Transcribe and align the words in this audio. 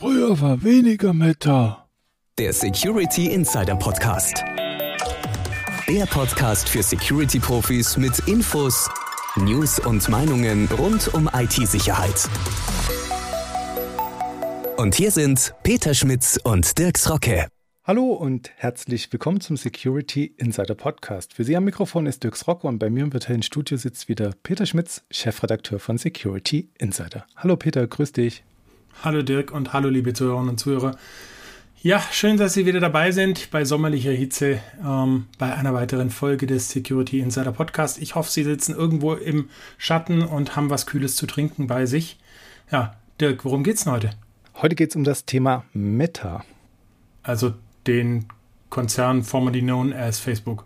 Früher 0.00 0.40
war 0.40 0.62
weniger 0.62 1.12
Meta. 1.12 1.88
Der 2.38 2.52
Security 2.52 3.32
Insider 3.32 3.74
Podcast. 3.74 4.44
Der 5.88 6.06
Podcast 6.06 6.68
für 6.68 6.84
Security-Profis 6.84 7.96
mit 7.96 8.16
Infos, 8.28 8.88
News 9.34 9.80
und 9.80 10.08
Meinungen 10.08 10.68
rund 10.78 11.12
um 11.14 11.28
IT-Sicherheit. 11.34 12.28
Und 14.76 14.94
hier 14.94 15.10
sind 15.10 15.52
Peter 15.64 15.94
Schmitz 15.94 16.38
und 16.44 16.78
Dirks 16.78 17.10
Rocke. 17.10 17.48
Hallo 17.82 18.12
und 18.12 18.52
herzlich 18.54 19.12
willkommen 19.12 19.40
zum 19.40 19.56
Security 19.56 20.26
Insider 20.36 20.76
Podcast. 20.76 21.34
Für 21.34 21.42
Sie 21.42 21.56
am 21.56 21.64
Mikrofon 21.64 22.06
ist 22.06 22.22
Dirks 22.22 22.46
Rocke 22.46 22.68
und 22.68 22.78
bei 22.78 22.88
mir 22.88 23.02
im 23.02 23.12
virtuellen 23.12 23.42
Studio 23.42 23.76
sitzt 23.76 24.08
wieder 24.08 24.30
Peter 24.44 24.64
Schmitz, 24.64 25.02
Chefredakteur 25.10 25.80
von 25.80 25.98
Security 25.98 26.70
Insider. 26.78 27.26
Hallo 27.34 27.56
Peter, 27.56 27.84
grüß 27.84 28.12
dich. 28.12 28.44
Hallo 29.04 29.22
Dirk 29.22 29.52
und 29.52 29.72
hallo 29.72 29.88
liebe 29.88 30.12
Zuhörerinnen 30.12 30.50
und 30.50 30.58
Zuhörer. 30.58 30.96
Ja, 31.80 32.02
schön, 32.10 32.36
dass 32.36 32.54
Sie 32.54 32.66
wieder 32.66 32.80
dabei 32.80 33.12
sind 33.12 33.52
bei 33.52 33.64
sommerlicher 33.64 34.10
Hitze 34.10 34.58
ähm, 34.84 35.26
bei 35.38 35.54
einer 35.54 35.72
weiteren 35.72 36.10
Folge 36.10 36.48
des 36.48 36.70
Security 36.70 37.20
Insider 37.20 37.52
Podcast. 37.52 38.02
Ich 38.02 38.16
hoffe, 38.16 38.28
Sie 38.28 38.42
sitzen 38.42 38.74
irgendwo 38.74 39.14
im 39.14 39.50
Schatten 39.76 40.22
und 40.22 40.56
haben 40.56 40.68
was 40.68 40.86
Kühles 40.86 41.14
zu 41.14 41.26
trinken 41.26 41.68
bei 41.68 41.86
sich. 41.86 42.18
Ja, 42.72 42.96
Dirk, 43.20 43.44
worum 43.44 43.62
geht's 43.62 43.84
denn 43.84 43.92
heute? 43.92 44.10
Heute 44.56 44.74
geht 44.74 44.90
es 44.90 44.96
um 44.96 45.04
das 45.04 45.24
Thema 45.24 45.64
Meta. 45.72 46.44
Also 47.22 47.54
den 47.86 48.26
Konzern 48.68 49.22
formerly 49.22 49.60
known 49.60 49.92
as 49.92 50.18
Facebook. 50.18 50.64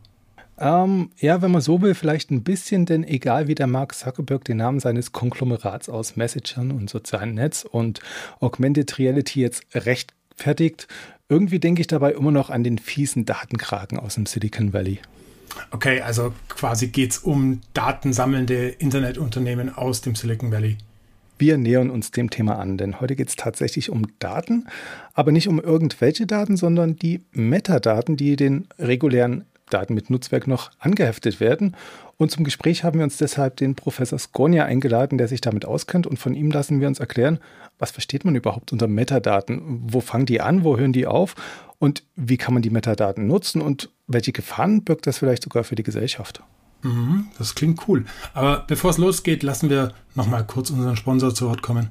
Ähm, 0.63 1.11
ja, 1.19 1.43
wenn 1.43 1.51
man 1.51 1.61
so 1.61 1.83
will, 1.83 1.93
vielleicht 1.93 2.31
ein 2.31 2.45
bisschen, 2.45 2.87
denn 2.87 3.03
egal 3.03 3.49
wie 3.49 3.57
der 3.57 3.67
Mark 3.67 3.97
Zuckerberg 3.97 4.45
den 4.45 4.59
Namen 4.59 4.79
seines 4.79 5.11
Konglomerats 5.11 5.89
aus 5.89 6.15
Messagern 6.15 6.71
und 6.71 6.89
sozialen 6.89 7.35
Netz 7.35 7.67
und 7.69 7.99
Augmented 8.39 8.97
Reality 8.97 9.41
jetzt 9.41 9.65
rechtfertigt, 9.75 10.87
irgendwie 11.29 11.59
denke 11.59 11.81
ich 11.81 11.89
dabei 11.89 12.13
immer 12.13 12.31
noch 12.31 12.49
an 12.49 12.63
den 12.63 12.79
fiesen 12.79 13.25
Datenkraken 13.25 13.99
aus 13.99 14.15
dem 14.15 14.25
Silicon 14.25 14.73
Valley. 14.73 15.01
Okay, 15.73 16.01
also 16.01 16.33
quasi 16.49 16.87
geht 16.87 17.11
es 17.11 17.19
um 17.19 17.61
datensammelnde 17.75 18.69
Internetunternehmen 18.69 19.75
aus 19.75 20.01
dem 20.01 20.15
Silicon 20.15 20.53
Valley. 20.53 20.79
Wir 21.39 21.59
nähern 21.59 21.91
uns 21.91 22.13
dem 22.13 22.31
Thema 22.31 22.61
an, 22.61 22.79
denn 22.79 23.01
heute 23.01 23.17
geht 23.17 23.31
es 23.31 23.35
tatsächlich 23.35 23.91
um 23.91 24.07
Daten, 24.21 24.69
aber 25.13 25.33
nicht 25.33 25.49
um 25.49 25.59
irgendwelche 25.59 26.25
Daten, 26.25 26.57
sondern 26.57 26.95
die 26.95 27.25
Metadaten, 27.33 28.17
die 28.17 28.37
den 28.37 28.69
regulären 28.79 29.45
Daten 29.73 29.95
mit 29.95 30.11
Nutzwerk 30.11 30.47
noch 30.47 30.71
angeheftet 30.79 31.41
werden. 31.41 31.77
Und 32.17 32.31
zum 32.31 32.45
Gespräch 32.45 32.85
haben 32.85 32.99
wir 32.99 33.05
uns 33.05 33.17
deshalb 33.17 33.57
den 33.57 33.75
Professor 33.75 34.19
Skornia 34.19 34.65
eingeladen, 34.65 35.19
der 35.19 35.29
sich 35.29 35.41
damit 35.41 35.65
auskennt. 35.65 36.07
Und 36.07 36.19
von 36.19 36.35
ihm 36.35 36.51
lassen 36.51 36.81
wir 36.81 36.89
uns 36.89 37.01
erklären, 37.01 37.39
was 37.79 37.91
versteht 37.91 38.25
man 38.25 38.37
überhaupt 38.37 38.73
unter 38.73 38.87
Metadaten? 38.87 39.81
Wo 39.87 40.01
fangen 40.01 40.27
die 40.27 40.41
an? 40.41 40.65
Wo 40.65 40.77
hören 40.77 40.93
die 40.93 41.07
auf? 41.07 41.35
Und 41.79 42.05
wie 42.15 42.37
kann 42.37 42.55
man 42.55 42.63
die 42.63 42.71
Metadaten 42.71 43.27
nutzen? 43.27 43.61
Und 43.61 43.91
welche 44.07 44.33
Gefahren 44.33 44.85
birgt 44.85 45.07
das 45.07 45.19
vielleicht 45.19 45.43
sogar 45.43 45.65
für 45.65 45.75
die 45.75 45.83
Gesellschaft? 45.83 46.43
Mhm, 46.83 47.29
das 47.39 47.55
klingt 47.55 47.89
cool. 47.89 48.05
Aber 48.35 48.65
bevor 48.67 48.91
es 48.91 48.99
losgeht, 48.99 49.43
lassen 49.43 49.71
wir 49.71 49.93
nochmal 50.15 50.47
kurz 50.47 50.71
unseren 50.71 50.97
Sponsor 50.97 51.35
zu 51.35 51.49
Wort 51.49 51.63
kommen. 51.63 51.91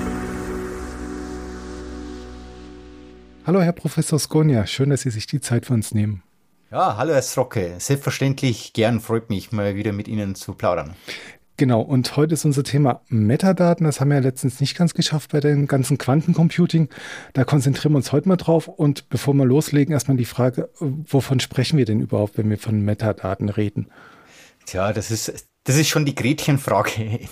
Hallo, 3.43 3.59
Herr 3.59 3.71
Professor 3.71 4.19
Skonia, 4.19 4.67
schön, 4.67 4.91
dass 4.91 5.01
Sie 5.01 5.09
sich 5.09 5.25
die 5.25 5.41
Zeit 5.41 5.65
für 5.65 5.73
uns 5.73 5.95
nehmen. 5.95 6.21
Ja, 6.69 6.95
hallo, 6.97 7.13
Herr 7.13 7.23
Srocke. 7.23 7.73
Selbstverständlich 7.79 8.71
gern, 8.73 8.99
freut 8.99 9.31
mich, 9.31 9.51
mal 9.51 9.75
wieder 9.75 9.93
mit 9.93 10.07
Ihnen 10.07 10.35
zu 10.35 10.53
plaudern. 10.53 10.95
Genau, 11.57 11.81
und 11.81 12.15
heute 12.17 12.35
ist 12.35 12.45
unser 12.45 12.63
Thema 12.63 13.01
Metadaten. 13.09 13.85
Das 13.85 13.99
haben 13.99 14.09
wir 14.09 14.17
ja 14.17 14.21
letztens 14.21 14.59
nicht 14.59 14.77
ganz 14.77 14.93
geschafft 14.93 15.31
bei 15.31 15.39
dem 15.39 15.65
ganzen 15.65 15.97
Quantencomputing. 15.97 16.89
Da 17.33 17.43
konzentrieren 17.43 17.93
wir 17.93 17.97
uns 17.97 18.11
heute 18.11 18.29
mal 18.29 18.37
drauf. 18.37 18.67
Und 18.67 19.09
bevor 19.09 19.33
wir 19.33 19.45
loslegen, 19.45 19.91
erstmal 19.91 20.17
die 20.17 20.25
Frage, 20.25 20.69
wovon 20.79 21.39
sprechen 21.39 21.79
wir 21.79 21.85
denn 21.85 21.99
überhaupt, 21.99 22.37
wenn 22.37 22.49
wir 22.49 22.59
von 22.59 22.79
Metadaten 22.81 23.49
reden? 23.49 23.89
Tja, 24.67 24.93
das 24.93 25.09
ist, 25.09 25.47
das 25.63 25.77
ist 25.77 25.87
schon 25.87 26.05
die 26.05 26.15
Gretchenfrage. 26.15 27.19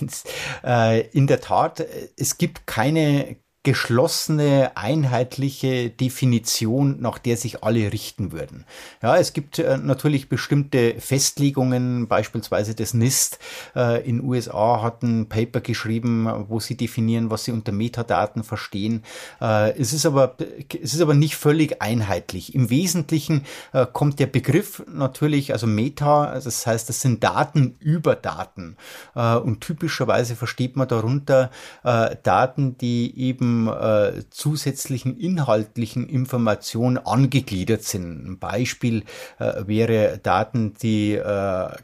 Äh, 0.64 1.08
in 1.12 1.26
der 1.26 1.40
Tat, 1.40 1.86
es 2.16 2.36
gibt 2.36 2.66
keine 2.66 3.36
geschlossene, 3.62 4.72
einheitliche 4.74 5.90
Definition, 5.90 6.98
nach 7.00 7.18
der 7.18 7.36
sich 7.36 7.62
alle 7.62 7.92
richten 7.92 8.32
würden. 8.32 8.64
Ja, 9.02 9.18
es 9.18 9.34
gibt 9.34 9.58
äh, 9.58 9.76
natürlich 9.76 10.30
bestimmte 10.30 10.94
Festlegungen, 10.98 12.08
beispielsweise 12.08 12.74
das 12.74 12.94
NIST 12.94 13.38
äh, 13.76 14.08
in 14.08 14.24
USA 14.24 14.80
hat 14.82 15.02
ein 15.02 15.28
Paper 15.28 15.60
geschrieben, 15.60 16.26
wo 16.48 16.58
sie 16.58 16.74
definieren, 16.74 17.30
was 17.30 17.44
sie 17.44 17.52
unter 17.52 17.70
Metadaten 17.70 18.44
verstehen. 18.44 19.02
Äh, 19.42 19.78
es 19.78 19.92
ist 19.92 20.06
aber, 20.06 20.36
es 20.82 20.94
ist 20.94 21.02
aber 21.02 21.14
nicht 21.14 21.36
völlig 21.36 21.82
einheitlich. 21.82 22.54
Im 22.54 22.70
Wesentlichen 22.70 23.44
äh, 23.74 23.84
kommt 23.84 24.20
der 24.20 24.26
Begriff 24.26 24.82
natürlich, 24.90 25.52
also 25.52 25.66
Meta, 25.66 26.40
das 26.42 26.66
heißt, 26.66 26.88
das 26.88 27.02
sind 27.02 27.22
Daten 27.22 27.76
über 27.78 28.16
Daten. 28.16 28.78
Äh, 29.14 29.36
und 29.36 29.60
typischerweise 29.60 30.34
versteht 30.34 30.76
man 30.76 30.88
darunter 30.88 31.50
äh, 31.84 32.16
Daten, 32.22 32.78
die 32.78 33.18
eben 33.18 33.49
äh, 33.68 34.22
zusätzlichen 34.30 35.18
inhaltlichen 35.18 36.08
Informationen 36.08 36.98
angegliedert 36.98 37.82
sind. 37.82 38.26
Ein 38.26 38.38
Beispiel 38.38 39.04
äh, 39.38 39.66
wäre 39.66 40.18
Daten, 40.22 40.74
die 40.82 41.14
äh, 41.14 41.22
an 41.22 41.78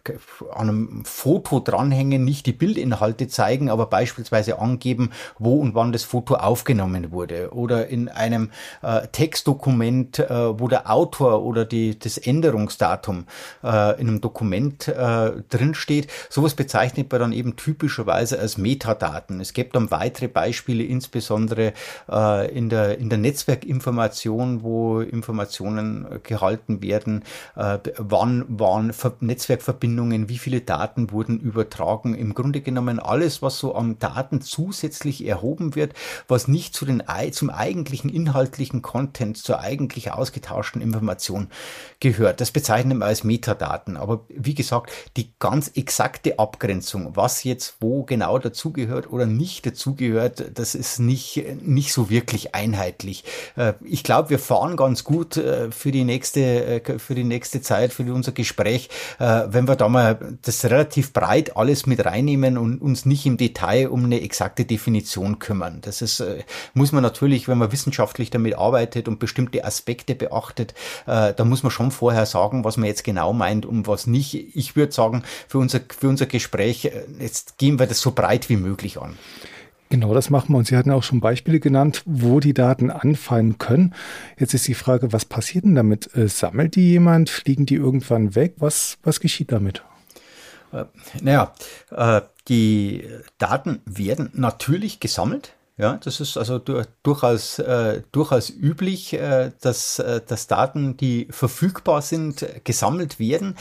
einem 0.55 1.05
Foto 1.05 1.61
dranhängen, 1.61 2.25
nicht 2.25 2.47
die 2.47 2.53
Bildinhalte 2.53 3.29
zeigen, 3.29 3.71
aber 3.71 3.87
beispielsweise 3.87 4.59
angeben, 4.59 5.11
wo 5.39 5.61
und 5.61 5.75
wann 5.75 5.93
das 5.93 6.05
Foto 6.05 6.35
aufgenommen 6.35 7.13
wurde. 7.13 7.53
Oder 7.53 7.89
in 7.89 8.09
einem 8.09 8.51
äh, 8.83 9.07
Textdokument, 9.09 10.19
äh, 10.19 10.59
wo 10.59 10.69
der 10.69 10.91
Autor 10.91 11.43
oder 11.43 11.65
die, 11.65 11.99
das 11.99 12.19
Änderungsdatum 12.19 13.27
äh, 13.63 14.01
in 14.01 14.09
einem 14.09 14.21
Dokument 14.21 14.89
äh, 14.89 15.33
drinsteht. 15.49 16.09
Sowas 16.29 16.55
bezeichnet 16.55 17.11
man 17.11 17.21
dann 17.21 17.33
eben 17.33 17.57
typischerweise 17.57 18.39
als 18.39 18.59
Metadaten. 18.59 19.41
Es 19.41 19.53
gibt 19.53 19.75
dann 19.77 19.91
weitere 19.91 20.29
Beispiele, 20.29 20.85
insbesondere 20.85 21.56
insbesondere 21.57 21.73
äh, 22.11 22.55
in, 22.57 22.69
der, 22.69 22.99
in 22.99 23.09
der 23.09 23.19
Netzwerkinformation, 23.19 24.63
wo 24.63 25.01
Informationen 25.01 26.07
gehalten 26.23 26.83
werden, 26.83 27.25
äh, 27.57 27.79
wann 27.97 28.45
waren 28.49 28.93
Ver 28.93 29.17
Netzwerkverbindungen, 29.21 30.29
wie 30.29 30.39
viele 30.39 30.61
Daten 30.61 31.11
wurden 31.11 31.41
übertragen. 31.41 32.15
Im 32.15 32.35
Grunde 32.35 32.61
genommen 32.61 32.99
alles, 32.99 33.41
was 33.41 33.59
so 33.59 33.75
an 33.75 33.99
Daten 33.99 34.41
zusätzlich 34.41 35.27
erhoben 35.27 35.75
wird, 35.75 35.95
was 36.29 36.49
nicht 36.49 36.75
zu 36.75 36.85
den, 36.85 37.03
zum 37.33 37.51
eigentlichen 37.51 38.11
inhaltlichen 38.11 38.83
Content, 38.83 39.39
zur 39.39 39.61
eigentlich 39.61 40.13
ausgetauschten 40.13 40.83
Information 40.83 41.49
gehört. 42.01 42.41
Das 42.41 42.51
bezeichnen 42.51 42.99
wir 42.99 43.07
als 43.07 43.25
Metadaten. 43.25 43.97
Aber 43.97 44.25
wie 44.29 44.55
gesagt, 44.55 44.93
die 45.17 45.31
ganz 45.39 45.71
exakte 45.75 46.39
Abgrenzung, 46.39 47.17
was 47.17 47.45
jetzt 47.45 47.77
wo 47.81 48.05
genau 48.05 48.39
dazugehört 48.39 49.11
oder 49.11 49.27
nicht 49.27 49.67
dazugehört, 49.67 50.59
das 50.59 50.75
ist 50.75 50.99
nicht, 50.99 51.37
nicht 51.55 51.93
so 51.93 52.11
wirklich 52.11 52.55
einheitlich. 52.55 53.25
Äh, 53.57 53.75
ich 53.85 54.03
glaube, 54.03 54.31
wir 54.31 54.39
fahren 54.39 54.77
ganz 54.77 55.05
gut 55.05 55.37
äh, 55.37 55.71
für 55.71 55.93
die 55.93 56.05
nächste, 56.05 56.41
äh, 56.85 56.99
für 56.99 57.15
die 57.15 57.25
nächste 57.25 57.61
Zeit, 57.63 57.93
für 57.93 58.03
unser 58.13 58.33
Gespräch, 58.33 58.89
wenn 59.19 59.67
wir 59.67 59.77
da 59.77 59.89
mal 59.89 60.37
das 60.43 60.65
relativ 60.65 61.13
breit 61.13 61.57
alles 61.57 61.87
mit 61.87 62.05
reinnehmen 62.05 62.57
und 62.57 62.81
uns 62.81 63.05
nicht 63.05 63.27
im 63.27 63.37
Detail 63.37 63.89
um 63.89 64.05
eine 64.05 64.21
exakte 64.21 64.65
Definition 64.65 65.39
kümmern. 65.39 65.81
Das 65.83 66.03
ist, 66.03 66.23
muss 66.75 66.93
man 66.93 67.03
natürlich, 67.03 67.49
wenn 67.49 67.59
man 67.59 67.73
wissenschaftlich 67.73 68.31
damit 68.31 68.57
arbeitet 68.57 69.09
und 69.09 69.19
bestimmte 69.19 69.65
Aspekte 69.65 70.15
beachtet, 70.15 70.75
da 71.07 71.35
muss 71.45 71.63
man 71.63 71.71
schon 71.71 71.91
vorher 71.91 72.27
sagen, 72.27 72.65
was 72.65 72.77
man 72.77 72.87
jetzt 72.87 73.05
genau 73.05 73.33
meint 73.33 73.67
und 73.67 73.87
was 73.87 74.07
nicht. 74.07 74.35
Ich 74.55 74.77
würde 74.77 74.93
sagen, 74.93 75.25
für 75.49 75.59
unser, 75.59 75.81
für 75.99 76.09
unser 76.09 76.27
Gespräch, 76.27 76.91
jetzt 77.19 77.59
gehen 77.59 77.79
wir 77.79 77.87
das 77.87 78.01
so 78.01 78.13
breit 78.13 78.49
wie 78.49 78.57
möglich 78.57 79.01
an. 79.01 79.17
Genau, 79.89 80.15
das 80.15 80.31
machen 80.31 80.53
wir. 80.53 80.59
Und 80.59 80.67
Sie 80.67 80.77
hatten 80.77 80.91
auch 80.91 81.03
schon 81.03 81.21
Beispiele 81.21 81.61
genannt, 81.61 82.03
wo 82.07 82.41
die 82.41 82.55
Daten 82.55 82.91
anfallen 82.91 83.59
können. 83.59 83.95
Jetzt 84.39 84.55
ist 84.55 84.67
die 84.67 84.75
Frage, 84.75 85.13
was 85.13 85.25
passiert 85.25 85.65
denn 85.65 85.77
damit? 85.77 86.15
Äh, 86.17 86.29
sammelt 86.29 86.75
die 86.75 86.91
jemand? 86.91 87.31
Fliegen 87.31 87.67
die 87.67 87.77
irgendwann 87.77 88.35
weg? 88.35 88.55
Was, 88.59 88.99
was 89.03 89.21
geschieht 89.21 89.53
damit? 89.53 89.83
Äh, 90.73 90.87
naja, 91.21 91.53
äh, 91.91 92.23
die 92.49 93.05
Daten 93.39 93.81
werden 93.85 94.31
natürlich 94.35 94.99
gesammelt. 94.99 95.55
Ja, 95.79 95.99
das 96.03 96.21
ist 96.21 96.39
also 96.39 96.59
durchaus, 96.59 97.59
äh, 97.59 98.01
durchaus 98.11 98.49
üblich, 98.49 99.13
äh, 99.13 99.53
dass, 99.61 99.99
äh, 99.99 100.23
dass 100.27 100.47
Daten, 100.47 100.97
die 100.97 101.29
verfügbar 101.31 102.01
sind, 102.01 102.47
gesammelt 102.65 103.19
werden 103.19 103.57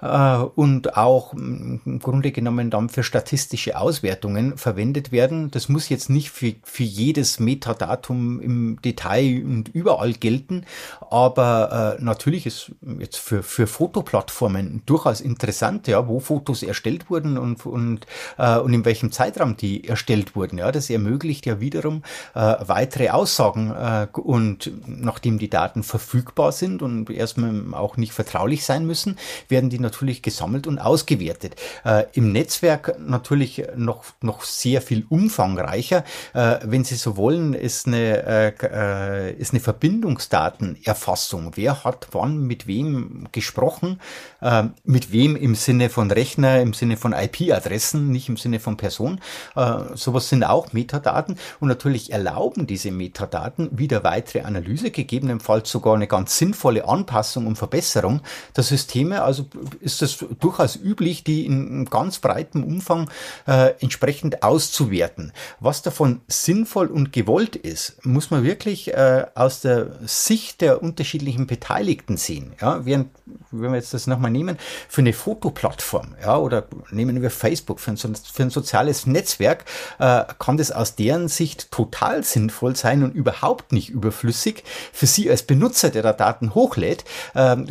äh, 0.00 0.36
und 0.36 0.96
auch 0.96 1.34
im 1.34 1.98
Grunde 2.00 2.30
genommen 2.30 2.70
dann 2.70 2.88
für 2.88 3.02
statistische 3.02 3.76
Auswertungen 3.78 4.56
verwendet 4.56 5.10
werden. 5.10 5.50
Das 5.50 5.68
muss 5.68 5.88
jetzt 5.88 6.08
nicht 6.08 6.30
für, 6.30 6.54
für 6.62 6.84
jedes 6.84 7.40
Metadatum 7.40 8.40
im 8.40 8.80
Detail 8.82 9.42
und 9.44 9.68
überall 9.70 10.12
gelten, 10.12 10.66
aber 11.10 11.96
äh, 11.98 12.02
natürlich 12.02 12.46
ist 12.46 12.72
jetzt 13.00 13.16
für, 13.16 13.42
für 13.42 13.66
Fotoplattformen 13.66 14.82
durchaus 14.86 15.20
interessant, 15.20 15.88
ja, 15.88 16.06
wo 16.06 16.20
Fotos 16.20 16.62
erstellt 16.62 17.10
wurden 17.10 17.38
und, 17.38 17.66
und, 17.66 18.06
äh, 18.38 18.56
und 18.58 18.72
in 18.72 18.84
welchem 18.84 19.10
Zeitraum 19.10 19.56
die 19.56 19.88
erstellt 19.88 20.36
wurden. 20.36 20.58
Ja, 20.58 20.70
das 20.70 20.90
ermöglicht 20.90 21.44
ja 21.44 21.55
wiederum 21.60 22.02
äh, 22.34 22.54
weitere 22.60 23.10
Aussagen 23.10 23.70
äh, 23.70 24.06
und 24.12 24.70
nachdem 24.86 25.38
die 25.38 25.50
Daten 25.50 25.82
verfügbar 25.82 26.52
sind 26.52 26.82
und 26.82 27.10
erstmal 27.10 27.74
auch 27.74 27.96
nicht 27.96 28.12
vertraulich 28.12 28.64
sein 28.64 28.86
müssen, 28.86 29.18
werden 29.48 29.70
die 29.70 29.78
natürlich 29.78 30.22
gesammelt 30.22 30.66
und 30.66 30.78
ausgewertet. 30.78 31.56
Äh, 31.84 32.04
Im 32.12 32.32
Netzwerk 32.32 32.98
natürlich 32.98 33.62
noch, 33.76 34.04
noch 34.20 34.42
sehr 34.42 34.82
viel 34.82 35.06
umfangreicher. 35.08 36.04
Äh, 36.34 36.58
wenn 36.62 36.84
Sie 36.84 36.96
so 36.96 37.16
wollen, 37.16 37.54
ist 37.54 37.86
eine, 37.86 38.54
äh, 38.62 39.32
ist 39.32 39.52
eine 39.52 39.60
Verbindungsdatenerfassung. 39.60 41.52
Wer 41.54 41.84
hat 41.84 42.08
wann 42.12 42.38
mit 42.40 42.66
wem 42.66 43.28
gesprochen? 43.32 44.00
Äh, 44.40 44.64
mit 44.84 45.12
wem 45.12 45.36
im 45.36 45.54
Sinne 45.54 45.90
von 45.90 46.10
Rechner, 46.10 46.60
im 46.60 46.74
Sinne 46.74 46.96
von 46.96 47.12
IP-Adressen, 47.12 48.10
nicht 48.10 48.28
im 48.28 48.36
Sinne 48.36 48.60
von 48.60 48.76
Person. 48.76 49.20
Äh, 49.54 49.76
sowas 49.94 50.28
sind 50.28 50.44
auch 50.44 50.72
Metadaten 50.72 51.38
und 51.60 51.68
natürlich 51.68 52.12
erlauben 52.12 52.66
diese 52.66 52.90
Metadaten 52.90 53.68
wieder 53.72 54.04
weitere 54.04 54.40
Analyse, 54.42 54.90
gegebenenfalls 54.90 55.70
sogar 55.70 55.94
eine 55.94 56.06
ganz 56.06 56.38
sinnvolle 56.38 56.88
Anpassung 56.88 57.46
und 57.46 57.56
Verbesserung 57.56 58.20
der 58.56 58.64
Systeme. 58.64 59.22
Also 59.22 59.46
ist 59.80 60.02
es 60.02 60.24
durchaus 60.40 60.76
üblich, 60.76 61.24
die 61.24 61.46
in 61.46 61.84
ganz 61.86 62.18
breitem 62.18 62.64
Umfang 62.64 63.10
äh, 63.46 63.74
entsprechend 63.80 64.42
auszuwerten. 64.42 65.32
Was 65.60 65.82
davon 65.82 66.20
sinnvoll 66.28 66.88
und 66.88 67.12
gewollt 67.12 67.56
ist, 67.56 68.04
muss 68.04 68.30
man 68.30 68.44
wirklich 68.44 68.92
äh, 68.94 69.26
aus 69.34 69.60
der 69.60 69.90
Sicht 70.04 70.60
der 70.60 70.82
unterschiedlichen 70.82 71.46
Beteiligten 71.46 72.16
sehen. 72.16 72.52
Ja, 72.60 72.84
während, 72.84 73.10
wenn 73.50 73.72
wir 73.72 73.76
jetzt 73.76 73.92
das 73.94 74.06
nochmal 74.06 74.30
nehmen, 74.30 74.56
für 74.88 75.00
eine 75.00 75.12
Fotoplattform, 75.12 76.14
ja, 76.22 76.36
oder 76.38 76.66
nehmen 76.90 77.22
wir 77.22 77.30
Facebook, 77.30 77.80
für 77.80 77.92
ein, 77.92 77.96
für 77.96 78.42
ein 78.42 78.50
soziales 78.50 79.06
Netzwerk, 79.06 79.64
äh, 79.98 80.24
kann 80.38 80.56
das 80.56 80.70
aus 80.70 80.94
deren 80.94 81.28
Sicht 81.28 81.70
total 81.70 82.22
sinnvoll 82.22 82.76
sein 82.76 83.02
und 83.02 83.14
überhaupt 83.14 83.72
nicht 83.72 83.90
überflüssig. 83.90 84.62
Für 84.92 85.06
Sie 85.06 85.28
als 85.30 85.42
Benutzer, 85.42 85.90
der 85.90 86.02
da 86.02 86.12
Daten 86.12 86.54
hochlädt, 86.54 87.04
ähm, 87.34 87.70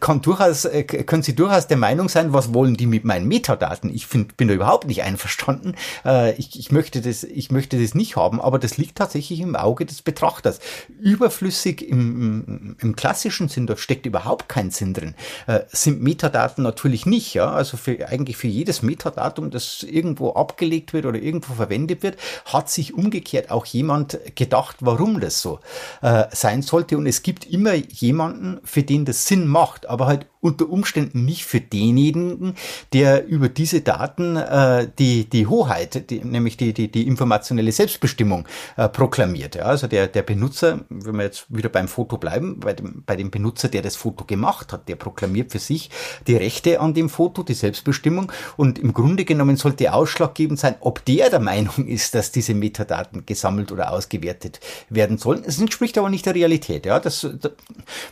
kann 0.00 0.22
durchaus, 0.22 0.64
äh, 0.64 0.84
können 0.84 1.22
Sie 1.22 1.34
durchaus 1.34 1.66
der 1.66 1.76
Meinung 1.76 2.08
sein, 2.08 2.32
was 2.32 2.54
wollen 2.54 2.76
die 2.76 2.86
mit 2.86 3.04
meinen 3.04 3.28
Metadaten? 3.28 3.94
Ich 3.94 4.06
find, 4.06 4.36
bin 4.36 4.48
da 4.48 4.54
überhaupt 4.54 4.86
nicht 4.86 5.02
einverstanden. 5.02 5.74
Äh, 6.04 6.34
ich, 6.36 6.58
ich, 6.58 6.72
möchte 6.72 7.00
das, 7.02 7.22
ich 7.24 7.50
möchte 7.50 7.80
das 7.80 7.94
nicht 7.94 8.16
haben, 8.16 8.40
aber 8.40 8.58
das 8.58 8.78
liegt 8.78 8.96
tatsächlich 8.96 9.40
im 9.40 9.56
Auge 9.56 9.84
des 9.84 10.02
Betrachters. 10.02 10.60
Überflüssig 11.00 11.86
im, 11.86 12.46
im, 12.46 12.76
im 12.80 12.96
klassischen 12.96 13.48
Sinn, 13.48 13.66
da 13.66 13.76
steckt 13.76 14.06
überhaupt 14.06 14.48
kein 14.48 14.70
Sinn 14.70 14.85
drin. 14.94 15.14
Äh, 15.46 15.60
sind 15.68 16.02
Metadaten 16.02 16.62
natürlich 16.62 17.06
nicht, 17.06 17.34
ja. 17.34 17.50
Also 17.50 17.76
für, 17.76 18.08
eigentlich 18.08 18.36
für 18.36 18.48
jedes 18.48 18.82
Metadatum, 18.82 19.50
das 19.50 19.82
irgendwo 19.82 20.32
abgelegt 20.32 20.92
wird 20.92 21.06
oder 21.06 21.18
irgendwo 21.18 21.54
verwendet 21.54 22.02
wird, 22.02 22.16
hat 22.46 22.70
sich 22.70 22.94
umgekehrt 22.94 23.50
auch 23.50 23.66
jemand 23.66 24.18
gedacht, 24.34 24.76
warum 24.80 25.20
das 25.20 25.40
so 25.40 25.60
äh, 26.02 26.24
sein 26.30 26.62
sollte. 26.62 26.96
Und 26.96 27.06
es 27.06 27.22
gibt 27.22 27.46
immer 27.46 27.74
jemanden, 27.74 28.60
für 28.64 28.82
den 28.82 29.04
das 29.04 29.26
Sinn 29.26 29.46
macht, 29.46 29.86
aber 29.88 30.06
halt 30.06 30.26
unter 30.46 30.70
Umständen 30.70 31.24
nicht 31.24 31.44
für 31.44 31.60
denjenigen, 31.60 32.54
der 32.92 33.26
über 33.26 33.48
diese 33.48 33.80
Daten 33.80 34.36
äh, 34.36 34.88
die, 34.96 35.28
die 35.28 35.48
Hoheit, 35.48 36.08
die, 36.10 36.24
nämlich 36.24 36.56
die, 36.56 36.72
die, 36.72 36.88
die 36.88 37.06
informationelle 37.06 37.72
Selbstbestimmung 37.72 38.46
äh, 38.76 38.88
proklamiert. 38.88 39.56
Ja, 39.56 39.64
also 39.64 39.88
der, 39.88 40.06
der 40.06 40.22
Benutzer, 40.22 40.84
wenn 40.88 41.16
wir 41.16 41.24
jetzt 41.24 41.46
wieder 41.48 41.68
beim 41.68 41.88
Foto 41.88 42.16
bleiben, 42.16 42.60
bei 42.60 42.74
dem, 42.74 43.02
bei 43.04 43.16
dem 43.16 43.32
Benutzer, 43.32 43.68
der 43.68 43.82
das 43.82 43.96
Foto 43.96 44.24
gemacht 44.24 44.72
hat, 44.72 44.88
der 44.88 44.94
proklamiert 44.94 45.50
für 45.50 45.58
sich 45.58 45.90
die 46.28 46.36
Rechte 46.36 46.80
an 46.80 46.94
dem 46.94 47.08
Foto, 47.08 47.42
die 47.42 47.54
Selbstbestimmung 47.54 48.30
und 48.56 48.78
im 48.78 48.92
Grunde 48.92 49.24
genommen 49.24 49.56
sollte 49.56 49.92
ausschlaggebend 49.92 50.60
sein, 50.60 50.76
ob 50.80 51.04
der 51.04 51.28
der 51.28 51.40
Meinung 51.40 51.86
ist, 51.86 52.14
dass 52.14 52.30
diese 52.30 52.54
Metadaten 52.54 53.26
gesammelt 53.26 53.72
oder 53.72 53.90
ausgewertet 53.90 54.60
werden 54.90 55.18
sollen. 55.18 55.42
Es 55.44 55.58
entspricht 55.58 55.98
aber 55.98 56.08
nicht 56.08 56.24
der 56.24 56.36
Realität. 56.36 56.86
Ja, 56.86 57.00
das, 57.00 57.26
das 57.40 57.52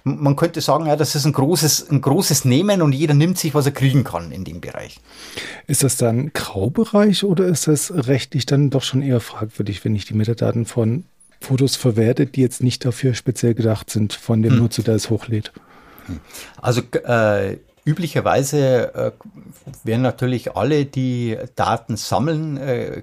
man 0.02 0.34
könnte 0.34 0.60
sagen, 0.60 0.86
ja, 0.86 0.96
das 0.96 1.14
ist 1.14 1.26
ein 1.26 1.32
großes, 1.32 1.90
ein 1.90 2.00
großes 2.00 2.23
großes 2.24 2.46
Nehmen 2.46 2.80
und 2.80 2.92
jeder 2.92 3.12
nimmt 3.12 3.36
sich, 3.36 3.54
was 3.54 3.66
er 3.66 3.72
kriegen 3.72 4.02
kann 4.02 4.32
in 4.32 4.44
dem 4.44 4.62
Bereich. 4.62 4.98
Ist 5.66 5.82
das 5.84 5.98
dann 5.98 6.32
Graubereich 6.32 7.22
oder 7.22 7.44
ist 7.44 7.68
das 7.68 7.92
rechtlich 7.94 8.46
dann 8.46 8.70
doch 8.70 8.82
schon 8.82 9.02
eher 9.02 9.20
fragwürdig, 9.20 9.84
wenn 9.84 9.94
ich 9.94 10.06
die 10.06 10.14
Metadaten 10.14 10.64
von 10.64 11.04
Fotos 11.42 11.76
verwerte, 11.76 12.24
die 12.24 12.40
jetzt 12.40 12.62
nicht 12.62 12.82
dafür 12.82 13.12
speziell 13.12 13.52
gedacht 13.52 13.90
sind 13.90 14.14
von 14.14 14.40
dem 14.40 14.52
hm. 14.52 14.60
Nutzer, 14.60 14.82
der 14.82 14.94
es 14.94 15.10
hochlädt? 15.10 15.52
Hm. 16.06 16.20
Also 16.62 16.80
äh, 17.06 17.58
üblicherweise 17.84 18.94
äh, 18.94 19.10
werden 19.82 20.00
natürlich 20.00 20.56
alle, 20.56 20.86
die 20.86 21.36
Daten 21.56 21.98
sammeln, 21.98 22.56
äh, 22.56 23.02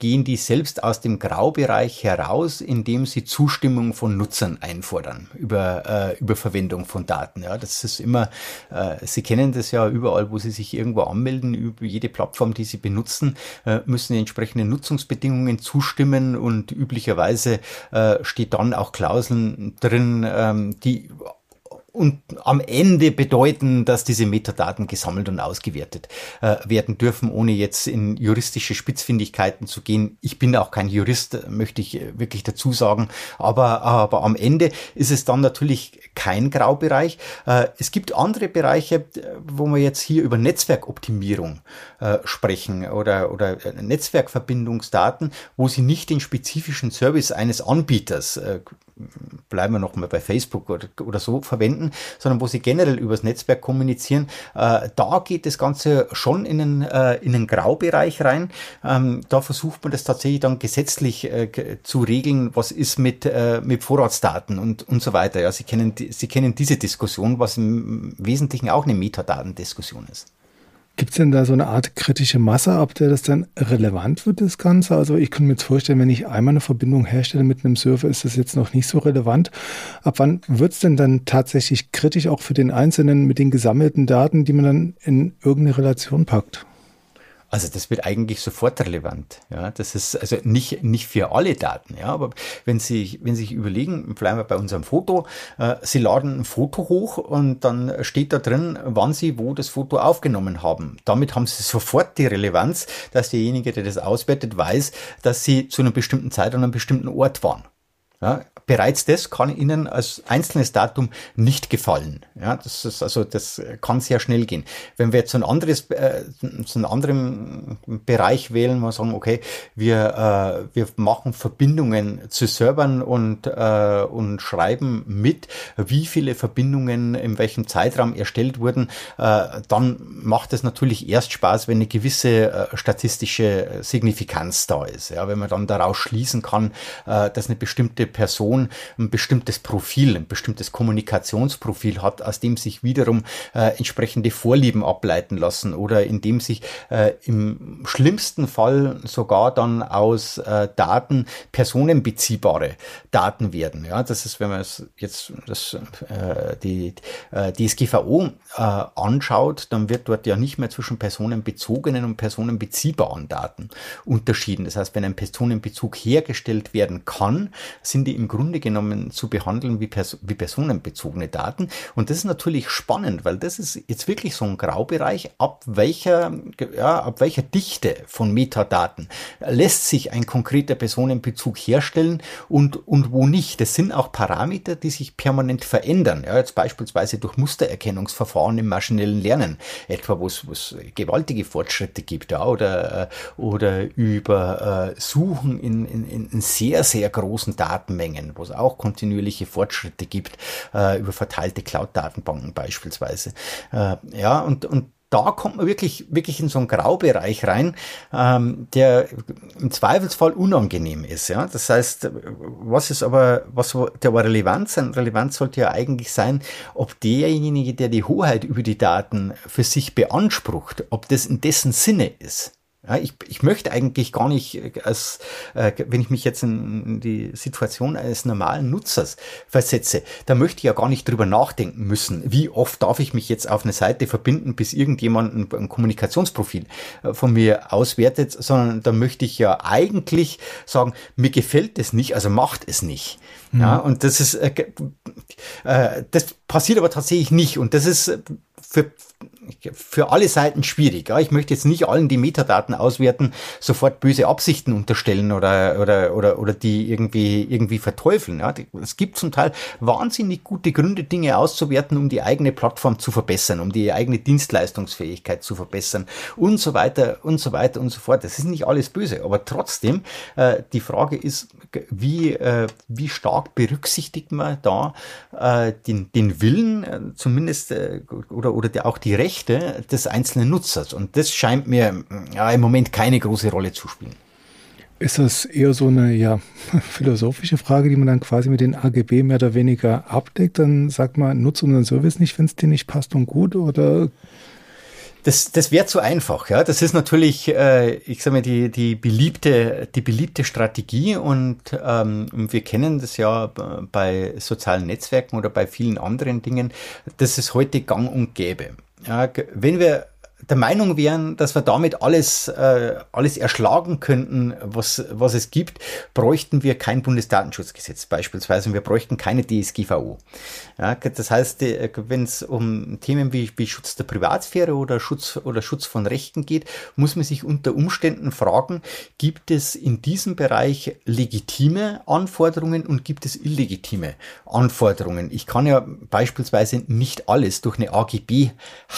gehen 0.00 0.24
die 0.24 0.36
selbst 0.36 0.82
aus 0.82 1.00
dem 1.00 1.18
Graubereich 1.20 2.02
heraus, 2.02 2.60
indem 2.60 3.06
sie 3.06 3.24
Zustimmung 3.24 3.94
von 3.94 4.16
Nutzern 4.16 4.58
einfordern 4.60 5.28
über, 5.34 5.84
äh, 5.86 6.18
über 6.18 6.34
Verwendung 6.34 6.86
von 6.86 7.06
Daten. 7.06 7.42
Ja, 7.42 7.56
das 7.56 7.84
ist 7.84 8.00
immer, 8.00 8.30
äh, 8.70 8.96
Sie 9.06 9.22
kennen 9.22 9.52
das 9.52 9.70
ja 9.70 9.88
überall, 9.88 10.30
wo 10.30 10.38
Sie 10.38 10.50
sich 10.50 10.74
irgendwo 10.74 11.02
anmelden, 11.02 11.54
über 11.54 11.84
jede 11.84 12.08
Plattform, 12.08 12.54
die 12.54 12.64
Sie 12.64 12.78
benutzen, 12.78 13.36
äh, 13.64 13.80
müssen 13.86 14.14
die 14.14 14.18
entsprechenden 14.18 14.68
Nutzungsbedingungen 14.68 15.58
zustimmen 15.58 16.34
und 16.34 16.72
üblicherweise 16.72 17.60
äh, 17.92 18.16
steht 18.22 18.54
dann 18.54 18.74
auch 18.74 18.92
Klauseln 18.92 19.76
drin, 19.80 20.26
ähm, 20.28 20.80
die 20.80 21.10
und 21.92 22.20
am 22.44 22.60
Ende 22.60 23.10
bedeuten, 23.10 23.84
dass 23.84 24.04
diese 24.04 24.26
Metadaten 24.26 24.86
gesammelt 24.86 25.28
und 25.28 25.40
ausgewertet 25.40 26.08
äh, 26.40 26.56
werden 26.66 26.98
dürfen, 26.98 27.30
ohne 27.30 27.52
jetzt 27.52 27.86
in 27.86 28.16
juristische 28.16 28.74
Spitzfindigkeiten 28.74 29.66
zu 29.66 29.80
gehen. 29.80 30.18
Ich 30.20 30.38
bin 30.38 30.54
auch 30.56 30.70
kein 30.70 30.88
Jurist, 30.88 31.48
möchte 31.48 31.80
ich 31.80 32.00
äh, 32.00 32.18
wirklich 32.18 32.42
dazu 32.42 32.72
sagen, 32.72 33.08
aber, 33.38 33.82
aber 33.82 34.22
am 34.24 34.36
Ende 34.36 34.70
ist 34.94 35.10
es 35.10 35.24
dann 35.24 35.40
natürlich 35.40 35.99
kein 36.14 36.50
Graubereich. 36.50 37.18
Äh, 37.46 37.68
es 37.78 37.90
gibt 37.90 38.14
andere 38.14 38.48
Bereiche, 38.48 39.04
wo 39.46 39.66
wir 39.66 39.78
jetzt 39.78 40.00
hier 40.00 40.22
über 40.22 40.38
Netzwerkoptimierung 40.38 41.60
äh, 42.00 42.18
sprechen 42.24 42.88
oder, 42.90 43.32
oder 43.32 43.64
äh, 43.64 43.82
Netzwerkverbindungsdaten, 43.82 45.32
wo 45.56 45.68
sie 45.68 45.82
nicht 45.82 46.10
den 46.10 46.20
spezifischen 46.20 46.90
Service 46.90 47.32
eines 47.32 47.60
Anbieters 47.60 48.36
äh, 48.36 48.60
bleiben 49.48 49.74
wir 49.74 49.78
noch 49.78 49.96
mal 49.96 50.08
bei 50.08 50.20
Facebook 50.20 50.70
oder, 50.70 50.88
oder 51.00 51.18
so 51.18 51.42
verwenden, 51.42 51.90
sondern 52.18 52.40
wo 52.40 52.46
sie 52.46 52.60
generell 52.60 52.98
übers 52.98 53.22
Netzwerk 53.22 53.60
kommunizieren. 53.60 54.28
Äh, 54.54 54.88
da 54.94 55.22
geht 55.24 55.46
das 55.46 55.58
Ganze 55.58 56.08
schon 56.12 56.46
in 56.46 56.60
einen, 56.60 56.82
äh, 56.82 57.16
in 57.16 57.34
einen 57.34 57.46
Graubereich 57.46 58.22
rein. 58.22 58.50
Ähm, 58.84 59.22
da 59.28 59.40
versucht 59.40 59.82
man 59.84 59.92
das 59.92 60.04
tatsächlich 60.04 60.40
dann 60.40 60.58
gesetzlich 60.58 61.30
äh, 61.30 61.78
zu 61.82 62.00
regeln, 62.00 62.54
was 62.54 62.72
ist 62.72 62.98
mit, 62.98 63.26
äh, 63.26 63.60
mit 63.62 63.84
Vorratsdaten 63.84 64.58
und, 64.58 64.86
und 64.88 65.02
so 65.02 65.12
weiter. 65.12 65.40
Ja, 65.40 65.52
Sie 65.52 65.64
kennen, 65.64 65.94
Sie 66.10 66.26
kennen 66.26 66.54
diese 66.54 66.76
Diskussion, 66.76 67.38
was 67.38 67.56
im 67.56 68.14
Wesentlichen 68.18 68.68
auch 68.68 68.84
eine 68.84 68.94
Metadatendiskussion 68.94 70.06
ist. 70.10 70.28
Gibt 70.96 71.12
es 71.12 71.16
denn 71.16 71.30
da 71.30 71.46
so 71.46 71.54
eine 71.54 71.66
Art 71.66 71.96
kritische 71.96 72.38
Masse, 72.38 72.72
ab 72.72 72.94
der 72.94 73.08
das 73.08 73.22
dann 73.22 73.46
relevant 73.56 74.26
wird, 74.26 74.42
das 74.42 74.58
Ganze? 74.58 74.96
Also 74.96 75.16
ich 75.16 75.30
könnte 75.30 75.44
mir 75.44 75.52
jetzt 75.52 75.62
vorstellen, 75.62 75.98
wenn 75.98 76.10
ich 76.10 76.26
einmal 76.26 76.52
eine 76.52 76.60
Verbindung 76.60 77.06
herstelle 77.06 77.42
mit 77.42 77.64
einem 77.64 77.76
Server, 77.76 78.06
ist 78.08 78.26
das 78.26 78.36
jetzt 78.36 78.54
noch 78.54 78.74
nicht 78.74 78.86
so 78.86 78.98
relevant. 78.98 79.50
Ab 80.02 80.18
wann 80.18 80.42
wird 80.46 80.72
es 80.72 80.80
denn 80.80 80.98
dann 80.98 81.24
tatsächlich 81.24 81.90
kritisch 81.92 82.26
auch 82.26 82.40
für 82.40 82.52
den 82.52 82.70
Einzelnen 82.70 83.24
mit 83.24 83.38
den 83.38 83.50
gesammelten 83.50 84.06
Daten, 84.06 84.44
die 84.44 84.52
man 84.52 84.64
dann 84.64 84.94
in 85.00 85.32
irgendeine 85.42 85.78
Relation 85.78 86.26
packt? 86.26 86.66
Also 87.50 87.68
das 87.68 87.90
wird 87.90 88.06
eigentlich 88.06 88.40
sofort 88.40 88.80
relevant. 88.80 89.40
Ja, 89.50 89.72
das 89.72 89.94
ist 89.96 90.14
also 90.14 90.36
nicht, 90.44 90.84
nicht 90.84 91.08
für 91.08 91.32
alle 91.32 91.54
Daten. 91.54 91.96
Ja, 91.98 92.06
aber 92.06 92.30
wenn 92.64 92.78
Sie, 92.78 93.18
wenn 93.22 93.34
Sie 93.34 93.42
sich 93.42 93.52
überlegen, 93.52 94.14
bleiben 94.14 94.38
wir 94.38 94.44
bei 94.44 94.56
unserem 94.56 94.84
Foto, 94.84 95.26
äh, 95.58 95.76
Sie 95.82 95.98
laden 95.98 96.40
ein 96.40 96.44
Foto 96.44 96.88
hoch 96.88 97.18
und 97.18 97.64
dann 97.64 97.92
steht 98.02 98.32
da 98.32 98.38
drin, 98.38 98.78
wann 98.84 99.12
Sie 99.12 99.36
wo 99.36 99.52
das 99.52 99.68
Foto 99.68 99.98
aufgenommen 99.98 100.62
haben. 100.62 100.96
Damit 101.04 101.34
haben 101.34 101.46
Sie 101.46 101.62
sofort 101.62 102.18
die 102.18 102.26
Relevanz, 102.26 102.86
dass 103.12 103.30
derjenige, 103.30 103.72
der 103.72 103.82
das 103.82 103.98
auswertet, 103.98 104.56
weiß, 104.56 104.92
dass 105.22 105.42
Sie 105.42 105.68
zu 105.68 105.82
einer 105.82 105.90
bestimmten 105.90 106.30
Zeit 106.30 106.54
an 106.54 106.62
einem 106.62 106.72
bestimmten 106.72 107.08
Ort 107.08 107.42
waren. 107.42 107.64
Ja, 108.22 108.42
bereits 108.66 109.06
das 109.06 109.30
kann 109.30 109.56
Ihnen 109.56 109.86
als 109.86 110.22
einzelnes 110.28 110.72
Datum 110.72 111.08
nicht 111.36 111.70
gefallen. 111.70 112.26
Ja, 112.38 112.54
das 112.54 112.84
ist 112.84 113.02
also, 113.02 113.24
das 113.24 113.62
kann 113.80 114.02
sehr 114.02 114.20
schnell 114.20 114.44
gehen. 114.44 114.64
Wenn 114.98 115.12
wir 115.12 115.20
jetzt 115.20 115.34
ein 115.34 115.42
anderes, 115.42 115.90
äh, 115.90 116.24
so 116.66 116.78
einen 116.78 116.84
anderen 116.84 117.78
Bereich 118.04 118.52
wählen, 118.52 118.78
wir 118.80 118.92
sagen, 118.92 119.14
okay, 119.14 119.40
wir, 119.74 120.68
äh, 120.70 120.76
wir 120.76 120.86
machen 120.96 121.32
Verbindungen 121.32 122.20
zu 122.28 122.46
Servern 122.46 123.00
und, 123.00 123.46
äh, 123.46 124.02
und 124.02 124.42
schreiben 124.42 125.02
mit, 125.06 125.48
wie 125.78 126.04
viele 126.04 126.34
Verbindungen 126.34 127.14
in 127.14 127.38
welchem 127.38 127.66
Zeitraum 127.66 128.14
erstellt 128.14 128.60
wurden, 128.60 128.90
äh, 129.16 129.62
dann 129.68 129.96
macht 130.22 130.52
es 130.52 130.62
natürlich 130.62 131.08
erst 131.08 131.32
Spaß, 131.32 131.68
wenn 131.68 131.78
eine 131.78 131.86
gewisse 131.86 132.52
äh, 132.52 132.76
statistische 132.76 133.78
Signifikanz 133.80 134.66
da 134.66 134.84
ist. 134.84 135.08
Ja, 135.08 135.26
wenn 135.26 135.38
man 135.38 135.48
dann 135.48 135.66
daraus 135.66 135.96
schließen 135.96 136.42
kann, 136.42 136.72
äh, 137.06 137.30
dass 137.30 137.46
eine 137.46 137.56
bestimmte 137.56 138.09
Person 138.10 138.68
ein 138.98 139.10
bestimmtes 139.10 139.58
Profil, 139.58 140.16
ein 140.16 140.26
bestimmtes 140.26 140.72
Kommunikationsprofil 140.72 142.02
hat, 142.02 142.22
aus 142.22 142.40
dem 142.40 142.56
sich 142.56 142.82
wiederum 142.82 143.24
äh, 143.54 143.76
entsprechende 143.78 144.30
Vorlieben 144.30 144.84
ableiten 144.84 145.36
lassen 145.36 145.74
oder 145.74 146.04
in 146.04 146.20
dem 146.20 146.40
sich 146.40 146.62
äh, 146.90 147.12
im 147.24 147.82
schlimmsten 147.86 148.46
Fall 148.46 149.00
sogar 149.04 149.54
dann 149.54 149.82
aus 149.82 150.38
äh, 150.38 150.68
Daten 150.76 151.26
personenbeziehbare 151.52 152.76
Daten 153.10 153.52
werden. 153.52 153.84
Ja, 153.84 154.02
das 154.02 154.26
ist, 154.26 154.40
wenn 154.40 154.50
man 154.50 154.60
es 154.60 154.86
jetzt 154.96 155.32
das, 155.46 155.74
äh, 156.08 156.56
die 156.62 156.94
äh, 157.30 157.52
DSGVO 157.52 158.30
äh, 158.56 158.60
anschaut, 158.60 159.68
dann 159.70 159.88
wird 159.88 160.08
dort 160.08 160.26
ja 160.26 160.36
nicht 160.36 160.58
mehr 160.58 160.70
zwischen 160.70 160.98
personenbezogenen 160.98 162.04
und 162.04 162.16
personenbeziehbaren 162.16 163.28
Daten 163.28 163.70
unterschieden. 164.04 164.64
Das 164.64 164.76
heißt, 164.76 164.94
wenn 164.94 165.04
ein 165.04 165.16
Personenbezug 165.16 165.96
hergestellt 165.96 166.74
werden 166.74 167.04
kann, 167.04 167.52
sind 167.82 167.99
die 168.04 168.16
im 168.16 168.28
Grunde 168.28 168.60
genommen 168.60 169.10
zu 169.10 169.28
behandeln 169.28 169.80
wie, 169.80 169.86
pers 169.86 170.18
wie 170.22 170.34
personenbezogene 170.34 171.28
Daten. 171.28 171.68
Und 171.94 172.10
das 172.10 172.18
ist 172.18 172.24
natürlich 172.24 172.68
spannend, 172.70 173.24
weil 173.24 173.36
das 173.36 173.58
ist 173.58 173.80
jetzt 173.86 174.08
wirklich 174.08 174.34
so 174.34 174.44
ein 174.44 174.56
Graubereich, 174.56 175.30
ab 175.38 175.62
welcher, 175.66 176.32
ja, 176.76 177.02
ab 177.02 177.20
welcher 177.20 177.42
Dichte 177.42 177.96
von 178.06 178.32
Metadaten 178.32 179.08
lässt 179.40 179.88
sich 179.88 180.12
ein 180.12 180.26
konkreter 180.26 180.74
Personenbezug 180.74 181.58
herstellen 181.58 182.22
und, 182.48 182.86
und 182.86 183.12
wo 183.12 183.26
nicht. 183.26 183.60
Das 183.60 183.74
sind 183.74 183.92
auch 183.92 184.12
Parameter, 184.12 184.76
die 184.76 184.90
sich 184.90 185.16
permanent 185.16 185.64
verändern. 185.64 186.24
Ja, 186.26 186.36
jetzt 186.36 186.54
beispielsweise 186.54 187.18
durch 187.18 187.36
Mustererkennungsverfahren 187.36 188.58
im 188.58 188.68
maschinellen 188.68 189.20
Lernen, 189.20 189.58
etwa 189.88 190.18
wo 190.18 190.26
es 190.26 190.76
gewaltige 190.94 191.44
Fortschritte 191.44 192.02
gibt, 192.02 192.32
ja, 192.32 192.44
oder, 192.44 193.08
oder 193.36 193.84
über 193.96 194.94
äh, 194.96 195.00
Suchen 195.00 195.60
in, 195.60 195.86
in, 195.86 196.28
in 196.30 196.40
sehr, 196.40 196.84
sehr 196.84 197.08
großen 197.08 197.56
Datenmengen, 197.90 198.32
wo 198.34 198.42
es 198.42 198.50
auch 198.50 198.78
kontinuierliche 198.78 199.46
Fortschritte 199.46 200.06
gibt, 200.06 200.36
äh, 200.74 200.98
über 200.98 201.12
verteilte 201.12 201.62
Cloud-Datenbanken 201.62 202.54
beispielsweise. 202.54 203.32
Äh, 203.72 203.96
ja, 204.12 204.40
und, 204.40 204.64
und 204.64 204.90
da 205.10 205.32
kommt 205.32 205.56
man 205.56 205.66
wirklich, 205.66 206.06
wirklich 206.10 206.38
in 206.38 206.48
so 206.48 206.60
einen 206.60 206.68
Graubereich 206.68 207.44
rein, 207.44 207.74
ähm, 208.12 208.68
der 208.74 209.08
im 209.58 209.72
Zweifelsfall 209.72 210.30
unangenehm 210.30 211.02
ist. 211.02 211.26
Ja, 211.26 211.46
das 211.46 211.68
heißt, 211.68 212.10
was 212.12 212.92
ist 212.92 213.02
aber, 213.02 213.42
was 213.52 213.76
der 214.02 214.10
aber 214.10 214.22
relevant 214.22 214.68
sein? 214.68 214.94
Relevant 214.94 215.34
sollte 215.34 215.62
ja 215.62 215.72
eigentlich 215.72 216.12
sein, 216.12 216.42
ob 216.74 217.00
derjenige, 217.00 217.74
der 217.74 217.88
die 217.88 218.04
Hoheit 218.04 218.44
über 218.44 218.62
die 218.62 218.78
Daten 218.78 219.34
für 219.48 219.64
sich 219.64 219.96
beansprucht, 219.96 220.84
ob 220.90 221.08
das 221.08 221.26
in 221.26 221.40
dessen 221.40 221.72
Sinne 221.72 222.06
ist. 222.06 222.59
Ja, 222.88 222.96
ich, 222.96 223.12
ich 223.28 223.42
möchte 223.42 223.72
eigentlich 223.72 224.10
gar 224.10 224.28
nicht, 224.30 224.54
äh, 224.54 224.72
als, 224.84 225.18
äh, 225.52 225.72
wenn 225.86 226.00
ich 226.00 226.08
mich 226.08 226.24
jetzt 226.24 226.42
in 226.42 227.00
die 227.00 227.30
Situation 227.34 227.94
eines 227.94 228.24
normalen 228.24 228.70
Nutzers 228.70 229.18
versetze, 229.48 230.02
da 230.24 230.34
möchte 230.34 230.60
ich 230.60 230.62
ja 230.62 230.72
gar 230.72 230.88
nicht 230.88 231.06
drüber 231.06 231.26
nachdenken 231.26 231.86
müssen, 231.86 232.22
wie 232.32 232.48
oft 232.48 232.82
darf 232.82 232.98
ich 232.98 233.12
mich 233.12 233.28
jetzt 233.28 233.50
auf 233.50 233.64
eine 233.64 233.74
Seite 233.74 234.06
verbinden, 234.06 234.54
bis 234.54 234.72
irgendjemand 234.72 235.34
ein, 235.34 235.48
ein 235.52 235.68
Kommunikationsprofil 235.68 236.64
äh, 237.02 237.12
von 237.12 237.34
mir 237.34 237.70
auswertet, 237.70 238.32
sondern 238.32 238.82
da 238.82 238.92
möchte 238.92 239.26
ich 239.26 239.38
ja 239.38 239.62
eigentlich 239.62 240.38
sagen, 240.64 240.94
mir 241.16 241.30
gefällt 241.30 241.78
es 241.78 241.92
nicht, 241.92 242.14
also 242.14 242.30
macht 242.30 242.66
es 242.66 242.80
nicht. 242.80 243.18
Mhm. 243.52 243.60
Ja, 243.60 243.76
und 243.76 244.04
das 244.04 244.20
ist, 244.20 244.34
äh, 244.36 244.54
äh, 245.64 246.04
das 246.10 246.34
passiert 246.48 246.78
aber 246.78 246.88
tatsächlich 246.88 247.30
nicht 247.30 247.58
und 247.58 247.74
das 247.74 247.84
ist 247.84 248.20
für, 248.70 248.90
für 249.72 250.10
alle 250.10 250.28
Seiten 250.28 250.62
schwierig. 250.62 251.08
Ja. 251.08 251.18
Ich 251.18 251.30
möchte 251.30 251.54
jetzt 251.54 251.66
nicht 251.66 251.88
allen, 251.88 252.08
die 252.08 252.16
Metadaten 252.16 252.74
auswerten, 252.74 253.32
sofort 253.60 254.00
böse 254.00 254.26
Absichten 254.26 254.72
unterstellen 254.72 255.32
oder, 255.32 255.80
oder, 255.80 256.14
oder, 256.14 256.38
oder 256.38 256.52
die 256.52 256.90
irgendwie, 256.90 257.44
irgendwie 257.44 257.78
verteufeln. 257.78 258.40
Ja. 258.40 258.54
Es 258.82 258.96
gibt 258.96 259.16
zum 259.16 259.32
Teil 259.32 259.52
wahnsinnig 259.80 260.44
gute 260.44 260.72
Gründe, 260.72 261.04
Dinge 261.04 261.36
auszuwerten, 261.36 261.96
um 261.96 262.08
die 262.08 262.22
eigene 262.22 262.52
Plattform 262.52 262.98
zu 262.98 263.10
verbessern, 263.10 263.60
um 263.60 263.72
die 263.72 263.92
eigene 263.92 264.18
Dienstleistungsfähigkeit 264.18 265.42
zu 265.42 265.54
verbessern 265.54 266.06
und 266.36 266.58
so 266.58 266.74
weiter 266.74 267.18
und 267.22 267.38
so 267.38 267.52
weiter 267.52 267.80
und 267.80 267.90
so 267.90 268.00
fort. 268.00 268.24
Das 268.24 268.38
ist 268.38 268.44
nicht 268.44 268.66
alles 268.66 268.88
böse, 268.88 269.24
aber 269.24 269.44
trotzdem, 269.44 270.02
äh, 270.36 270.62
die 270.72 270.80
Frage 270.80 271.16
ist, 271.16 271.48
wie, 271.90 272.34
äh, 272.34 272.66
wie 272.88 273.08
stark 273.08 273.54
berücksichtigt 273.54 274.32
man 274.32 274.58
da 274.62 274.94
äh, 275.36 275.72
den, 275.86 276.10
den 276.12 276.40
Willen, 276.42 276.84
äh, 276.84 277.00
zumindest, 277.14 277.70
äh, 277.70 278.02
oder, 278.30 278.54
oder 278.54 278.68
der, 278.68 278.86
auch 278.86 278.98
die 278.98 279.14
Rechte 279.14 279.39
des 279.48 280.06
einzelnen 280.06 280.50
Nutzers. 280.50 280.92
Und 280.92 281.16
das 281.16 281.32
scheint 281.32 281.66
mir 281.66 282.04
ja, 282.34 282.50
im 282.50 282.60
Moment 282.60 282.92
keine 282.92 283.18
große 283.18 283.50
Rolle 283.50 283.72
zu 283.72 283.88
spielen. 283.88 284.14
Ist 284.98 285.18
das 285.18 285.46
eher 285.46 285.72
so 285.72 285.88
eine 285.88 286.12
ja, 286.12 286.40
philosophische 286.82 287.56
Frage, 287.56 287.88
die 287.88 287.96
man 287.96 288.06
dann 288.06 288.20
quasi 288.20 288.50
mit 288.50 288.60
den 288.60 288.74
AGB 288.74 289.22
mehr 289.22 289.36
oder 289.36 289.54
weniger 289.54 290.10
abdeckt? 290.10 290.58
Dann 290.58 290.90
sagt 290.90 291.16
man, 291.16 291.40
nutze 291.40 291.64
unseren 291.64 291.84
Service 291.86 292.18
nicht, 292.18 292.38
wenn 292.38 292.44
es 292.44 292.54
dir 292.54 292.68
nicht 292.68 292.86
passt 292.86 293.14
und 293.14 293.24
gut? 293.26 293.56
Oder 293.56 294.10
das, 295.22 295.52
das 295.52 295.70
wäre 295.70 295.86
zu 295.86 296.00
einfach, 296.00 296.48
ja. 296.48 296.64
Das 296.64 296.82
ist 296.82 296.94
natürlich, 296.94 297.48
äh, 297.48 297.94
ich 298.06 298.22
sage 298.22 298.36
mal, 298.36 298.42
die, 298.42 298.70
die 298.70 298.94
beliebte, 298.94 299.88
die 299.94 300.00
beliebte 300.00 300.44
Strategie 300.44 301.16
und 301.16 301.58
ähm, 301.82 302.26
wir 302.32 302.62
kennen 302.62 302.98
das 302.98 303.16
ja 303.16 303.50
bei 303.92 304.34
sozialen 304.38 304.86
Netzwerken 304.86 305.36
oder 305.36 305.50
bei 305.50 305.66
vielen 305.66 305.98
anderen 305.98 306.42
Dingen, 306.42 306.72
dass 307.18 307.38
es 307.38 307.54
heute 307.54 307.80
gang 307.82 308.10
und 308.10 308.34
gäbe. 308.34 308.70
Ja, 309.06 309.28
wenn 309.54 309.78
wir 309.78 310.06
der 310.48 310.56
Meinung 310.56 310.96
wären, 310.96 311.36
dass 311.36 311.54
wir 311.54 311.62
damit 311.62 312.02
alles, 312.02 312.48
äh, 312.48 312.96
alles 313.12 313.36
erschlagen 313.36 314.00
könnten, 314.00 314.54
was, 314.62 315.04
was 315.10 315.34
es 315.34 315.50
gibt, 315.50 315.78
bräuchten 316.14 316.62
wir 316.62 316.76
kein 316.78 317.02
Bundesdatenschutzgesetz 317.02 318.06
beispielsweise 318.06 318.68
und 318.68 318.74
wir 318.74 318.80
bräuchten 318.80 319.16
keine 319.16 319.46
DSGVO. 319.46 320.18
Ja, 320.78 320.94
das 320.94 321.30
heißt, 321.30 321.62
äh, 321.62 321.90
wenn 322.08 322.24
es 322.24 322.42
um 322.42 322.98
Themen 323.00 323.32
wie, 323.32 323.50
wie 323.56 323.66
Schutz 323.66 323.96
der 323.96 324.04
Privatsphäre 324.04 324.74
oder 324.74 324.98
Schutz, 325.00 325.38
oder 325.42 325.62
Schutz 325.62 325.86
von 325.86 326.06
Rechten 326.06 326.46
geht, 326.46 326.64
muss 326.96 327.16
man 327.16 327.24
sich 327.24 327.44
unter 327.44 327.74
Umständen 327.74 328.32
fragen, 328.32 328.82
gibt 329.18 329.50
es 329.50 329.74
in 329.74 330.02
diesem 330.02 330.36
Bereich 330.36 330.96
legitime 331.04 332.00
Anforderungen 332.06 332.86
und 332.86 333.04
gibt 333.04 333.26
es 333.26 333.36
illegitime 333.36 334.14
Anforderungen? 334.46 335.30
Ich 335.30 335.46
kann 335.46 335.66
ja 335.66 335.84
beispielsweise 336.10 336.82
nicht 336.86 337.28
alles 337.28 337.60
durch 337.60 337.78
eine 337.78 337.92
AGB 337.92 338.50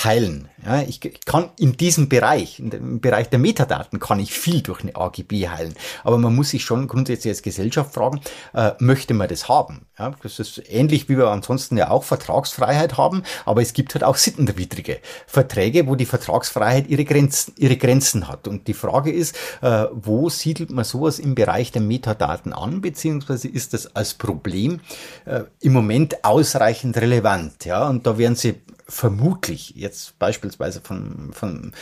heilen. 0.04 0.48
Ja, 0.64 0.82
ich, 0.82 1.04
ich 1.04 1.24
kann 1.32 1.48
in 1.58 1.78
diesem 1.78 2.10
Bereich, 2.10 2.58
im 2.58 3.00
Bereich 3.00 3.30
der 3.30 3.38
Metadaten, 3.38 3.98
kann 3.98 4.20
ich 4.20 4.34
viel 4.34 4.60
durch 4.60 4.82
eine 4.82 4.94
AGB 4.94 5.48
heilen. 5.48 5.74
Aber 6.04 6.18
man 6.18 6.34
muss 6.34 6.50
sich 6.50 6.62
schon 6.62 6.86
grundsätzlich 6.86 7.30
als 7.30 7.42
Gesellschaft 7.42 7.94
fragen, 7.94 8.20
äh, 8.52 8.72
möchte 8.78 9.14
man 9.14 9.28
das 9.28 9.48
haben? 9.48 9.86
Ja, 9.98 10.12
das 10.22 10.38
ist 10.38 10.62
ähnlich 10.68 11.08
wie 11.08 11.16
wir 11.16 11.28
ansonsten 11.28 11.78
ja 11.78 11.90
auch 11.90 12.04
Vertragsfreiheit 12.04 12.98
haben, 12.98 13.22
aber 13.46 13.62
es 13.62 13.72
gibt 13.72 13.94
halt 13.94 14.04
auch 14.04 14.16
sittenwidrige 14.16 14.98
Verträge, 15.26 15.86
wo 15.86 15.94
die 15.94 16.04
Vertragsfreiheit 16.04 16.88
ihre 16.88 17.04
Grenzen, 17.04 17.54
ihre 17.56 17.78
Grenzen 17.78 18.28
hat. 18.28 18.46
Und 18.46 18.68
die 18.68 18.74
Frage 18.74 19.10
ist, 19.10 19.34
äh, 19.62 19.86
wo 19.92 20.28
siedelt 20.28 20.70
man 20.70 20.84
sowas 20.84 21.18
im 21.18 21.34
Bereich 21.34 21.72
der 21.72 21.80
Metadaten 21.80 22.52
an, 22.52 22.82
beziehungsweise 22.82 23.48
ist 23.48 23.72
das 23.72 23.96
als 23.96 24.12
Problem 24.14 24.80
äh, 25.24 25.44
im 25.60 25.72
Moment 25.72 26.24
ausreichend 26.24 26.98
relevant? 26.98 27.64
Ja, 27.64 27.88
und 27.88 28.06
da 28.06 28.18
werden 28.18 28.36
Sie 28.36 28.56
vermutlich 28.88 29.74
jetzt 29.76 30.18
beispielsweise 30.18 30.80
von, 30.80 31.30
von 31.32 31.72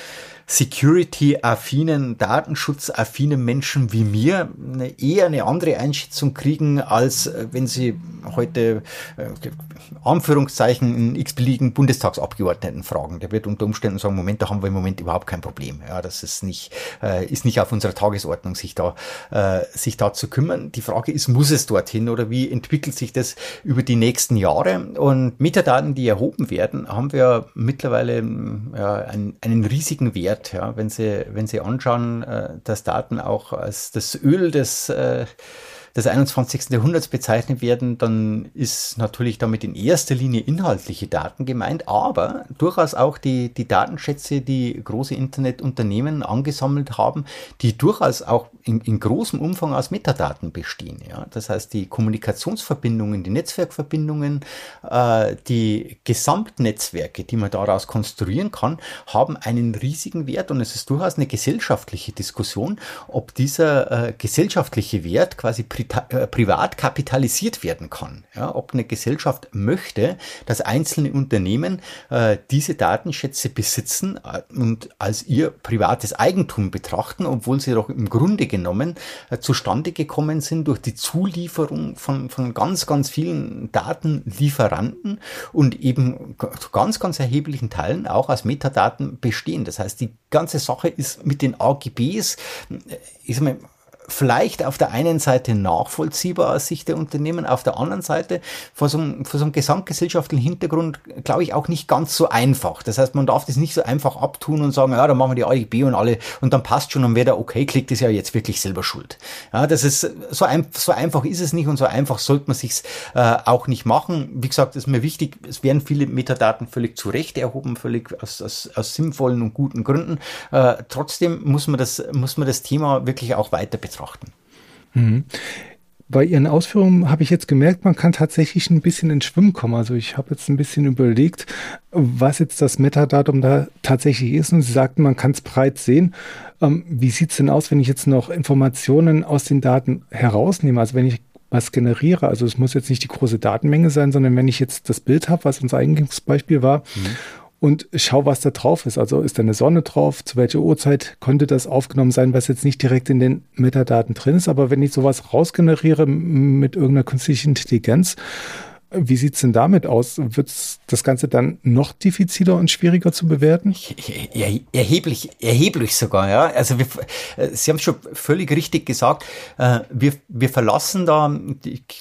security-affinen, 0.47 2.19
datenschutzaffinen 2.19 3.45
Menschen 3.45 3.92
wie 3.92 4.04
mir 4.04 4.50
eine, 4.59 4.99
eher 5.00 5.26
eine 5.26 5.45
andere 5.45 5.78
Einschätzung 5.78 6.35
kriegen, 6.35 6.80
als 6.80 7.26
äh, 7.26 7.47
wenn 7.52 7.66
sie 7.66 8.00
heute 8.37 8.83
äh, 9.16 9.28
Anführungszeichen 10.04 10.94
einen 10.94 11.16
x-beliebigen 11.16 11.72
Bundestagsabgeordneten 11.72 12.82
fragen. 12.82 13.20
Der 13.20 13.30
wird 13.32 13.46
unter 13.46 13.66
Umständen 13.66 13.99
sagen, 13.99 14.14
Moment, 14.14 14.42
da 14.42 14.50
haben 14.50 14.62
wir 14.62 14.68
im 14.68 14.75
Moment 14.75 15.00
überhaupt 15.00 15.26
kein 15.26 15.40
Problem. 15.40 15.82
Ja, 15.87 16.00
das 16.02 16.22
ist 16.22 16.42
nicht, 16.42 16.72
äh, 17.02 17.26
ist 17.26 17.44
nicht 17.44 17.60
auf 17.60 17.72
unserer 17.72 17.94
Tagesordnung, 17.94 18.54
sich 18.54 18.75
da, 18.75 18.94
äh, 19.30 19.60
sich 19.72 19.96
da 19.96 20.12
zu 20.12 20.28
kümmern. 20.28 20.72
Die 20.72 20.82
Frage 20.82 21.12
ist, 21.12 21.28
muss 21.28 21.50
es 21.50 21.66
dorthin 21.66 22.08
oder 22.08 22.30
wie 22.30 22.50
entwickelt 22.50 22.96
sich 22.96 23.12
das 23.12 23.37
über 23.62 23.82
die 23.82 23.96
nächsten 23.96 24.37
Jahre? 24.37 24.80
Und 24.96 25.38
Metadaten, 25.40 25.94
die 25.94 26.08
erhoben 26.08 26.50
werden, 26.50 26.88
haben 26.88 27.12
wir 27.12 27.46
mittlerweile 27.54 28.16
ja, 28.76 28.94
einen, 28.94 29.37
einen 29.42 29.64
riesigen 29.64 30.14
Wert 30.14 30.30
wert, 30.30 30.52
ja, 30.52 30.76
wenn 30.76 30.88
Sie, 30.88 31.25
wenn 31.32 31.46
Sie 31.46 31.60
anschauen, 31.60 32.22
äh, 32.22 32.50
dass 32.64 32.82
Daten 32.82 33.20
auch 33.20 33.52
als 33.52 33.90
das 33.90 34.14
Öl 34.14 34.50
des, 34.50 34.88
äh, 34.88 35.26
des 35.97 36.06
21. 36.06 36.70
Jahrhunderts 36.70 37.09
bezeichnet 37.09 37.62
werden, 37.62 37.99
dann 37.99 38.50
ist 38.54 38.99
natürlich 38.99 39.38
damit 39.38 39.64
in 39.64 39.75
erster 39.75 40.14
Linie 40.14 40.40
inhaltliche 40.40 41.06
Daten 41.06 41.47
gemeint, 41.47 41.88
aber 41.88 42.44
durchaus 42.59 42.94
auch 42.94 43.18
die, 43.18 43.52
die 43.52 43.66
Datenschätze, 43.66 44.40
die 44.40 44.80
große 44.82 45.14
Internetunternehmen 45.14 46.23
angesammelt 46.23 46.99
haben, 46.99 47.25
die 47.61 47.76
durchaus 47.76 48.23
auch 48.23 48.49
in, 48.64 48.80
in 48.80 49.00
großem 49.00 49.40
Umfang 49.40 49.75
aus 49.75 49.90
Metadaten 49.90 50.52
bestehen. 50.52 50.99
Ja? 51.09 51.26
Das 51.30 51.50
heißt, 51.50 51.73
die 51.73 51.87
Kommunikationsverbindungen, 51.87 53.23
die 53.23 53.30
Netzwerkverbindungen, 53.30 54.40
äh, 54.88 55.37
die 55.49 55.99
Gesamtnetzwerke, 56.04 57.25
die 57.25 57.37
man 57.37 57.50
daraus 57.50 57.87
konstruieren 57.87 58.50
kann, 58.50 58.78
haben 59.06 59.37
einen 59.37 59.75
riesigen 59.75 60.26
Wert 60.26 60.50
und 60.50 60.61
es 60.61 60.75
ist 60.75 60.90
durchaus 60.90 61.16
eine 61.16 61.26
gesellschaftliche 61.26 62.12
Diskussion, 62.12 62.78
ob 63.09 63.35
dieser 63.35 64.09
äh, 64.09 64.14
gesellschaftliche 64.16 65.04
Wert 65.04 65.38
quasi 65.38 65.62
privat 65.84 66.76
kapitalisiert 66.76 67.62
werden 67.62 67.90
kann. 67.90 68.25
Ja? 68.34 68.54
Ob 68.54 68.72
eine 68.72 68.84
Gesellschaft 68.84 69.49
möchte, 69.52 70.16
dass 70.46 70.60
einzelne 70.60 71.12
Unternehmen 71.12 71.80
äh, 72.10 72.38
diese 72.50 72.75
Datenschätze 72.75 73.49
besitzen 73.49 74.18
äh, 74.25 74.42
und 74.54 74.90
als 74.99 75.25
ihr 75.25 75.50
privates 75.50 76.12
Eigentum 76.12 76.70
betrachten, 76.70 77.26
obwohl 77.26 77.60
sie 77.60 77.72
doch 77.72 77.88
im 77.88 78.08
Grunde 78.08 78.46
genommen 78.46 78.94
äh, 79.30 79.38
zustande 79.38 79.92
gekommen 79.92 80.40
sind 80.40 80.64
durch 80.68 80.80
die 80.80 80.94
Zulieferung 80.94 81.96
von, 81.96 82.30
von 82.30 82.54
ganz, 82.54 82.87
ganz 82.87 83.10
vielen 83.10 83.70
Datenlieferanten 83.72 85.20
und 85.52 85.80
eben 85.80 86.37
zu 86.58 86.70
ganz, 86.70 87.00
ganz 87.00 87.20
erheblichen 87.20 87.70
Teilen 87.70 88.06
auch 88.06 88.28
aus 88.28 88.44
Metadaten 88.44 89.18
bestehen. 89.20 89.64
Das 89.64 89.78
heißt, 89.78 90.00
die 90.00 90.12
ganze 90.30 90.58
Sache 90.58 90.88
ist 90.88 91.26
mit 91.26 91.42
den 91.42 91.60
AGBs, 91.60 92.37
äh, 92.70 92.96
ich 93.25 93.37
sag 93.37 93.44
mal, 93.44 93.56
vielleicht 94.12 94.64
auf 94.64 94.79
der 94.79 94.90
einen 94.90 95.19
Seite 95.19 95.55
nachvollziehbar 95.55 96.55
aus 96.55 96.67
Sicht 96.67 96.88
der 96.88 96.97
Unternehmen, 96.97 97.47
auf 97.47 97.62
der 97.62 97.79
anderen 97.79 98.02
Seite 98.02 98.40
vor 98.75 98.88
so 98.88 98.99
einem, 98.99 99.25
vor 99.25 99.38
so 99.38 99.45
einem 99.45 99.52
gesamtgesellschaftlichen 99.52 100.43
Hintergrund, 100.43 101.00
glaube 101.25 101.43
ich, 101.43 101.55
auch 101.55 101.69
nicht 101.69 101.88
ganz 101.88 102.17
so 102.17 102.29
einfach. 102.29 102.83
Das 102.83 102.99
heißt, 102.99 103.14
man 103.14 103.26
darf 103.26 103.45
das 103.45 103.57
nicht 103.57 103.75
so 103.75 103.83
einfach 103.83 104.17
abtun 104.17 104.62
und 104.62 104.73
sagen, 104.73 104.93
ja, 104.93 105.07
dann 105.07 105.17
machen 105.17 105.31
wir 105.31 105.35
die 105.37 105.45
AIB 105.45 105.87
und 105.87 105.95
alle 105.95 106.19
und 106.40 106.52
dann 106.52 106.62
passt 106.62 106.93
schon 106.93 107.05
und 107.05 107.14
wer 107.14 107.25
da 107.25 107.35
okay 107.35 107.67
klickt, 107.67 107.90
ist 107.90 108.00
ja 108.00 108.09
jetzt 108.09 108.35
wirklich 108.35 108.61
selber 108.61 108.83
schuld. 108.83 109.19
Ja, 109.52 109.67
das 109.67 109.85
ist 109.85 110.11
so, 110.31 110.45
ein, 110.45 110.67
so 110.73 110.93
einfach 110.93 111.25
ist 111.25 111.40
es 111.40 111.52
nicht 111.52 111.69
und 111.69 111.76
so 111.76 111.85
einfach 111.85 112.19
sollte 112.19 112.45
man 112.49 112.57
sich's 112.57 112.83
äh, 113.14 113.37
auch 113.45 113.67
nicht 113.67 113.85
machen. 113.85 114.31
Wie 114.35 114.49
gesagt, 114.49 114.76
ist 114.76 114.87
mir 114.87 115.02
wichtig, 115.02 115.38
es 115.49 115.62
werden 115.62 115.81
viele 115.81 116.07
Metadaten 116.07 116.67
völlig 116.67 116.97
zu 116.97 117.11
Recht 117.11 117.38
erhoben, 117.38 117.76
völlig 117.76 118.21
aus, 118.23 118.43
aus, 118.43 118.71
aus 118.75 118.95
sinnvollen 118.95 119.43
und 119.43 119.55
guten 119.55 119.85
Gründen. 119.85 120.19
Äh, 120.50 120.75
trotzdem 120.88 121.43
muss 121.45 121.67
man 121.67 121.79
das, 121.79 122.02
muss 122.12 122.37
man 122.37 122.47
das 122.47 122.62
Thema 122.62 123.07
wirklich 123.07 123.35
auch 123.35 123.52
weiter 123.52 123.79
betrachten 123.79 124.00
betrachten. 124.00 124.33
Mhm. 124.95 125.25
Bei 126.09 126.25
Ihren 126.25 126.49
Ausführungen 126.49 127.09
habe 127.09 127.23
ich 127.23 127.30
jetzt 127.30 127.47
gemerkt, 127.47 127.85
man 127.85 127.95
kann 127.95 128.11
tatsächlich 128.11 128.69
ein 128.69 128.80
bisschen 128.80 129.11
ins 129.11 129.26
Schwimmen 129.26 129.52
kommen. 129.52 129.75
Also 129.75 129.95
ich 129.95 130.16
habe 130.16 130.30
jetzt 130.30 130.49
ein 130.49 130.57
bisschen 130.57 130.85
überlegt, 130.87 131.47
was 131.92 132.40
jetzt 132.40 132.61
das 132.61 132.80
Metadatum 132.80 133.40
da 133.40 133.69
tatsächlich 133.83 134.33
ist. 134.33 134.52
Und 134.52 134.62
Sie 134.62 134.73
sagten, 134.73 135.02
man 135.02 135.14
kann 135.14 135.30
es 135.30 135.40
breit 135.40 135.78
sehen. 135.78 136.14
Ähm, 136.61 136.85
wie 136.88 137.11
sieht 137.11 137.30
es 137.30 137.37
denn 137.37 137.49
aus, 137.49 137.71
wenn 137.71 137.78
ich 137.78 137.87
jetzt 137.87 138.09
noch 138.09 138.28
Informationen 138.28 139.23
aus 139.23 139.45
den 139.45 139.61
Daten 139.61 140.02
herausnehme? 140.11 140.80
Also 140.80 140.95
wenn 140.95 141.07
ich 141.07 141.21
was 141.49 141.71
generiere, 141.71 142.26
also 142.26 142.45
es 142.45 142.59
muss 142.59 142.75
jetzt 142.75 142.90
nicht 142.90 143.04
die 143.04 143.09
große 143.09 143.38
Datenmenge 143.38 143.90
sein, 143.90 144.11
sondern 144.11 144.35
wenn 144.35 144.49
ich 144.49 144.59
jetzt 144.59 144.88
das 144.88 144.99
Bild 145.00 145.28
habe, 145.28 145.45
was 145.45 145.61
unser 145.61 145.78
Eingangsbeispiel 145.78 146.62
war, 146.62 146.78
mhm 146.97 147.16
und 147.61 147.88
schau, 147.95 148.25
was 148.25 148.40
da 148.40 148.50
drauf 148.50 148.87
ist. 148.87 148.99
Also 148.99 149.21
ist 149.21 149.38
da 149.38 149.43
eine 149.43 149.55
Sonne 149.55 149.83
drauf? 149.83 150.25
Zu 150.25 150.37
welcher 150.37 150.61
Uhrzeit 150.61 151.19
konnte 151.21 151.47
das 151.47 151.67
aufgenommen 151.67 152.11
sein, 152.11 152.33
was 152.33 152.49
jetzt 152.49 152.64
nicht 152.64 152.83
direkt 152.83 153.11
in 153.11 153.21
den 153.21 153.45
Metadaten 153.55 154.14
drin 154.14 154.37
ist? 154.37 154.49
Aber 154.49 154.71
wenn 154.71 154.83
ich 154.83 154.93
sowas 154.93 155.33
rausgeneriere 155.33 156.07
mit 156.07 156.75
irgendeiner 156.75 157.05
künstlichen 157.05 157.50
Intelligenz, 157.50 158.17
wie 158.93 159.17
sieht's 159.17 159.40
denn 159.40 159.52
damit 159.52 159.87
aus? 159.87 160.17
Wird 160.19 160.52
das 160.88 161.05
Ganze 161.05 161.29
dann 161.29 161.59
noch 161.62 161.93
diffiziler 161.93 162.57
und 162.57 162.71
schwieriger 162.71 163.12
zu 163.12 163.29
bewerten? 163.29 163.75
Erheblich, 164.73 165.31
erheblich 165.40 165.95
sogar, 165.95 166.29
ja. 166.29 166.47
Also 166.47 166.79
wir, 166.79 166.87
Sie 167.52 167.71
haben 167.71 167.76
es 167.76 167.83
schon 167.83 167.97
völlig 168.12 168.50
richtig 168.50 168.87
gesagt. 168.87 169.25
Äh, 169.59 169.81
wir, 169.90 170.14
wir 170.29 170.49
verlassen 170.49 171.07
da 171.07 171.38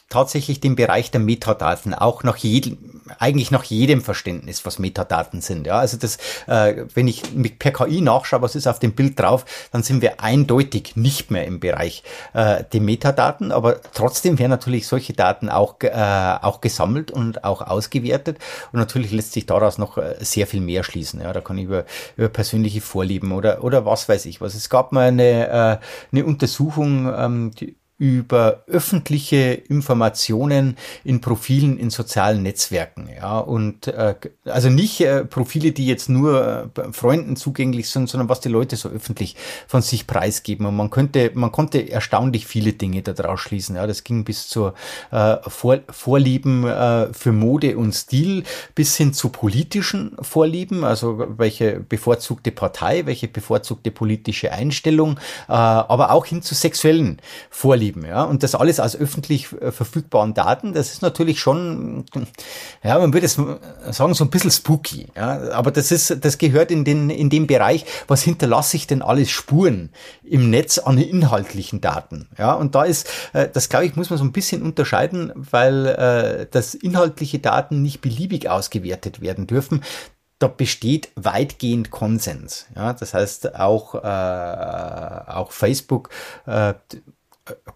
tatsächlich 0.09 0.61
den 0.61 0.75
Bereich 0.75 1.11
der 1.11 1.19
Metadaten, 1.19 1.93
auch 1.93 2.23
nach 2.23 2.37
jedem, 2.37 2.98
eigentlich 3.19 3.51
nach 3.51 3.63
jedem 3.63 4.01
Verständnis, 4.01 4.65
was 4.65 4.79
Metadaten 4.79 5.41
sind. 5.41 5.67
Ja, 5.67 5.79
also 5.79 5.97
das, 5.97 6.17
äh, 6.47 6.85
wenn 6.93 7.07
ich 7.07 7.33
mit 7.33 7.59
per 7.59 7.71
KI 7.71 8.01
nachschaue, 8.01 8.41
was 8.41 8.55
ist 8.55 8.67
auf 8.67 8.79
dem 8.79 8.93
Bild 8.93 9.19
drauf, 9.19 9.45
dann 9.71 9.83
sind 9.83 10.01
wir 10.01 10.21
eindeutig 10.21 10.95
nicht 10.95 11.31
mehr 11.31 11.45
im 11.45 11.59
Bereich 11.59 12.03
der 12.33 12.81
Metadaten, 12.81 13.51
aber 13.51 13.81
trotzdem 13.81 14.39
werden 14.39 14.51
natürlich 14.51 14.87
solche 14.87 15.13
Daten 15.13 15.49
auch, 15.49 15.75
auch 15.81 16.61
gesagt 16.61 16.79
gesammelt 16.79 17.11
und 17.11 17.43
auch 17.43 17.61
ausgewertet. 17.61 18.37
Und 18.71 18.79
natürlich 18.79 19.11
lässt 19.11 19.33
sich 19.33 19.45
daraus 19.45 19.77
noch 19.77 19.97
äh, 19.97 20.15
sehr 20.19 20.47
viel 20.47 20.61
mehr 20.61 20.83
schließen. 20.83 21.19
Ja, 21.19 21.33
da 21.33 21.41
kann 21.41 21.57
ich 21.57 21.65
über, 21.65 21.85
über 22.15 22.29
persönliche 22.29 22.79
Vorlieben 22.79 23.31
oder, 23.31 23.63
oder 23.63 23.85
was 23.85 24.07
weiß 24.07 24.25
ich 24.25 24.39
was. 24.39 24.53
Es 24.53 24.69
gab 24.69 24.91
mal 24.91 25.07
eine, 25.07 25.47
äh, 25.49 25.77
eine 26.11 26.25
Untersuchung, 26.25 27.13
ähm, 27.13 27.51
die, 27.59 27.75
über 27.99 28.63
öffentliche 28.67 29.51
Informationen 29.51 30.77
in 31.03 31.19
Profilen 31.19 31.77
in 31.77 31.89
sozialen 31.89 32.41
Netzwerken. 32.41 33.09
Ja, 33.13 33.39
und 33.39 33.87
äh, 33.87 34.15
also 34.45 34.69
nicht 34.69 35.01
äh, 35.01 35.25
Profile, 35.25 35.73
die 35.73 35.85
jetzt 35.85 36.07
nur 36.07 36.71
äh, 36.77 36.93
Freunden 36.93 37.35
zugänglich 37.35 37.89
sind, 37.89 38.09
sondern 38.09 38.29
was 38.29 38.39
die 38.39 38.47
Leute 38.47 38.77
so 38.77 38.87
öffentlich 38.87 39.35
von 39.67 39.81
sich 39.81 40.07
preisgeben. 40.07 40.65
Und 40.65 40.77
man 40.77 40.89
könnte, 40.89 41.31
man 41.33 41.51
konnte 41.51 41.89
erstaunlich 41.89 42.47
viele 42.47 42.71
Dinge 42.71 43.01
daraus 43.01 43.41
schließen. 43.41 43.75
Ja, 43.75 43.85
das 43.85 44.05
ging 44.05 44.23
bis 44.23 44.47
zur 44.47 44.75
äh, 45.11 45.35
Vor 45.47 45.79
Vorlieben 45.89 46.65
äh, 46.65 47.13
für 47.13 47.33
Mode 47.33 47.77
und 47.77 47.93
Stil 47.93 48.43
bis 48.75 48.95
hin 48.95 49.13
zu 49.13 49.27
politischen 49.27 50.15
Vorlieben, 50.21 50.85
also 50.85 51.25
welche 51.37 51.81
bevorzugte 51.81 52.51
Partei, 52.51 53.05
welche 53.05 53.27
bevorzugte 53.27 53.91
politische 53.91 54.53
Einstellung, 54.53 55.17
äh, 55.49 55.51
aber 55.51 56.11
auch 56.11 56.25
hin 56.25 56.41
zu 56.41 56.55
sexuellen 56.55 57.21
Vorlieben 57.49 57.88
geschrieben, 57.89 58.05
ja, 58.05 58.23
und 58.23 58.43
das 58.43 58.55
alles 58.55 58.79
aus 58.79 58.95
öffentlich 58.95 59.51
äh, 59.61 59.71
verfügbaren 59.71 60.33
Daten, 60.33 60.73
das 60.73 60.91
ist 60.91 61.01
natürlich 61.01 61.39
schon, 61.39 62.05
ja, 62.83 62.97
man 62.99 63.13
würde 63.13 63.27
sagen, 63.27 64.13
so 64.13 64.23
ein 64.23 64.29
bisschen 64.29 64.51
spooky, 64.51 65.07
ja, 65.15 65.51
aber 65.51 65.71
das 65.71 65.91
ist, 65.91 66.23
das 66.23 66.37
gehört 66.37 66.71
in 66.71 66.83
den, 66.83 67.09
in 67.09 67.29
den 67.29 67.47
Bereich, 67.47 67.85
was 68.07 68.21
hinterlasse 68.21 68.77
ich 68.77 68.87
denn 68.87 69.01
alles 69.01 69.29
Spuren 69.29 69.89
im 70.23 70.49
Netz 70.49 70.77
an 70.77 70.97
inhaltlichen 70.97 71.81
Daten, 71.81 72.27
ja, 72.37 72.53
und 72.53 72.75
da 72.75 72.83
ist, 72.83 73.09
äh, 73.33 73.47
das 73.51 73.69
glaube 73.69 73.85
ich, 73.85 73.95
muss 73.95 74.09
man 74.09 74.19
so 74.19 74.25
ein 74.25 74.31
bisschen 74.31 74.61
unterscheiden, 74.61 75.31
weil 75.35 75.85
äh, 75.87 76.47
das 76.49 76.73
inhaltliche 76.73 77.39
Daten 77.39 77.81
nicht 77.81 78.01
beliebig 78.01 78.49
ausgewertet 78.49 79.21
werden 79.21 79.47
dürfen. 79.47 79.83
Da 80.41 80.47
besteht 80.47 81.09
weitgehend 81.15 81.91
Konsens. 81.91 82.67
Ja, 82.73 82.93
das 82.93 83.13
heißt 83.13 83.55
auch 83.55 83.95
äh, 83.95 85.31
auch 85.31 85.51
Facebook 85.51 86.11
äh, 86.45 86.75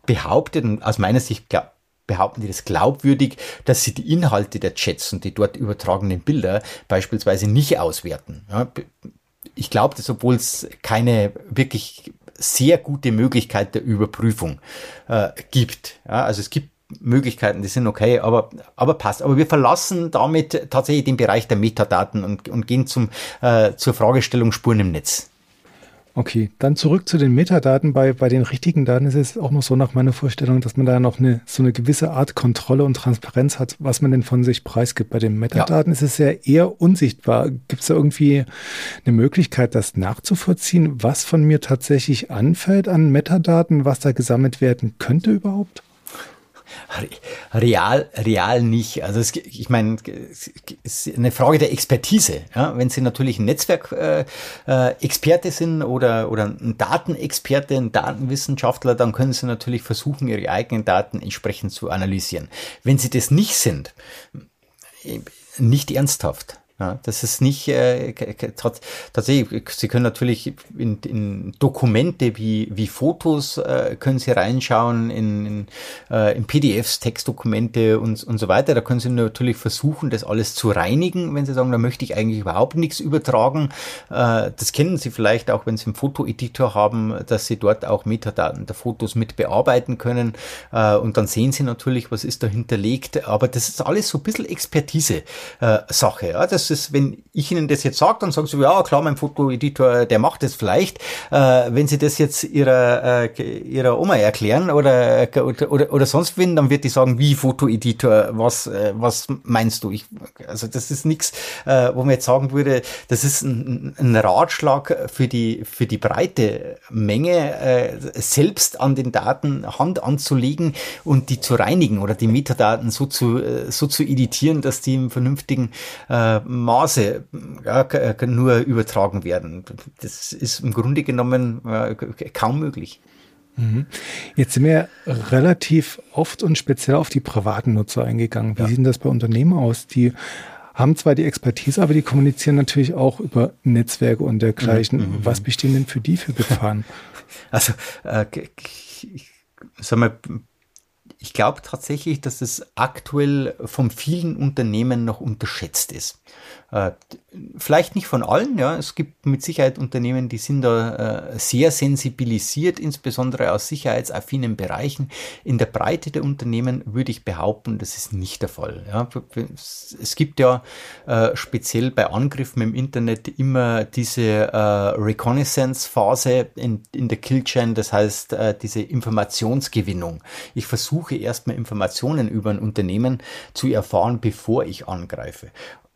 behauptet, 0.05 0.63
und 0.63 0.83
aus 0.83 0.97
meiner 0.97 1.19
Sicht 1.19 1.49
glaub, 1.49 1.71
behaupten 2.07 2.41
die 2.41 2.47
das 2.47 2.65
glaubwürdig, 2.65 3.37
dass 3.65 3.83
sie 3.83 3.93
die 3.93 4.11
Inhalte 4.11 4.59
der 4.59 4.75
Chats 4.75 5.13
und 5.13 5.23
die 5.23 5.33
dort 5.33 5.55
übertragenen 5.55 6.19
Bilder 6.19 6.61
beispielsweise 6.87 7.47
nicht 7.47 7.79
auswerten. 7.79 8.45
Ja, 8.51 8.67
ich 9.55 9.69
glaube 9.69 9.95
das, 9.95 10.09
obwohl 10.09 10.35
es 10.35 10.67
keine 10.81 11.31
wirklich 11.49 12.11
sehr 12.35 12.77
gute 12.77 13.11
Möglichkeit 13.11 13.75
der 13.75 13.83
Überprüfung 13.83 14.59
äh, 15.07 15.29
gibt. 15.51 15.99
Ja, 16.05 16.25
also 16.25 16.41
es 16.41 16.49
gibt 16.49 16.69
Möglichkeiten, 16.99 17.61
die 17.61 17.67
sind 17.67 17.87
okay, 17.87 18.19
aber, 18.19 18.49
aber 18.75 18.95
passt. 18.95 19.21
Aber 19.21 19.37
wir 19.37 19.47
verlassen 19.47 20.11
damit 20.11 20.69
tatsächlich 20.69 21.05
den 21.05 21.17
Bereich 21.17 21.47
der 21.47 21.57
Metadaten 21.57 22.23
und, 22.23 22.49
und 22.49 22.67
gehen 22.67 22.87
zum, 22.87 23.09
äh, 23.41 23.75
zur 23.75 23.93
Fragestellung 23.93 24.51
Spuren 24.51 24.79
im 24.79 24.91
Netz. 24.91 25.29
Okay, 26.15 26.51
dann 26.59 26.75
zurück 26.75 27.09
zu 27.09 27.17
den 27.17 27.33
Metadaten. 27.33 27.91
Bei, 27.93 28.13
bei 28.13 28.29
den 28.29 28.43
richtigen 28.43 28.85
Daten 28.85 29.07
ist 29.07 29.15
es 29.15 29.35
auch 29.35 29.49
noch 29.49 29.63
so 29.63 29.75
nach 29.75 29.95
meiner 29.95 30.13
Vorstellung, 30.13 30.61
dass 30.61 30.77
man 30.77 30.85
da 30.85 30.99
noch 30.99 31.17
eine, 31.17 31.41
so 31.47 31.63
eine 31.63 31.71
gewisse 31.71 32.11
Art 32.11 32.35
Kontrolle 32.35 32.83
und 32.83 32.93
Transparenz 32.93 33.57
hat, 33.57 33.75
was 33.79 34.03
man 34.03 34.11
denn 34.11 34.21
von 34.21 34.43
sich 34.43 34.63
preisgibt. 34.63 35.09
Bei 35.09 35.17
den 35.17 35.39
Metadaten 35.39 35.91
ja. 35.91 35.93
ist 35.93 36.03
es 36.03 36.19
ja 36.19 36.29
eher 36.29 36.79
unsichtbar. 36.79 37.49
Gibt 37.49 37.81
es 37.81 37.87
da 37.87 37.95
irgendwie 37.95 38.45
eine 39.05 39.15
Möglichkeit, 39.15 39.73
das 39.73 39.97
nachzuvollziehen, 39.97 41.01
was 41.01 41.23
von 41.23 41.43
mir 41.45 41.61
tatsächlich 41.61 42.29
anfällt 42.29 42.87
an 42.87 43.09
Metadaten, 43.09 43.83
was 43.83 43.99
da 43.99 44.11
gesammelt 44.11 44.61
werden 44.61 44.93
könnte 44.99 45.31
überhaupt? 45.31 45.81
Real, 47.53 48.09
real 48.15 48.61
nicht. 48.61 49.03
Also 49.03 49.19
es, 49.19 49.35
ich 49.35 49.69
meine, 49.69 49.97
es 50.83 51.07
ist 51.07 51.17
eine 51.17 51.31
Frage 51.31 51.57
der 51.57 51.71
Expertise. 51.71 52.41
Ja? 52.55 52.77
Wenn 52.77 52.89
Sie 52.89 53.01
natürlich 53.01 53.39
ein 53.39 53.45
Netzwerkexperte 53.45 55.47
äh, 55.47 55.49
äh 55.49 55.51
sind 55.51 55.83
oder, 55.83 56.31
oder 56.31 56.45
ein 56.45 56.75
Datenexperte, 56.77 57.75
ein 57.75 57.91
Datenwissenschaftler, 57.91 58.95
dann 58.95 59.11
können 59.11 59.33
Sie 59.33 59.45
natürlich 59.45 59.81
versuchen, 59.81 60.27
Ihre 60.27 60.49
eigenen 60.49 60.85
Daten 60.85 61.21
entsprechend 61.21 61.71
zu 61.71 61.89
analysieren. 61.89 62.49
Wenn 62.83 62.97
Sie 62.97 63.09
das 63.09 63.31
nicht 63.31 63.55
sind, 63.55 63.93
nicht 65.57 65.91
ernsthaft. 65.91 66.59
Ja, 66.79 66.99
das 67.03 67.21
ist 67.23 67.39
nicht 67.39 67.67
äh, 67.67 68.13
tatsächlich. 69.13 69.69
Sie 69.69 69.87
können 69.87 70.01
natürlich 70.01 70.53
in, 70.75 70.97
in 71.05 71.53
Dokumente 71.59 72.35
wie 72.37 72.67
wie 72.73 72.87
Fotos 72.87 73.59
äh, 73.59 73.95
können 73.99 74.17
Sie 74.17 74.31
reinschauen, 74.31 75.11
in, 75.11 75.45
in, 75.45 75.67
äh, 76.09 76.35
in 76.35 76.45
PDFs, 76.45 76.99
Textdokumente 76.99 77.99
und 77.99 78.23
und 78.23 78.39
so 78.39 78.47
weiter. 78.47 78.73
Da 78.73 78.81
können 78.81 78.99
Sie 78.99 79.09
natürlich 79.09 79.55
versuchen, 79.55 80.09
das 80.09 80.23
alles 80.23 80.55
zu 80.55 80.71
reinigen, 80.71 81.35
wenn 81.35 81.45
Sie 81.45 81.53
sagen, 81.53 81.71
da 81.71 81.77
möchte 81.77 82.05
ich 82.05 82.17
eigentlich 82.17 82.39
überhaupt 82.39 82.75
nichts 82.75 82.99
übertragen. 82.99 83.69
Äh, 84.09 84.49
das 84.57 84.71
kennen 84.71 84.97
Sie 84.97 85.11
vielleicht 85.11 85.51
auch, 85.51 85.67
wenn 85.67 85.77
Sie 85.77 85.85
einen 85.85 85.95
Fotoeditor 85.95 86.73
haben, 86.73 87.13
dass 87.27 87.45
Sie 87.45 87.57
dort 87.57 87.85
auch 87.85 88.05
Metadaten 88.05 88.65
der 88.65 88.75
Fotos 88.75 89.13
mit 89.13 89.35
bearbeiten 89.35 89.99
können. 89.99 90.33
Äh, 90.71 90.95
und 90.95 91.17
dann 91.17 91.27
sehen 91.27 91.51
Sie 91.51 91.61
natürlich, 91.61 92.11
was 92.11 92.23
ist 92.23 92.41
da 92.41 92.47
hinterlegt. 92.47 93.27
Aber 93.27 93.47
das 93.47 93.69
ist 93.69 93.79
alles 93.85 94.09
so 94.09 94.17
ein 94.17 94.23
bisschen 94.23 94.45
Expertise-Sache. 94.45 96.29
Äh, 96.29 96.31
ja, 96.31 96.47
das 96.47 96.62
ist, 96.71 96.93
wenn 96.93 97.23
ich 97.33 97.51
Ihnen 97.51 97.67
das 97.67 97.83
jetzt 97.83 97.97
sage, 97.97 98.17
dann 98.21 98.31
sagen 98.31 98.47
Sie, 98.47 98.57
ja 98.57 98.83
klar, 98.83 99.01
mein 99.01 99.17
Fotoeditor, 99.17 100.05
der 100.05 100.19
macht 100.19 100.43
das 100.43 100.55
vielleicht. 100.55 100.99
Äh, 101.31 101.69
wenn 101.69 101.87
Sie 101.87 101.97
das 101.97 102.17
jetzt 102.17 102.43
Ihrer, 102.43 103.29
äh, 103.37 103.57
Ihrer 103.59 103.99
Oma 103.99 104.15
erklären 104.15 104.69
oder, 104.69 105.27
oder, 105.35 105.71
oder, 105.71 105.93
oder 105.93 106.05
sonst 106.05 106.37
wen, 106.37 106.55
dann 106.55 106.69
wird 106.69 106.83
die 106.83 106.89
sagen, 106.89 107.17
wie 107.19 107.35
Fotoeditor, 107.35 108.29
was, 108.31 108.67
äh, 108.67 108.93
was 108.95 109.27
meinst 109.43 109.83
du? 109.83 109.91
Ich, 109.91 110.05
also 110.47 110.67
das 110.67 110.91
ist 110.91 111.05
nichts, 111.05 111.31
äh, 111.65 111.89
wo 111.93 112.01
man 112.01 112.11
jetzt 112.11 112.25
sagen 112.25 112.51
würde, 112.51 112.81
das 113.07 113.23
ist 113.23 113.41
ein, 113.41 113.95
ein 113.97 114.15
Ratschlag 114.15 115.09
für 115.11 115.27
die, 115.27 115.63
für 115.65 115.85
die 115.85 115.97
breite 115.97 116.77
Menge, 116.89 117.59
äh, 117.59 117.97
selbst 118.15 118.79
an 118.79 118.95
den 118.95 119.11
Daten 119.11 119.65
Hand 119.79 120.03
anzulegen 120.03 120.73
und 121.03 121.29
die 121.29 121.39
zu 121.39 121.55
reinigen 121.55 121.99
oder 121.99 122.15
die 122.15 122.27
Metadaten 122.27 122.91
so 122.91 123.05
zu, 123.05 123.39
äh, 123.39 123.71
so 123.71 123.87
zu 123.87 124.03
editieren, 124.03 124.61
dass 124.61 124.81
die 124.81 124.95
im 124.95 125.09
vernünftigen 125.09 125.71
äh, 126.09 126.39
Maße 126.53 127.23
ja, 127.65 127.87
nur 128.25 128.57
übertragen 128.57 129.23
werden. 129.23 129.65
Das 130.01 130.33
ist 130.33 130.59
im 130.61 130.73
Grunde 130.73 131.03
genommen 131.03 131.61
äh, 131.65 131.95
kaum 132.33 132.59
möglich. 132.59 133.01
Mhm. 133.55 133.85
Jetzt 134.35 134.53
sind 134.53 134.63
wir 134.63 134.89
relativ 135.05 136.01
oft 136.11 136.43
und 136.43 136.57
speziell 136.57 136.95
auf 136.95 137.09
die 137.09 137.19
privaten 137.19 137.73
Nutzer 137.73 138.03
eingegangen. 138.03 138.57
Wie 138.57 138.61
ja. 138.61 138.67
sieht 138.67 138.77
denn 138.77 138.83
das 138.83 138.97
bei 138.97 139.09
Unternehmen 139.09 139.53
aus? 139.53 139.87
Die 139.87 140.13
haben 140.73 140.95
zwar 140.95 141.13
die 141.13 141.25
Expertise, 141.25 141.81
aber 141.81 141.93
die 141.93 142.01
kommunizieren 142.01 142.55
natürlich 142.55 142.93
auch 142.93 143.19
über 143.19 143.53
Netzwerke 143.63 144.23
und 144.23 144.39
dergleichen. 144.39 144.99
Mhm. 144.99 145.19
Was 145.25 145.41
bestehen 145.41 145.73
denn 145.73 145.85
für 145.85 146.01
die 146.01 146.17
für 146.17 146.33
Gefahren? 146.33 146.85
Also, 147.49 147.73
äh, 148.03 148.27
ich, 148.35 149.31
sag 149.79 149.97
mal, 149.97 150.11
ich 151.23 151.31
glaube 151.31 151.61
tatsächlich, 151.61 152.19
dass 152.19 152.41
es 152.41 152.67
aktuell 152.75 153.55
von 153.63 153.89
vielen 153.89 154.35
Unternehmen 154.35 155.05
noch 155.05 155.21
unterschätzt 155.21 155.93
ist. 155.93 156.19
Äh, 156.73 156.91
vielleicht 157.55 157.93
nicht 157.95 158.07
von 158.07 158.23
allen, 158.23 158.57
ja. 158.57 158.75
Es 158.77 158.95
gibt 158.95 159.27
mit 159.27 159.43
Sicherheit 159.43 159.77
Unternehmen, 159.77 160.27
die 160.27 160.39
sind 160.39 160.63
da 160.63 161.29
äh, 161.33 161.37
sehr 161.39 161.69
sensibilisiert, 161.69 162.79
insbesondere 162.79 163.51
aus 163.51 163.67
sicherheitsaffinen 163.67 164.55
Bereichen. 164.55 165.11
In 165.43 165.59
der 165.59 165.67
Breite 165.67 166.09
der 166.09 166.23
Unternehmen 166.23 166.81
würde 166.85 167.11
ich 167.11 167.23
behaupten, 167.23 167.77
das 167.77 167.95
ist 167.95 168.11
nicht 168.11 168.41
der 168.41 168.49
Fall. 168.49 168.85
Ja. 168.87 169.07
Es 169.55 170.15
gibt 170.15 170.39
ja 170.39 170.63
äh, 171.05 171.35
speziell 171.35 171.91
bei 171.91 172.07
Angriffen 172.07 172.63
im 172.63 172.73
Internet 172.73 173.27
immer 173.27 173.83
diese 173.83 174.23
Reconnaissance-Phase 174.53 176.47
in, 176.55 176.81
in 176.91 177.07
der 177.07 177.17
Killchain, 177.17 177.75
das 177.75 177.93
heißt 177.93 178.35
diese 178.61 178.81
Informationsgewinnung. 178.81 180.23
Ich 180.55 180.65
versuche 180.65 181.15
erstmal 181.15 181.55
Informationen 181.55 182.27
über 182.27 182.49
ein 182.49 182.59
Unternehmen 182.59 183.21
zu 183.53 183.67
erfahren, 183.67 184.19
bevor 184.19 184.65
ich 184.65 184.87
angreife 184.87 185.51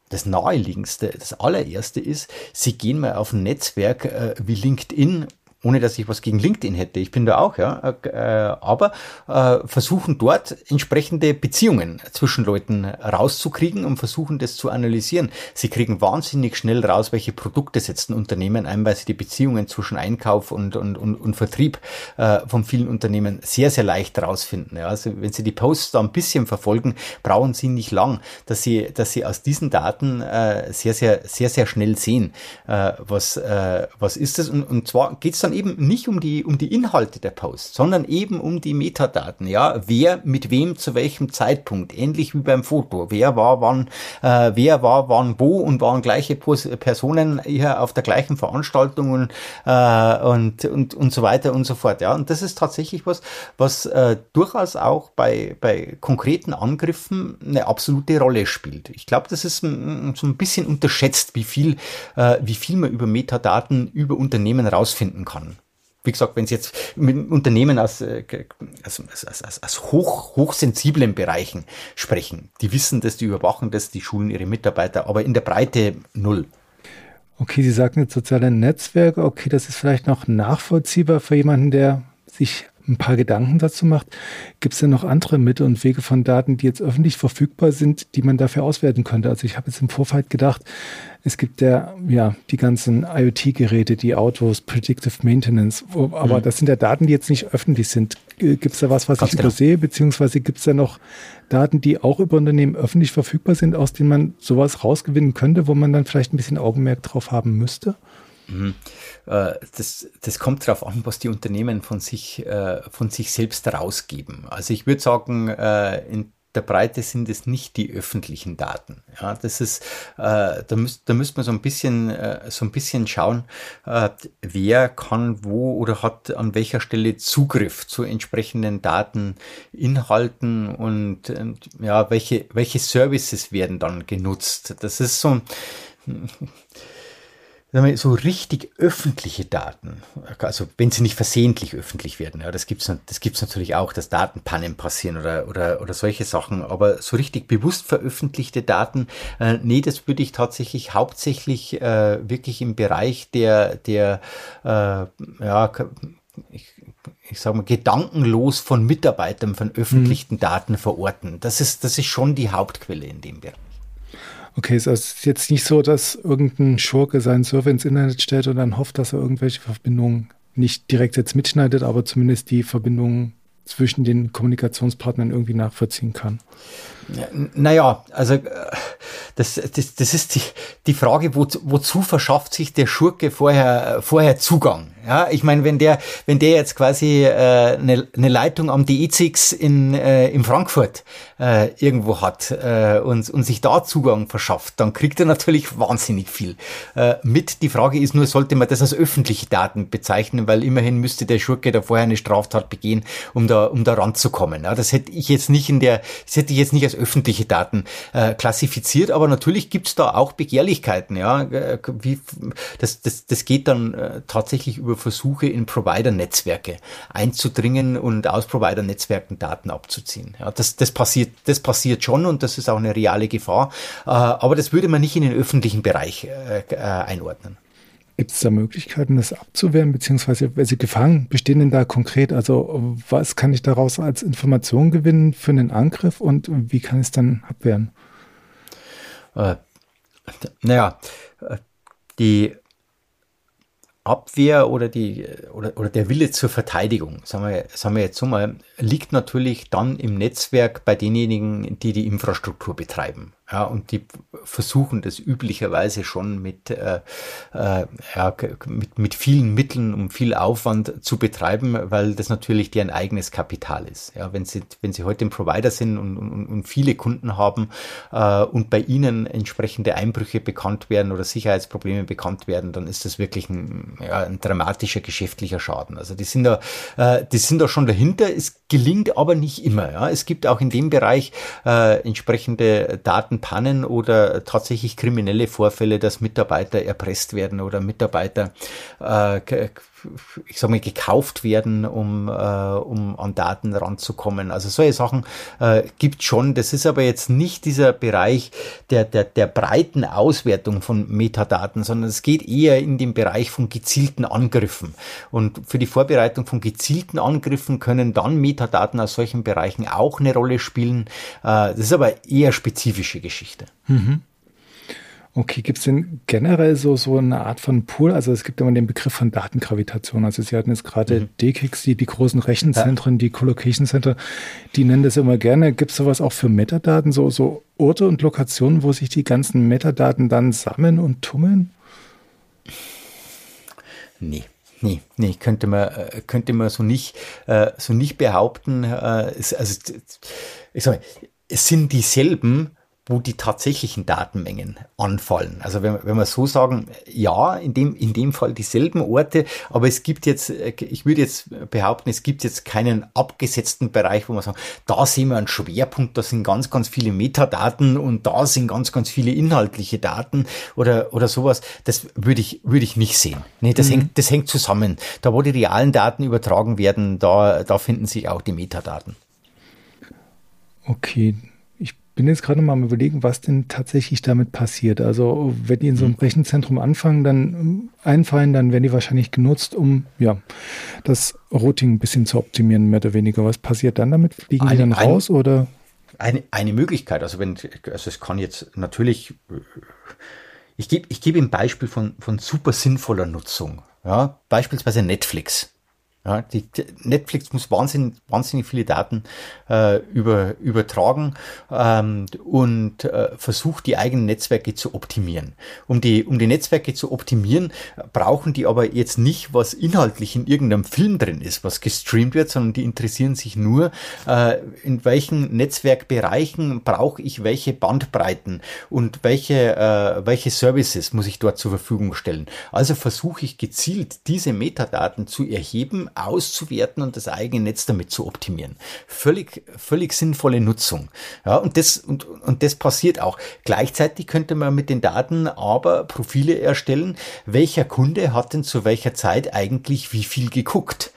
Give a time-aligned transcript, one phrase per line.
[0.10, 5.28] das naheliegendste, das allererste ist, Sie gehen mal auf ein Netzwerk äh, wie LinkedIn
[5.64, 7.00] ohne dass ich was gegen LinkedIn hätte.
[7.00, 7.96] Ich bin da auch, ja.
[8.04, 8.92] Äh, aber
[9.28, 15.32] äh, versuchen dort entsprechende Beziehungen zwischen Leuten rauszukriegen und versuchen das zu analysieren.
[15.54, 19.98] Sie kriegen wahnsinnig schnell raus, welche Produkte setzen Unternehmen ein, weil sie die Beziehungen zwischen
[19.98, 21.80] Einkauf und, und, und, und Vertrieb
[22.18, 24.78] äh, von vielen Unternehmen sehr, sehr leicht rausfinden.
[24.78, 24.88] Ja.
[24.88, 28.88] Also wenn Sie die Posts da ein bisschen verfolgen, brauchen Sie nicht lang, dass Sie,
[28.94, 32.34] dass Sie aus diesen Daten äh, sehr, sehr, sehr, sehr schnell sehen,
[32.68, 34.50] äh, was, äh, was ist das.
[34.50, 37.74] Und, und zwar geht es dann eben nicht um die, um die Inhalte der Posts,
[37.76, 39.48] sondern eben um die Metadaten.
[39.48, 43.08] Ja, wer mit wem zu welchem Zeitpunkt, ähnlich wie beim Foto.
[43.10, 43.88] Wer war wann,
[44.22, 49.32] äh, wer war wann wo und waren gleiche Personen hier auf der gleichen Veranstaltung und,
[49.66, 52.02] äh, und, und, und so weiter und so fort.
[52.02, 53.22] Ja, und das ist tatsächlich was,
[53.58, 58.90] was äh, durchaus auch bei, bei konkreten Angriffen eine absolute Rolle spielt.
[58.90, 61.78] Ich glaube, das ist so ein bisschen unterschätzt, wie viel,
[62.16, 65.47] äh, wie viel man über Metadaten über Unternehmen rausfinden kann
[66.08, 68.24] wie gesagt, wenn Sie jetzt mit Unternehmen aus, äh,
[68.84, 71.66] aus, aus, aus, aus hoch, hochsensiblen Bereichen
[71.96, 75.96] sprechen, die wissen das, die überwachen das, die schulen ihre Mitarbeiter, aber in der Breite
[76.14, 76.46] null.
[77.38, 82.02] Okay, Sie sagten jetzt soziale Netzwerke, okay, das ist vielleicht noch nachvollziehbar für jemanden, der
[82.26, 84.08] sich ein paar Gedanken dazu macht.
[84.60, 88.16] Gibt es denn noch andere Mittel und Wege von Daten, die jetzt öffentlich verfügbar sind,
[88.16, 89.30] die man dafür auswerten könnte?
[89.30, 90.64] Also ich habe jetzt im Vorfeld gedacht,
[91.24, 96.44] es gibt ja, ja die ganzen IoT-Geräte, die Autos, Predictive Maintenance, aber mhm.
[96.44, 98.16] das sind ja Daten, die jetzt nicht öffentlich sind.
[98.38, 99.48] Gibt es da was, was Ganz ich genau.
[99.48, 101.00] übersehe, beziehungsweise gibt es da noch
[101.50, 105.76] Daten, die auch über Unternehmen öffentlich verfügbar sind, aus denen man sowas rausgewinnen könnte, wo
[105.76, 107.96] man dann vielleicht ein bisschen Augenmerk drauf haben müsste?
[108.48, 108.76] Mhm.
[109.26, 113.68] Äh, das, das kommt darauf an, was die Unternehmen von sich, äh, von sich selbst
[113.68, 114.46] rausgeben.
[114.50, 119.04] Also ich würde sagen, äh, in der Breite sind es nicht die öffentlichen Daten.
[119.22, 122.12] Ja, das ist, da müsste da müsst man so ein bisschen,
[122.50, 123.44] so ein bisschen schauen,
[124.42, 132.10] wer kann wo oder hat an welcher Stelle Zugriff zu entsprechenden Dateninhalten und, und ja,
[132.10, 134.78] welche, welche Services werden dann genutzt.
[134.80, 135.42] Das ist so,
[137.96, 140.02] so richtig öffentliche Daten,
[140.40, 144.08] also wenn sie nicht versehentlich öffentlich werden, ja, das gibt's das gibt's natürlich auch, dass
[144.08, 149.08] Datenpannen passieren oder, oder, oder solche Sachen, aber so richtig bewusst veröffentlichte Daten,
[149.40, 154.22] äh, nee, das würde ich tatsächlich hauptsächlich äh, wirklich im Bereich der, der
[154.64, 155.06] äh,
[155.44, 155.72] ja,
[156.52, 156.74] ich,
[157.30, 160.40] ich sage mal, gedankenlos von Mitarbeitern von öffentlichen mhm.
[160.40, 161.40] Daten verorten.
[161.40, 163.58] Das ist, das ist schon die Hauptquelle in dem Bereich.
[164.58, 168.56] Okay, es ist jetzt nicht so, dass irgendein Schurke seinen Server ins Internet stellt und
[168.56, 173.34] dann hofft, dass er irgendwelche Verbindungen nicht direkt jetzt mitschneidet, aber zumindest die Verbindungen
[173.66, 176.40] zwischen den Kommunikationspartnern irgendwie nachvollziehen kann.
[177.54, 178.42] Naja, also äh,
[179.36, 180.42] das, das, das ist die,
[180.88, 184.92] die Frage, wo, wozu verschafft sich der Schurke vorher, vorher Zugang?
[185.08, 189.56] Ja, ich meine, wenn der, wenn der jetzt quasi äh, eine, eine Leitung am DE6
[189.56, 191.06] in, äh, in Frankfurt
[191.40, 196.30] äh, irgendwo hat äh, und, und sich da Zugang verschafft, dann kriegt er natürlich wahnsinnig
[196.30, 196.58] viel
[196.96, 197.62] äh, mit.
[197.62, 201.40] Die Frage ist nur, sollte man das als öffentliche Daten bezeichnen, weil immerhin müsste der
[201.40, 204.66] Schurke da vorher eine Straftat begehen, um da, um da ranzukommen.
[204.66, 207.46] Ja, das hätte ich jetzt nicht in der, das hätte ich jetzt nicht als öffentliche
[207.46, 211.16] Daten äh, klassifiziert, aber natürlich gibt's da auch Begehrlichkeiten.
[211.16, 212.20] Ja, äh, wie,
[212.80, 216.78] das, das, das geht dann äh, tatsächlich über Versuche in Provider-Netzwerke
[217.10, 220.36] einzudringen und aus Provider-Netzwerken Daten abzuziehen.
[220.40, 223.72] Ja, das, das passiert, das passiert schon und das ist auch eine reale Gefahr.
[224.06, 227.58] Äh, aber das würde man nicht in den öffentlichen Bereich äh, äh, einordnen.
[228.18, 232.34] Gibt es da Möglichkeiten, das abzuwehren, beziehungsweise welche Gefahren bestehen denn da konkret?
[232.34, 237.08] Also was kann ich daraus als Information gewinnen für einen Angriff und wie kann ich
[237.08, 237.92] es dann abwehren?
[239.36, 239.58] Äh,
[240.64, 240.98] naja,
[242.18, 242.56] die
[244.04, 248.26] Abwehr oder die oder, oder der Wille zur Verteidigung, sagen wir, sagen wir jetzt so
[248.26, 253.34] mal, liegt natürlich dann im Netzwerk bei denjenigen, die die Infrastruktur betreiben.
[253.50, 254.06] Ja, und die
[254.44, 257.00] versuchen das üblicherweise schon mit, äh,
[257.54, 262.90] äh, ja, mit, mit vielen Mitteln und viel Aufwand zu betreiben, weil das natürlich deren
[262.90, 264.14] eigenes Kapital ist.
[264.16, 267.70] Ja, wenn sie, wenn sie heute ein Provider sind und, und, und viele Kunden haben
[268.12, 273.18] äh, und bei ihnen entsprechende Einbrüche bekannt werden oder Sicherheitsprobleme bekannt werden, dann ist das
[273.18, 275.98] wirklich ein, ja, ein dramatischer geschäftlicher Schaden.
[275.98, 276.60] Also die sind da,
[276.98, 278.28] äh, die sind da schon dahinter.
[278.30, 279.90] Es gelingt aber nicht immer.
[279.90, 280.10] Ja.
[280.10, 281.32] Es gibt auch in dem Bereich
[281.66, 288.52] äh, entsprechende Daten Pannen oder tatsächlich kriminelle Vorfälle, dass Mitarbeiter erpresst werden oder Mitarbeiter
[289.00, 289.42] äh,
[290.48, 294.52] ich sag mal, gekauft werden, um, äh, um an Daten ranzukommen.
[294.52, 295.26] Also solche Sachen
[295.60, 296.54] äh, gibt schon.
[296.54, 298.52] Das ist aber jetzt nicht dieser Bereich
[298.90, 303.70] der, der, der breiten Auswertung von Metadaten, sondern es geht eher in den Bereich von
[303.70, 304.94] gezielten Angriffen.
[305.32, 310.34] Und für die Vorbereitung von gezielten Angriffen können dann Metadaten aus solchen Bereichen auch eine
[310.34, 311.06] Rolle spielen.
[311.44, 313.66] Äh, das ist aber eher spezifische Geschichte.
[313.88, 314.22] Mhm.
[315.38, 318.12] Okay, gibt es denn generell so, so eine Art von Pool?
[318.12, 320.26] Also es gibt immer den Begriff von Datengravitation.
[320.26, 321.30] Also Sie hatten jetzt gerade mhm.
[321.40, 323.18] DKIX, die, die großen Rechenzentren, ja.
[323.20, 324.16] die Collocation Center,
[324.76, 325.74] die nennen das immer gerne.
[325.74, 329.68] Gibt es sowas auch für Metadaten, so, so Orte und Lokationen, wo sich die ganzen
[329.68, 331.70] Metadaten dann sammeln und tummeln?
[334.20, 334.44] Nee.
[334.82, 338.84] Nee, nee, könnte man, äh, könnte man so nicht, äh, so nicht behaupten.
[338.84, 339.94] Äh, also,
[340.74, 341.02] ich sag mal,
[341.48, 342.72] es sind dieselben
[343.08, 345.58] wo die tatsächlichen Datenmengen anfallen.
[345.62, 349.88] Also wenn, wenn wir so sagen, ja, in dem, in dem Fall dieselben Orte, aber
[349.88, 354.44] es gibt jetzt, ich würde jetzt behaupten, es gibt jetzt keinen abgesetzten Bereich, wo man
[354.44, 358.68] sagt, da sehen wir einen Schwerpunkt, da sind ganz, ganz viele Metadaten und da sind
[358.68, 361.62] ganz, ganz viele inhaltliche Daten oder, oder sowas.
[361.86, 363.44] Das würde ich, würde ich nicht sehen.
[363.62, 363.92] Nee, das mhm.
[363.92, 364.98] hängt, das hängt zusammen.
[365.22, 369.16] Da, wo die realen Daten übertragen werden, da, da finden sich auch die Metadaten.
[370.86, 371.36] Okay,
[372.18, 375.00] bin jetzt gerade mal am überlegen, was denn tatsächlich damit passiert.
[375.00, 376.20] Also wenn die in so einem mhm.
[376.20, 380.38] Rechenzentrum anfangen, dann einfallen, dann werden die wahrscheinlich genutzt, um ja
[381.06, 383.46] das Routing ein bisschen zu optimieren, mehr oder weniger.
[383.46, 384.34] Was passiert dann damit?
[384.34, 385.68] Fliegen eine, die dann raus eine, oder?
[386.18, 387.56] Eine, eine Möglichkeit, also wenn,
[387.92, 389.36] also es kann jetzt natürlich,
[390.76, 393.84] ich gebe ich gebe ein Beispiel von, von super sinnvoller Nutzung.
[394.04, 395.77] Ja, beispielsweise Netflix.
[396.28, 396.66] Ja, die,
[397.04, 399.24] Netflix muss wahnsinnig, wahnsinnig viele Daten
[399.70, 401.36] äh, über, übertragen
[401.72, 405.54] ähm, und äh, versucht, die eigenen Netzwerke zu optimieren.
[405.88, 407.72] Um die, um die Netzwerke zu optimieren,
[408.12, 412.50] brauchen die aber jetzt nicht, was inhaltlich in irgendeinem Film drin ist, was gestreamt wird,
[412.50, 413.92] sondern die interessieren sich nur,
[414.28, 421.40] äh, in welchen Netzwerkbereichen brauche ich welche Bandbreiten und welche, äh, welche Services muss ich
[421.40, 422.48] dort zur Verfügung stellen.
[422.74, 428.28] Also versuche ich gezielt, diese Metadaten zu erheben, auszuwerten und das eigene Netz damit zu
[428.28, 428.78] optimieren.
[429.08, 431.10] Völlig, völlig sinnvolle Nutzung.
[431.46, 433.38] Ja, und das, und, und das passiert auch.
[433.64, 439.14] Gleichzeitig könnte man mit den Daten aber Profile erstellen, welcher Kunde hat denn zu welcher
[439.14, 441.12] Zeit eigentlich wie viel geguckt.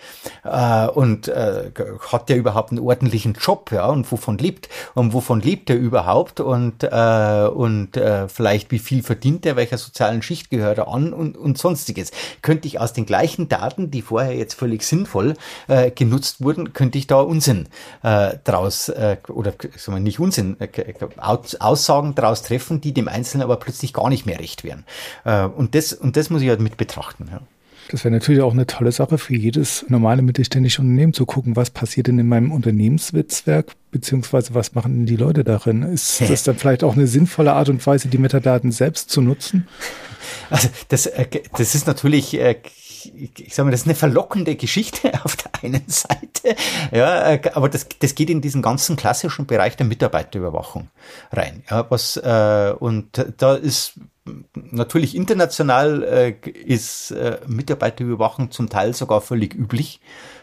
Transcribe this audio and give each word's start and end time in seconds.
Äh, 0.44 0.86
und 0.88 1.28
äh, 1.28 1.70
hat 2.12 2.28
der 2.28 2.36
überhaupt 2.36 2.70
einen 2.70 2.80
ordentlichen 2.80 3.34
Job, 3.34 3.70
ja, 3.72 3.86
und 3.86 4.10
wovon 4.10 4.38
lebt 4.38 4.68
und 4.94 5.12
wovon 5.12 5.40
lebt 5.40 5.70
er 5.70 5.76
überhaupt 5.76 6.40
und, 6.40 6.82
äh, 6.82 7.48
und 7.52 7.96
äh, 7.96 8.28
vielleicht 8.28 8.70
wie 8.70 8.78
viel 8.78 9.02
verdient 9.02 9.46
er, 9.46 9.56
welcher 9.56 9.78
sozialen 9.78 10.22
Schicht 10.22 10.50
gehört 10.50 10.78
er 10.78 10.88
an 10.88 11.12
und, 11.12 11.36
und 11.36 11.58
sonstiges. 11.58 12.10
Könnte 12.42 12.68
ich 12.68 12.80
aus 12.80 12.92
den 12.92 13.06
gleichen 13.06 13.48
Daten, 13.48 13.90
die 13.90 14.02
vorher 14.02 14.34
jetzt 14.34 14.54
völlig 14.54 14.82
sinnvoll 14.90 15.34
äh, 15.68 15.90
genutzt 15.90 16.42
wurden, 16.42 16.72
könnte 16.72 16.98
ich 16.98 17.06
da 17.06 17.20
Unsinn 17.20 17.68
äh, 18.02 18.34
draus 18.44 18.88
äh, 18.90 19.16
oder 19.28 19.52
sagen 19.76 19.96
wir 19.96 20.00
nicht 20.00 20.20
Unsinn, 20.20 20.56
äh, 20.60 20.68
Aussagen 21.58 22.14
draus 22.14 22.42
treffen, 22.42 22.80
die 22.80 22.92
dem 22.92 23.08
Einzelnen 23.08 23.42
aber 23.42 23.56
plötzlich 23.56 23.92
gar 23.92 24.08
nicht 24.08 24.26
mehr 24.26 24.38
recht 24.38 24.64
wären. 24.64 24.84
Äh, 25.24 25.44
und 25.44 25.74
das 25.74 25.92
und 25.92 26.16
das 26.16 26.30
muss 26.30 26.42
ich 26.42 26.48
halt 26.48 26.60
mit 26.60 26.76
betrachten. 26.76 27.28
Ja. 27.30 27.40
Das 27.90 28.04
wäre 28.04 28.12
natürlich 28.12 28.40
auch 28.40 28.52
eine 28.52 28.66
tolle 28.66 28.92
Sache 28.92 29.18
für 29.18 29.34
jedes 29.34 29.84
normale 29.88 30.22
mittelständische 30.22 30.80
Unternehmen 30.80 31.12
zu 31.12 31.26
gucken, 31.26 31.56
was 31.56 31.70
passiert 31.70 32.06
denn 32.06 32.20
in 32.20 32.28
meinem 32.28 32.52
Unternehmensnetzwerk, 32.52 33.72
beziehungsweise 33.90 34.54
was 34.54 34.74
machen 34.74 34.94
denn 34.94 35.06
die 35.06 35.16
Leute 35.16 35.42
darin? 35.42 35.82
Ist 35.82 36.20
das 36.20 36.44
dann 36.44 36.56
vielleicht 36.56 36.84
auch 36.84 36.94
eine 36.94 37.08
sinnvolle 37.08 37.52
Art 37.52 37.68
und 37.68 37.84
Weise, 37.84 38.08
die 38.08 38.18
Metadaten 38.18 38.70
selbst 38.70 39.10
zu 39.10 39.22
nutzen? 39.22 39.66
Also 40.50 40.68
das, 40.88 41.06
äh, 41.06 41.26
das 41.56 41.74
ist 41.74 41.86
natürlich 41.86 42.38
äh, 43.06 43.30
ich 43.38 43.54
sage 43.54 43.66
mal, 43.66 43.70
das 43.70 43.80
ist 43.80 43.86
eine 43.86 43.94
verlockende 43.94 44.56
Geschichte 44.56 45.12
auf 45.24 45.36
der 45.36 45.50
einen 45.62 45.84
Seite, 45.88 46.56
ja, 46.92 47.32
äh, 47.32 47.40
aber 47.54 47.68
das, 47.68 47.86
das 47.98 48.14
geht 48.14 48.30
in 48.30 48.40
diesen 48.40 48.62
ganzen 48.62 48.96
klassischen 48.96 49.46
Bereich 49.46 49.76
der 49.76 49.86
Mitarbeiterüberwachung 49.86 50.88
rein. 51.32 51.62
Ja, 51.70 51.86
was, 51.90 52.16
äh, 52.16 52.74
und 52.78 53.26
da 53.38 53.54
ist 53.54 53.94
natürlich 54.54 55.16
international 55.16 56.02
äh, 56.02 56.50
ist 56.50 57.10
äh, 57.10 57.38
Mitarbeiterüberwachung 57.46 58.50
zum 58.50 58.68
Teil 58.68 58.94
sogar 58.94 59.20
völlig 59.20 59.54
üblich 59.54 60.00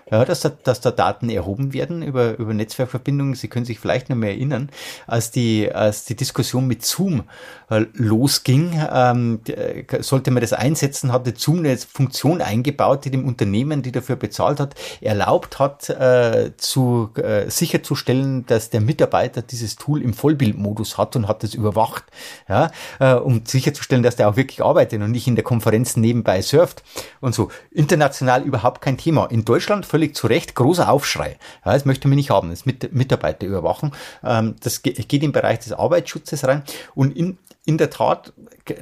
ja, 0.10 0.24
dass, 0.24 0.42
da, 0.42 0.50
dass 0.50 0.82
da 0.82 0.92
Daten 0.92 1.30
erhoben 1.30 1.74
werden 1.74 2.02
über, 2.02 2.38
über 2.38 2.54
Netzwerkverbindungen. 2.54 3.36
Sie 3.36 3.50
können 3.50 3.66
sich 3.66 3.80
vielleicht 3.80 4.10
noch 4.10 4.16
mehr 4.16 4.32
erinnern, 4.32 4.70
als 5.06 5.32
die, 5.32 5.72
als 5.72 6.06
die 6.06 6.16
Diskussion 6.16 6.68
mit 6.68 6.86
Zoom 6.86 7.24
losging, 7.70 8.82
ähm, 8.92 9.42
äh, 9.48 9.84
sollte 10.02 10.32
man 10.32 10.42
das 10.42 10.54
einsetzen, 10.54 11.12
hatte 11.12 11.34
Zoom 11.36 11.60
eine 11.60 11.78
Funktion 11.78 12.42
eingebaut, 12.42 13.04
die 13.04 13.12
dem 13.12 13.26
Unternehmen, 13.26 13.82
die 13.82 13.92
dafür 13.92 14.16
bezahlt 14.16 14.62
hat, 14.62 14.76
erlaubt 15.02 15.60
hat, 15.60 15.90
äh, 15.90 16.52
zu 16.56 17.10
äh, 17.16 17.50
sicherzustellen, 17.50 18.46
dass 18.46 18.70
der 18.70 18.80
Mitarbeiter 18.80 19.42
dieses 19.42 19.76
Tool 19.76 20.02
im 20.02 20.14
Vollbildmodus 20.14 20.98
hat 20.98 21.18
und 21.18 21.28
hat 21.28 21.44
das 21.44 21.54
überwacht, 21.54 22.06
ja, 22.48 22.72
äh, 23.00 23.14
um 23.14 23.46
sicherzustellen, 23.46 24.04
dass 24.04 24.16
der 24.16 24.30
auch 24.30 24.38
wirklich 24.38 24.64
arbeitet 24.64 25.02
und 25.02 25.12
nicht 25.12 25.28
in 25.28 25.36
der 25.36 25.44
Konferenz 25.44 25.98
nebenbei 25.98 26.42
surft 26.42 26.84
und 27.20 27.36
so. 27.36 27.50
International 27.72 28.44
überhaupt 28.44 28.82
kein 28.82 28.98
Thema. 28.98 29.26
In 29.26 29.44
Deutschland 29.44 29.86
völlig 29.86 30.16
zu 30.16 30.28
Recht 30.28 30.56
großer 30.56 30.90
Aufschrei. 30.90 31.38
Ja, 31.66 31.74
das 31.74 31.84
möchte 31.84 32.08
man 32.08 32.16
nicht 32.16 32.30
haben, 32.30 32.50
das 32.50 32.66
mit 32.66 32.94
Mitarbeiterüberwachung. 32.94 33.94
Ähm, 34.24 34.56
das 34.62 34.82
geht 34.84 35.24
im 35.24 35.34
Bereich 35.34 35.60
des 35.60 35.74
Arbeitsschutzes 35.74 36.46
rein. 36.46 36.64
Und 36.96 37.16
in, 37.16 37.38
in 37.68 37.78
der 37.78 37.90
Tat, 37.90 38.34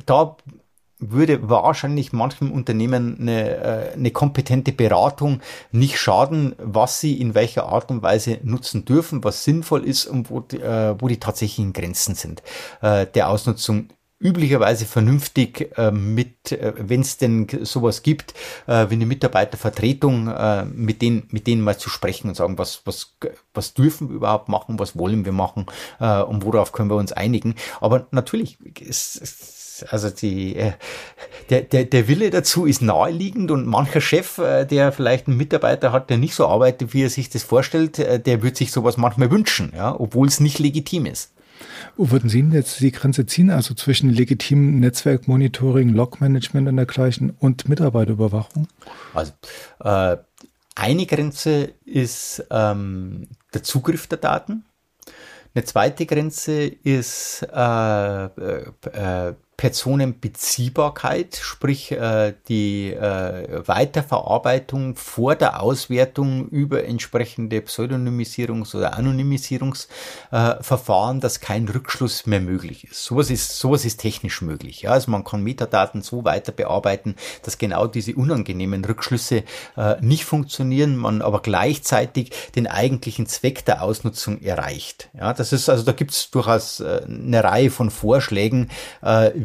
da 0.06 0.38
würde 1.00 1.50
wahrscheinlich 1.50 2.14
manchem 2.14 2.52
Unternehmen 2.52 3.18
eine, 3.20 3.58
äh, 3.58 3.94
eine 3.94 4.12
kompetente 4.12 4.72
Beratung 4.72 5.42
nicht 5.72 6.00
schaden, 6.00 6.56
was 6.58 7.02
sie 7.02 7.20
in 7.20 7.36
welcher 7.36 7.66
Art 7.66 7.92
und 7.92 8.02
Weise 8.02 8.40
nutzen 8.44 8.86
dürfen, 8.86 9.24
was 9.24 9.44
sinnvoll 9.44 9.84
ist 9.84 10.06
und 10.06 10.30
wo 10.30 10.40
die, 10.40 10.62
äh, 10.62 10.96
wo 10.98 11.08
die 11.08 11.20
tatsächlichen 11.20 11.74
Grenzen 11.74 12.16
sind. 12.16 12.44
Äh, 12.82 13.08
der 13.08 13.30
Ausnutzung 13.30 13.90
üblicherweise 14.20 14.86
vernünftig 14.86 15.78
äh, 15.78 15.92
mit, 15.92 16.52
äh, 16.52 16.74
wenn 16.78 17.02
es 17.02 17.18
denn 17.18 17.48
sowas 17.64 18.02
gibt, 18.02 18.34
äh, 18.66 18.90
wie 18.90 18.96
eine 18.96 19.06
Mitarbeitervertretung, 19.06 20.30
äh, 20.30 20.66
mit 20.66 21.02
denen, 21.02 21.28
mit 21.32 21.48
denen 21.48 21.62
mal 21.62 21.78
zu 21.78 21.90
sprechen 21.90 22.30
und 22.30 22.36
sagen, 22.36 22.58
was, 22.58 22.82
was, 22.86 23.18
was 23.54 23.74
dürfen 23.74 24.10
wir 24.10 24.16
überhaupt 24.16 24.48
machen, 24.48 24.80
was 24.80 24.98
wollen 24.98 25.26
wir 25.26 25.34
machen 25.34 25.66
äh, 26.00 26.22
und 26.22 26.46
worauf 26.46 26.72
können 26.72 26.90
wir 26.90 26.96
uns 26.96 27.12
einigen. 27.12 27.56
Aber 27.82 28.08
natürlich, 28.12 28.58
es, 28.80 29.20
es, 29.22 29.86
also 29.90 30.10
die, 30.10 30.56
äh, 30.56 30.74
der, 31.50 31.62
der, 31.62 31.84
der 31.84 32.08
Wille 32.08 32.30
dazu 32.30 32.66
ist 32.66 32.82
naheliegend 32.82 33.52
und 33.52 33.66
mancher 33.66 34.02
Chef, 34.02 34.38
äh, 34.38 34.66
der 34.66 34.94
vielleicht 34.94 35.28
einen 35.28 35.38
Mitarbeiter 35.38 35.92
hat, 35.92 36.10
der 36.10 36.18
nicht 36.18 36.36
so 36.36 36.48
arbeitet, 36.48 36.94
wie 36.94 37.04
er 37.04 37.10
sich 37.10 37.30
das 37.30 37.44
vorstellt, 37.44 38.00
äh, 38.00 38.20
der 38.20 38.42
wird 38.42 38.56
sich 38.56 38.72
sowas 38.72 38.96
manchmal 38.96 39.30
wünschen, 39.30 39.74
ja, 39.76 39.94
obwohl 40.00 40.28
es 40.28 40.40
nicht 40.40 40.60
legitim 40.60 41.06
ist. 41.06 41.35
Wo 41.98 42.12
würden 42.12 42.30
Sie 42.30 42.42
jetzt 42.42 42.80
die 42.80 42.92
Grenze 42.92 43.26
ziehen, 43.26 43.50
also 43.50 43.74
zwischen 43.74 44.10
legitimem 44.10 44.80
Netzwerkmonitoring, 44.80 45.90
Logmanagement 45.90 46.68
und 46.68 46.76
dergleichen 46.76 47.32
und 47.40 47.70
Mitarbeiterüberwachung? 47.70 48.68
Also 49.14 49.34
äh, 49.80 50.18
eine 50.76 51.06
Grenze 51.06 51.74
ist 51.86 52.46
ähm, 52.52 53.28
der 53.54 53.64
Zugriff 53.64 54.08
der 54.08 54.18
Daten. 54.18 54.66
Eine 55.54 55.64
zweite 55.64 56.06
Grenze 56.06 56.66
ist 56.66 57.48
äh, 57.54 58.26
äh 58.26 59.34
Personenbeziehbarkeit, 59.58 61.38
sprich 61.42 61.92
äh, 61.92 62.34
die 62.50 62.92
äh, 62.92 63.66
Weiterverarbeitung 63.68 64.96
vor 64.96 65.36
der 65.36 65.62
Auswertung 65.62 66.50
über 66.50 66.84
entsprechende 66.84 67.60
Pseudonymisierungs- 67.60 68.76
oder 68.76 68.98
Anonymisierungsverfahren, 68.98 71.18
äh, 71.18 71.22
dass 71.22 71.40
kein 71.40 71.70
Rückschluss 71.70 72.26
mehr 72.26 72.42
möglich 72.42 72.84
ist. 72.84 73.06
Sowas 73.06 73.30
ist, 73.30 73.58
sowas 73.58 73.86
ist 73.86 74.02
technisch 74.02 74.42
möglich. 74.42 74.82
Ja? 74.82 74.92
Also 74.92 75.10
man 75.10 75.24
kann 75.24 75.42
Metadaten 75.42 76.02
so 76.02 76.26
weiter 76.26 76.52
bearbeiten, 76.52 77.16
dass 77.44 77.58
genau 77.58 77.88
diese 77.88 78.14
unangenehmen 78.16 78.84
Rückschlüsse 78.84 79.46
äh, 79.78 79.96
nicht 80.02 80.26
funktionieren, 80.26 80.98
man 80.98 81.22
aber 81.22 81.42
gleichzeitig 81.42 82.32
den 82.56 82.68
eigentlichen 82.68 83.26
Zweck 83.26 83.64
der 83.64 83.84
Ausnutzung 83.84 84.42
erreicht. 84.42 85.08
Ja, 85.18 85.34
das 85.34 85.54
ist 85.54 85.70
also 85.70 85.84
da 85.84 85.94
gibt 85.94 86.12
es 86.12 86.30
durchaus 86.30 86.82
äh, 86.82 87.04
eine 87.08 87.42
Reihe 87.42 87.72
von 87.72 87.90
Vorschlägen, 87.90 88.70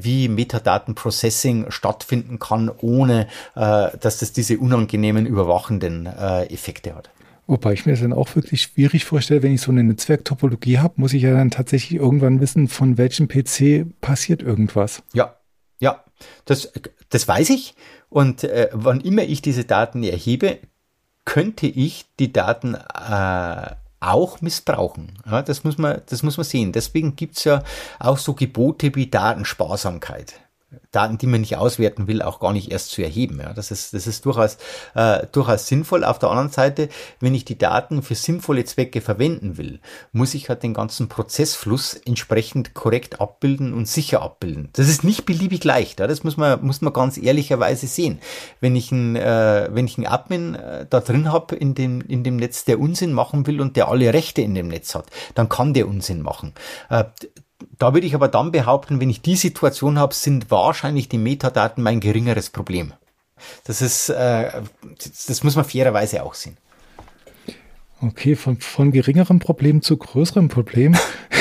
wie 0.05 0.29
Metadatenprocessing 0.29 1.71
stattfinden 1.71 2.39
kann, 2.39 2.71
ohne 2.71 3.27
äh, 3.55 3.89
dass 3.99 4.19
das 4.19 4.33
diese 4.33 4.59
unangenehmen 4.59 5.27
überwachenden 5.27 6.07
äh, 6.07 6.45
Effekte 6.53 6.95
hat. 6.95 7.11
Wobei 7.47 7.73
ich 7.73 7.85
mir 7.85 7.93
das 7.93 8.01
dann 8.03 8.13
auch 8.13 8.37
wirklich 8.37 8.63
schwierig 8.63 9.05
vorstelle, 9.05 9.43
wenn 9.43 9.53
ich 9.53 9.61
so 9.61 9.73
eine 9.73 9.83
Netzwerktopologie 9.83 10.79
habe, 10.79 10.95
muss 10.99 11.13
ich 11.13 11.23
ja 11.23 11.33
dann 11.33 11.51
tatsächlich 11.51 11.99
irgendwann 11.99 12.41
wissen, 12.41 12.69
von 12.69 12.97
welchem 12.97 13.27
PC 13.27 13.87
passiert 14.01 14.41
irgendwas. 14.41 15.03
Ja, 15.13 15.35
ja, 15.81 16.05
das, 16.45 16.73
das 17.09 17.27
weiß 17.27 17.51
ich. 17.51 17.75
Und 18.09 18.45
äh, 18.45 18.69
wann 18.73 19.01
immer 19.01 19.25
ich 19.25 19.43
diese 19.43 19.65
Daten 19.65 20.05
erhebe, 20.05 20.59
könnte 21.25 21.67
ich 21.67 22.07
die 22.19 22.33
Daten 22.33 22.75
äh, 22.75 23.75
auch 24.01 24.41
missbrauchen. 24.41 25.13
Ja, 25.27 25.43
das, 25.43 25.63
muss 25.65 25.79
man, 25.79 26.01
das 26.07 26.23
muss 26.23 26.37
man 26.37 26.45
sehen. 26.45 26.73
Deswegen 26.73 27.17
gibt's 27.17 27.45
ja 27.45 27.63
auch 27.99 28.19
so 28.19 28.35
Gebote 28.35 28.95
wie 28.95 29.09
Datensparsamkeit. 29.09 30.41
Daten, 30.93 31.19
die 31.19 31.27
man 31.27 31.41
nicht 31.41 31.57
auswerten 31.57 32.07
will, 32.07 32.23
auch 32.23 32.41
gar 32.41 32.53
nicht 32.53 32.71
erst 32.71 32.91
zu 32.91 33.03
erheben. 33.03 33.41
Ja, 33.41 33.53
das 33.53 33.71
ist, 33.71 33.93
das 33.95 34.07
ist 34.07 34.25
durchaus, 34.25 34.57
äh, 34.95 35.27
durchaus 35.33 35.67
sinnvoll. 35.67 36.05
Auf 36.05 36.19
der 36.19 36.31
anderen 36.31 36.51
Seite, 36.51 36.89
wenn 37.19 37.35
ich 37.35 37.45
die 37.45 37.59
Daten 37.59 38.03
für 38.03 38.15
sinnvolle 38.15 38.65
Zwecke 38.65 39.01
verwenden 39.01 39.59
will, 39.59 39.81
muss 40.13 40.35
ich 40.35 40.49
halt 40.49 40.63
den 40.63 40.75
ganzen 40.75 41.09
Prozessfluss 41.09 41.95
entsprechend 41.95 42.75
korrekt 42.75 43.21
abbilden 43.21 43.73
und 43.73 43.89
sicher 43.89 44.23
abbilden. 44.23 44.69
Das 44.75 44.89
ist 44.89 45.05
nicht 45.05 45.27
beliebig 45.27 45.65
leicht. 45.65 46.01
Ja, 46.01 46.07
das 46.07 46.25
muss 46.25 46.37
man, 46.37 46.65
muss 46.65 46.81
man 46.81 46.93
ganz 46.93 47.19
ehrlicherweise 47.19 47.87
sehen. 47.87 48.21
Wenn 48.61 48.77
ich 48.77 48.93
ein, 48.93 49.17
äh, 49.17 49.69
wenn 49.73 49.87
ich 49.87 49.99
einen 49.99 50.07
Admin 50.07 50.55
äh, 50.55 50.87
da 50.89 51.01
drin 51.01 51.33
habe 51.33 51.57
in 51.57 51.75
dem, 51.75 52.01
in 52.01 52.23
dem 52.23 52.37
Netz, 52.37 52.65
der 52.65 52.79
Unsinn 52.79 53.13
machen 53.13 53.47
will 53.47 53.61
und 53.61 53.77
der 53.77 53.89
alle 53.89 54.13
Rechte 54.13 54.43
in 54.43 54.55
dem 54.55 54.69
Netz 54.69 54.95
hat, 54.95 55.07
dann 55.35 55.49
kann 55.49 55.75
der 55.75 55.89
Unsinn 55.89 56.23
machen. 56.23 56.55
Äh, 56.89 57.05
da 57.79 57.95
würde 57.95 58.07
ich 58.07 58.15
aber 58.15 58.29
dann 58.29 58.53
behaupten, 58.53 59.01
wenn 59.01 59.11
ich 59.11 59.23
die 59.23 59.37
Situation 59.37 59.99
habe, 59.99 60.15
sind 60.15 60.51
wahrscheinlich 60.51 61.09
die 61.09 61.19
Metadaten 61.19 61.83
mein 61.83 62.01
geringeres 62.01 62.51
Problem. 62.51 62.93
Das 63.65 63.83
ist, 63.83 64.11
äh, 64.11 64.51
das 65.27 65.45
muss 65.45 65.57
man 65.57 65.65
fairerweise 65.65 66.23
auch 66.23 66.35
sehen. 66.35 66.57
Okay, 68.03 68.35
von, 68.35 68.59
von 68.59 68.93
geringerem 68.93 69.39
Problem 69.39 69.83
zu 69.83 69.97
größerem 69.97 70.49
Problem. 70.49 70.97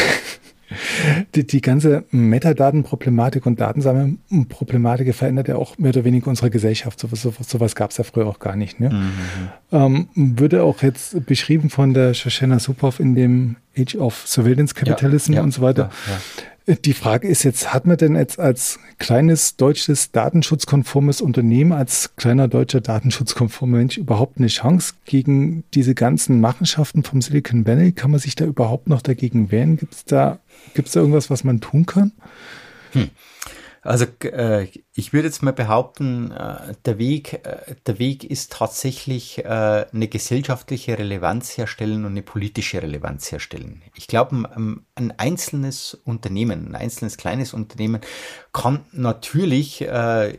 die, 1.36 1.46
die 1.46 1.62
ganze 1.62 2.06
Metadatenproblematik 2.12 3.46
und 3.46 3.60
Datensammelproblematik 3.60 5.14
verändert 5.14 5.48
ja 5.48 5.56
auch 5.56 5.78
mehr 5.78 5.90
oder 5.90 6.04
weniger 6.04 6.28
unsere 6.28 6.50
Gesellschaft. 6.50 7.00
So, 7.00 7.08
so, 7.14 7.34
sowas 7.42 7.76
gab 7.76 7.92
es 7.92 7.98
ja 7.98 8.04
früher 8.04 8.28
auch 8.28 8.40
gar 8.40 8.56
nicht. 8.56 8.80
Ne? 8.80 8.90
Mhm. 8.90 9.10
Ähm, 9.72 10.10
würde 10.16 10.64
auch 10.64 10.82
jetzt 10.82 11.26
beschrieben 11.26 11.70
von 11.70 11.94
der 11.94 12.14
Shoshana 12.14 12.60
Supov 12.60 13.00
in 13.00 13.16
dem 13.16 13.56
Age 13.78 13.96
of 13.96 14.24
Surveillance 14.26 14.74
Capitalism 14.74 15.34
ja, 15.34 15.38
ja, 15.38 15.44
und 15.44 15.52
so 15.52 15.62
weiter. 15.62 15.90
Ja, 16.08 16.20
die 16.76 16.94
Frage 16.94 17.28
ist 17.28 17.44
jetzt, 17.44 17.74
hat 17.74 17.88
man 17.88 17.98
denn 17.98 18.16
jetzt 18.16 18.40
als 18.40 18.80
kleines 19.00 19.56
deutsches 19.56 20.12
datenschutzkonformes 20.12 21.22
Unternehmen, 21.22 21.72
als 21.72 22.16
kleiner 22.16 22.48
deutscher 22.48 22.82
datenschutzkonformer 22.82 23.78
Mensch 23.78 23.98
überhaupt 23.98 24.38
eine 24.38 24.48
Chance 24.48 24.94
gegen 25.06 25.64
diese 25.74 25.96
ganzen 25.96 26.40
Machenschaften 26.40 27.04
vom 27.04 27.22
Silicon 27.22 27.66
Valley? 27.66 27.92
Kann 27.92 28.12
man 28.12 28.20
sich 28.20 28.36
da 28.36 28.46
überhaupt 28.46 28.88
noch 28.88 29.02
dagegen 29.02 29.52
wehren? 29.52 29.78
Gibt 29.78 29.94
es 29.94 30.06
da, 30.06 30.40
gibt's 30.74 30.92
da 30.92 31.00
irgendwas, 31.00 31.30
was 31.30 31.44
man 31.44 31.60
tun 31.60 31.86
kann? 31.86 32.12
Hm. 32.92 33.10
Also 33.82 34.06
äh, 34.24 34.68
ich 35.00 35.14
würde 35.14 35.30
jetzt 35.30 35.42
mal 35.42 35.54
behaupten, 35.54 36.32
äh, 36.32 36.74
der 36.84 36.98
Weg, 36.98 37.46
äh, 37.46 37.76
der 37.88 38.00
Weg 38.00 38.26
ist 38.26 38.52
tatsächlich 38.52 39.40
äh, 39.40 39.86
eine 39.94 40.10
gesellschaftliche 40.10 40.98
Relevanz 40.98 41.58
herstellen 41.58 42.04
und 42.04 42.12
eine 42.12 42.22
politische 42.22 42.82
Relevanz 42.82 43.32
herstellen. 43.32 43.82
Ich 43.96 44.08
glaube, 44.08 44.36
ein, 44.36 44.82
ein 44.96 45.14
einzelnes 45.18 45.94
Unternehmen, 46.04 46.68
ein 46.68 46.76
einzelnes 46.76 47.16
kleines 47.16 47.54
Unternehmen 47.54 48.02
kann 48.52 48.84
natürlich, 48.92 49.82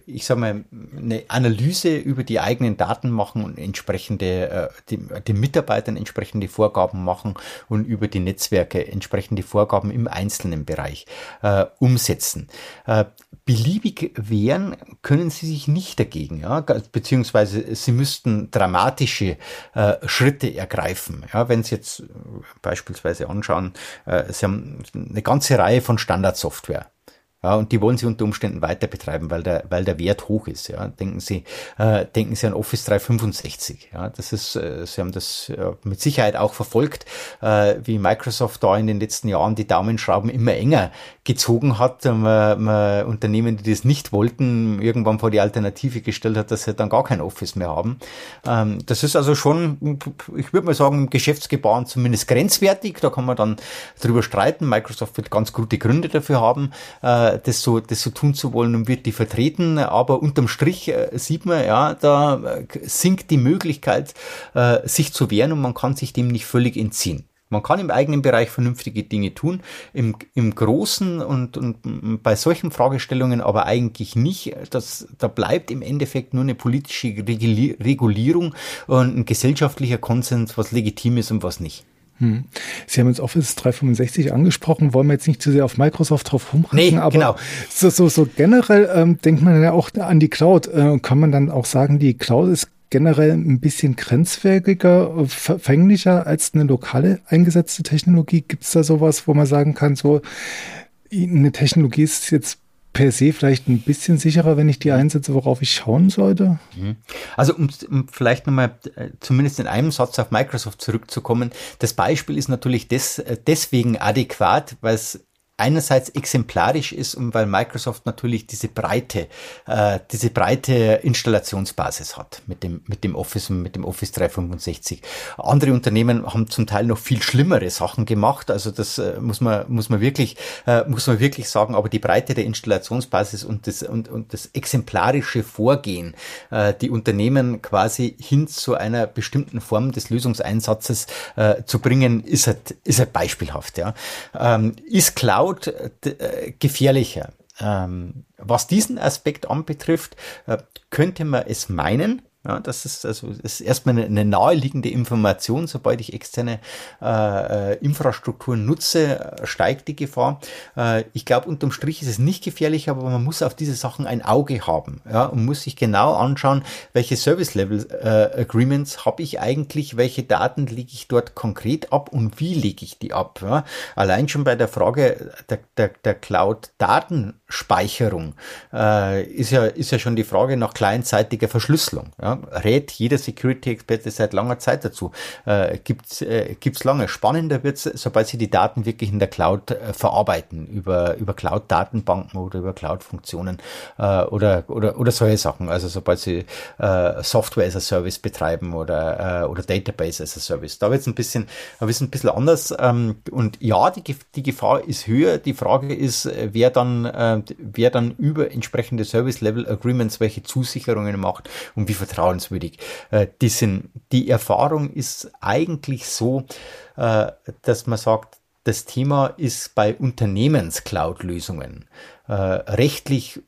ich 0.06 0.26
sage 0.26 0.40
mal, 0.40 0.64
eine 0.96 1.22
Analyse 1.28 1.96
über 1.96 2.24
die 2.24 2.40
eigenen 2.40 2.76
Daten 2.76 3.08
machen 3.08 3.44
und 3.44 3.56
entsprechende, 3.56 4.70
den 4.90 5.38
Mitarbeitern 5.40 5.96
entsprechende 5.96 6.48
Vorgaben 6.48 7.04
machen 7.04 7.34
und 7.68 7.84
über 7.84 8.08
die 8.08 8.18
Netzwerke 8.18 8.86
entsprechende 8.88 9.44
Vorgaben 9.44 9.92
im 9.92 10.08
einzelnen 10.08 10.64
Bereich 10.64 11.06
umsetzen. 11.78 12.48
Beliebig 13.44 14.12
wäre 14.16 14.49
wehren 14.50 14.76
können 15.02 15.30
sie 15.30 15.46
sich 15.46 15.68
nicht 15.68 15.98
dagegen, 16.00 16.40
ja, 16.40 16.60
beziehungsweise 16.60 17.74
sie 17.74 17.92
müssten 17.92 18.50
dramatische 18.50 19.36
äh, 19.74 19.94
Schritte 20.06 20.54
ergreifen. 20.54 21.24
Ja, 21.32 21.48
wenn 21.48 21.62
Sie 21.62 21.74
jetzt 21.74 22.00
äh, 22.00 22.04
beispielsweise 22.62 23.28
anschauen, 23.28 23.72
äh, 24.06 24.32
Sie 24.32 24.44
haben 24.44 24.82
eine 24.94 25.22
ganze 25.22 25.58
Reihe 25.58 25.80
von 25.80 25.98
Standardsoftware. 25.98 26.90
Ja, 27.42 27.54
und 27.54 27.72
die 27.72 27.80
wollen 27.80 27.96
sie 27.96 28.04
unter 28.04 28.26
Umständen 28.26 28.60
weiter 28.60 28.86
betreiben, 28.86 29.30
weil 29.30 29.42
der, 29.42 29.64
weil 29.70 29.82
der 29.82 29.98
Wert 29.98 30.28
hoch 30.28 30.46
ist. 30.46 30.68
Ja. 30.68 30.88
Denken 30.88 31.20
Sie, 31.20 31.44
äh, 31.78 32.04
denken 32.04 32.34
Sie 32.34 32.46
an 32.46 32.52
Office 32.52 32.84
365. 32.84 33.88
Ja, 33.94 34.10
das 34.10 34.34
ist, 34.34 34.56
äh, 34.56 34.84
Sie 34.86 35.00
haben 35.00 35.12
das 35.12 35.48
äh, 35.48 35.72
mit 35.82 36.02
Sicherheit 36.02 36.36
auch 36.36 36.52
verfolgt, 36.52 37.06
äh, 37.40 37.76
wie 37.82 37.98
Microsoft 37.98 38.62
da 38.62 38.76
in 38.76 38.86
den 38.86 39.00
letzten 39.00 39.28
Jahren 39.28 39.54
die 39.54 39.66
Daumenschrauben 39.66 40.28
immer 40.28 40.52
enger 40.52 40.90
gezogen 41.24 41.78
hat. 41.78 42.04
Man, 42.04 42.62
man 42.62 43.06
Unternehmen, 43.06 43.56
die 43.56 43.70
das 43.70 43.84
nicht 43.84 44.12
wollten, 44.12 44.82
irgendwann 44.82 45.18
vor 45.18 45.30
die 45.30 45.40
Alternative 45.40 46.02
gestellt 46.02 46.36
hat, 46.36 46.50
dass 46.50 46.64
sie 46.64 46.74
dann 46.74 46.90
gar 46.90 47.04
kein 47.04 47.22
Office 47.22 47.56
mehr 47.56 47.70
haben. 47.70 48.00
Ähm, 48.46 48.84
das 48.84 49.02
ist 49.02 49.16
also 49.16 49.34
schon, 49.34 49.98
ich 50.36 50.52
würde 50.52 50.66
mal 50.66 50.74
sagen, 50.74 50.98
im 50.98 51.10
Geschäftsgebaren 51.10 51.86
zumindest 51.86 52.28
grenzwertig. 52.28 52.98
Da 53.00 53.08
kann 53.08 53.24
man 53.24 53.36
dann 53.36 53.56
drüber 53.98 54.22
streiten. 54.22 54.68
Microsoft 54.68 55.16
wird 55.16 55.30
ganz 55.30 55.54
gute 55.54 55.78
Gründe 55.78 56.10
dafür 56.10 56.42
haben. 56.42 56.72
Äh, 57.00 57.29
das 57.38 57.62
so, 57.62 57.80
das 57.80 58.02
so 58.02 58.10
tun 58.10 58.34
zu 58.34 58.52
wollen 58.52 58.74
und 58.74 58.88
wird 58.88 59.06
die 59.06 59.12
vertreten. 59.12 59.78
Aber 59.78 60.22
unterm 60.22 60.48
Strich 60.48 60.88
äh, 60.88 61.10
sieht 61.14 61.46
man, 61.46 61.64
ja, 61.64 61.94
da 61.94 62.36
äh, 62.42 62.66
sinkt 62.82 63.30
die 63.30 63.38
Möglichkeit, 63.38 64.14
äh, 64.54 64.86
sich 64.86 65.12
zu 65.12 65.30
wehren 65.30 65.52
und 65.52 65.60
man 65.60 65.74
kann 65.74 65.96
sich 65.96 66.12
dem 66.12 66.28
nicht 66.28 66.46
völlig 66.46 66.76
entziehen. 66.76 67.24
Man 67.52 67.64
kann 67.64 67.80
im 67.80 67.90
eigenen 67.90 68.22
Bereich 68.22 68.48
vernünftige 68.48 69.02
Dinge 69.02 69.34
tun, 69.34 69.60
im, 69.92 70.14
im 70.34 70.54
Großen 70.54 71.20
und, 71.20 71.56
und 71.56 72.22
bei 72.22 72.36
solchen 72.36 72.70
Fragestellungen 72.70 73.40
aber 73.40 73.66
eigentlich 73.66 74.14
nicht. 74.14 74.54
Das, 74.70 75.08
da 75.18 75.26
bleibt 75.26 75.72
im 75.72 75.82
Endeffekt 75.82 76.32
nur 76.32 76.44
eine 76.44 76.54
politische 76.54 77.08
Regulierung 77.08 78.54
und 78.86 79.16
ein 79.16 79.24
gesellschaftlicher 79.24 79.98
Konsens, 79.98 80.56
was 80.56 80.70
legitim 80.70 81.16
ist 81.16 81.32
und 81.32 81.42
was 81.42 81.58
nicht. 81.58 81.84
Hm. 82.20 82.44
Sie 82.86 83.00
haben 83.00 83.08
jetzt 83.08 83.20
Office 83.20 83.54
365 83.56 84.32
angesprochen, 84.32 84.92
wollen 84.94 85.06
wir 85.06 85.14
jetzt 85.14 85.26
nicht 85.26 85.40
zu 85.42 85.50
sehr 85.50 85.64
auf 85.64 85.78
Microsoft 85.78 86.30
drauf 86.30 86.52
rumhacken, 86.52 86.78
nee, 86.78 86.96
aber 86.96 87.10
genau. 87.10 87.36
so, 87.70 87.88
so, 87.88 88.08
so 88.08 88.28
generell 88.36 88.90
ähm, 88.94 89.18
denkt 89.22 89.42
man 89.42 89.60
ja 89.62 89.72
auch 89.72 89.90
an 89.98 90.20
die 90.20 90.28
Cloud. 90.28 90.68
Äh, 90.68 90.98
kann 91.00 91.18
man 91.18 91.32
dann 91.32 91.50
auch 91.50 91.64
sagen, 91.64 91.98
die 91.98 92.14
Cloud 92.14 92.50
ist 92.50 92.68
generell 92.90 93.32
ein 93.32 93.60
bisschen 93.60 93.96
grenzwertiger, 93.96 95.26
verfänglicher 95.26 96.26
als 96.26 96.52
eine 96.54 96.64
lokale 96.64 97.20
eingesetzte 97.26 97.82
Technologie? 97.82 98.42
Gibt 98.42 98.64
es 98.64 98.72
da 98.72 98.82
sowas, 98.82 99.26
wo 99.26 99.34
man 99.34 99.46
sagen 99.46 99.74
kann, 99.74 99.96
so 99.96 100.20
eine 101.12 101.52
Technologie 101.52 102.02
ist 102.02 102.30
jetzt 102.30 102.59
per 102.92 103.12
se 103.12 103.32
vielleicht 103.32 103.68
ein 103.68 103.80
bisschen 103.80 104.18
sicherer, 104.18 104.56
wenn 104.56 104.68
ich 104.68 104.78
die 104.78 104.92
einsetze, 104.92 105.34
worauf 105.34 105.62
ich 105.62 105.74
schauen 105.74 106.10
sollte? 106.10 106.58
Mhm. 106.76 106.96
Also 107.36 107.54
um, 107.54 107.68
um 107.88 108.08
vielleicht 108.08 108.46
nochmal 108.46 108.78
äh, 108.96 109.10
zumindest 109.20 109.60
in 109.60 109.66
einem 109.66 109.92
Satz 109.92 110.18
auf 110.18 110.30
Microsoft 110.30 110.82
zurückzukommen, 110.82 111.50
das 111.78 111.92
Beispiel 111.92 112.36
ist 112.36 112.48
natürlich 112.48 112.88
des, 112.88 113.18
äh, 113.18 113.36
deswegen 113.46 113.96
adäquat, 113.98 114.76
weil 114.80 114.94
es 114.94 115.26
einerseits 115.60 116.08
exemplarisch 116.10 116.92
ist 116.92 117.14
und 117.14 117.34
weil 117.34 117.46
Microsoft 117.46 118.06
natürlich 118.06 118.46
diese 118.46 118.68
breite, 118.68 119.28
äh, 119.66 120.00
diese 120.10 120.30
breite 120.30 121.00
Installationsbasis 121.02 122.16
hat 122.16 122.42
mit 122.46 122.62
dem, 122.62 122.82
mit 122.86 123.04
dem 123.04 123.14
Office 123.14 123.50
und 123.50 123.62
mit 123.62 123.76
dem 123.76 123.84
Office 123.84 124.12
365. 124.12 125.02
Andere 125.36 125.72
Unternehmen 125.72 126.26
haben 126.26 126.48
zum 126.48 126.66
Teil 126.66 126.84
noch 126.86 126.98
viel 126.98 127.22
schlimmere 127.22 127.70
Sachen 127.70 128.06
gemacht. 128.06 128.50
Also 128.50 128.70
das 128.70 128.98
äh, 128.98 129.20
muss 129.20 129.40
man, 129.40 129.64
muss 129.68 129.88
man 129.88 130.00
wirklich, 130.00 130.36
äh, 130.66 130.84
muss 130.88 131.06
man 131.06 131.20
wirklich 131.20 131.48
sagen. 131.48 131.74
Aber 131.74 131.88
die 131.88 131.98
Breite 131.98 132.34
der 132.34 132.44
Installationsbasis 132.44 133.44
und 133.44 133.66
das, 133.66 133.82
und, 133.82 134.08
und 134.08 134.32
das 134.32 134.46
exemplarische 134.52 135.42
Vorgehen, 135.42 136.14
äh, 136.50 136.72
die 136.80 136.90
Unternehmen 136.90 137.62
quasi 137.62 138.16
hin 138.18 138.48
zu 138.48 138.74
einer 138.74 139.06
bestimmten 139.06 139.60
Form 139.60 139.92
des 139.92 140.10
Lösungseinsatzes 140.10 141.06
äh, 141.36 141.64
zu 141.64 141.80
bringen, 141.80 142.24
ist 142.24 142.46
halt, 142.46 142.76
ist 142.84 142.98
halt 142.98 143.12
beispielhaft, 143.12 143.78
ja. 143.78 143.94
Ähm, 144.38 144.74
ist 144.86 145.16
Cloud 145.16 145.49
Cloud 145.54 145.66
äh, 146.06 146.52
gefährlicher. 146.58 147.32
Ähm, 147.58 148.24
was 148.38 148.66
diesen 148.66 148.98
Aspekt 148.98 149.50
anbetrifft, 149.50 150.16
äh, 150.46 150.58
könnte 150.88 151.24
man 151.24 151.44
es 151.46 151.68
meinen, 151.68 152.22
ja, 152.46 152.58
das 152.58 152.86
ist 152.86 153.04
also 153.04 153.28
das 153.28 153.60
ist 153.60 153.60
erstmal 153.60 153.96
eine, 153.96 154.06
eine 154.06 154.24
naheliegende 154.24 154.88
Information. 154.88 155.66
Sobald 155.66 156.00
ich 156.00 156.14
externe 156.14 156.58
äh, 157.02 157.74
äh 157.74 157.78
Infrastrukturen 157.80 158.64
nutze, 158.64 159.36
steigt 159.44 159.88
die 159.88 159.96
Gefahr. 159.96 160.40
Äh, 160.74 161.04
ich 161.12 161.26
glaube, 161.26 161.48
unterm 161.48 161.70
Strich 161.70 162.00
ist 162.00 162.08
es 162.08 162.18
nicht 162.18 162.42
gefährlich, 162.42 162.88
aber 162.88 163.02
man 163.02 163.22
muss 163.22 163.42
auf 163.42 163.54
diese 163.54 163.74
Sachen 163.74 164.06
ein 164.06 164.24
Auge 164.24 164.66
haben 164.66 165.02
ja, 165.10 165.26
und 165.26 165.44
muss 165.44 165.62
sich 165.62 165.76
genau 165.76 166.14
anschauen, 166.14 166.64
welche 166.94 167.16
Service-Level-Agreements 167.16 168.94
äh, 168.94 168.98
habe 169.00 169.22
ich 169.22 169.38
eigentlich, 169.40 169.98
welche 169.98 170.22
Daten 170.22 170.66
lege 170.66 170.92
ich 170.94 171.08
dort 171.08 171.34
konkret 171.34 171.92
ab 171.92 172.08
und 172.10 172.40
wie 172.40 172.54
lege 172.54 172.86
ich 172.86 172.98
die 172.98 173.12
ab. 173.12 173.40
Ja. 173.42 173.64
Allein 173.96 174.28
schon 174.28 174.44
bei 174.44 174.56
der 174.56 174.68
Frage 174.68 175.30
der, 175.50 175.58
der, 175.76 175.90
der 176.04 176.14
Cloud-Datenspeicherung 177.50 178.34
äh, 178.72 179.22
ist, 179.24 179.50
ja, 179.50 179.66
ist 179.66 179.90
ja 179.90 179.98
schon 179.98 180.16
die 180.16 180.24
Frage 180.24 180.56
nach 180.56 180.74
kleinzeitiger 180.74 181.48
Verschlüsselung. 181.48 182.12
Ja, 182.20 182.38
rät 182.52 182.90
jeder 182.92 183.18
Security-Experte 183.18 184.10
seit 184.10 184.32
langer 184.32 184.58
Zeit 184.58 184.84
dazu. 184.84 185.10
Äh, 185.44 185.78
gibt's 185.78 186.22
äh, 186.22 186.56
gibt's 186.58 186.84
lange. 186.84 187.08
Spannender 187.08 187.62
wird's, 187.62 187.84
sobald 187.84 188.28
Sie 188.28 188.38
die 188.38 188.50
Daten 188.50 188.86
wirklich 188.86 189.10
in 189.10 189.18
der 189.18 189.28
Cloud 189.28 189.70
äh, 189.72 189.92
verarbeiten, 189.92 190.66
über, 190.66 191.16
über 191.16 191.34
Cloud-Datenbanken 191.34 192.40
oder 192.40 192.60
über 192.60 192.72
Cloud-Funktionen 192.72 193.58
äh, 193.98 194.22
oder, 194.22 194.64
oder, 194.68 194.98
oder 194.98 195.12
solche 195.12 195.38
Sachen. 195.38 195.68
Also 195.68 195.88
sobald 195.88 196.18
Sie 196.18 196.44
äh, 196.78 197.22
Software 197.22 197.66
as 197.66 197.76
a 197.76 197.80
Service 197.80 198.18
betreiben 198.18 198.74
oder, 198.74 199.42
äh, 199.42 199.46
oder 199.46 199.62
Database 199.62 200.22
as 200.22 200.36
a 200.36 200.40
Service. 200.40 200.78
Da 200.78 200.90
wird's 200.90 201.06
ein 201.06 201.14
bisschen, 201.14 201.48
da 201.78 201.86
wird's 201.86 202.00
ein 202.00 202.10
bisschen 202.10 202.30
anders. 202.30 202.74
Ähm, 202.78 203.16
und 203.30 203.58
ja, 203.60 203.90
die, 203.90 204.16
die 204.34 204.42
Gefahr 204.42 204.84
ist 204.84 205.06
höher. 205.06 205.38
Die 205.38 205.54
Frage 205.54 205.94
ist, 205.94 206.26
äh, 206.26 206.50
wer 206.52 206.70
dann, 206.70 207.04
äh, 207.04 207.39
wer 207.58 207.90
dann 207.90 208.12
über 208.16 208.50
entsprechende 208.50 209.04
Service-Level-Agreements 209.04 210.20
welche 210.20 210.42
Zusicherungen 210.42 211.18
macht 211.18 211.48
und 211.74 211.88
wie 211.88 211.94
vertrauenswürdig 211.94 212.78
äh, 213.10 213.26
die 213.40 213.48
sind. 213.48 213.90
Die 214.12 214.28
Erfahrung 214.28 214.92
ist 214.92 215.30
eigentlich 215.40 216.06
so, 216.06 216.44
äh, 216.96 217.32
dass 217.62 217.86
man 217.86 217.98
sagt, 217.98 218.38
das 218.64 218.84
Thema 218.84 219.28
ist 219.38 219.74
bei 219.74 219.94
Unternehmens-Cloud-Lösungen 219.94 221.86
äh, 222.28 222.32
rechtlich 222.32 223.40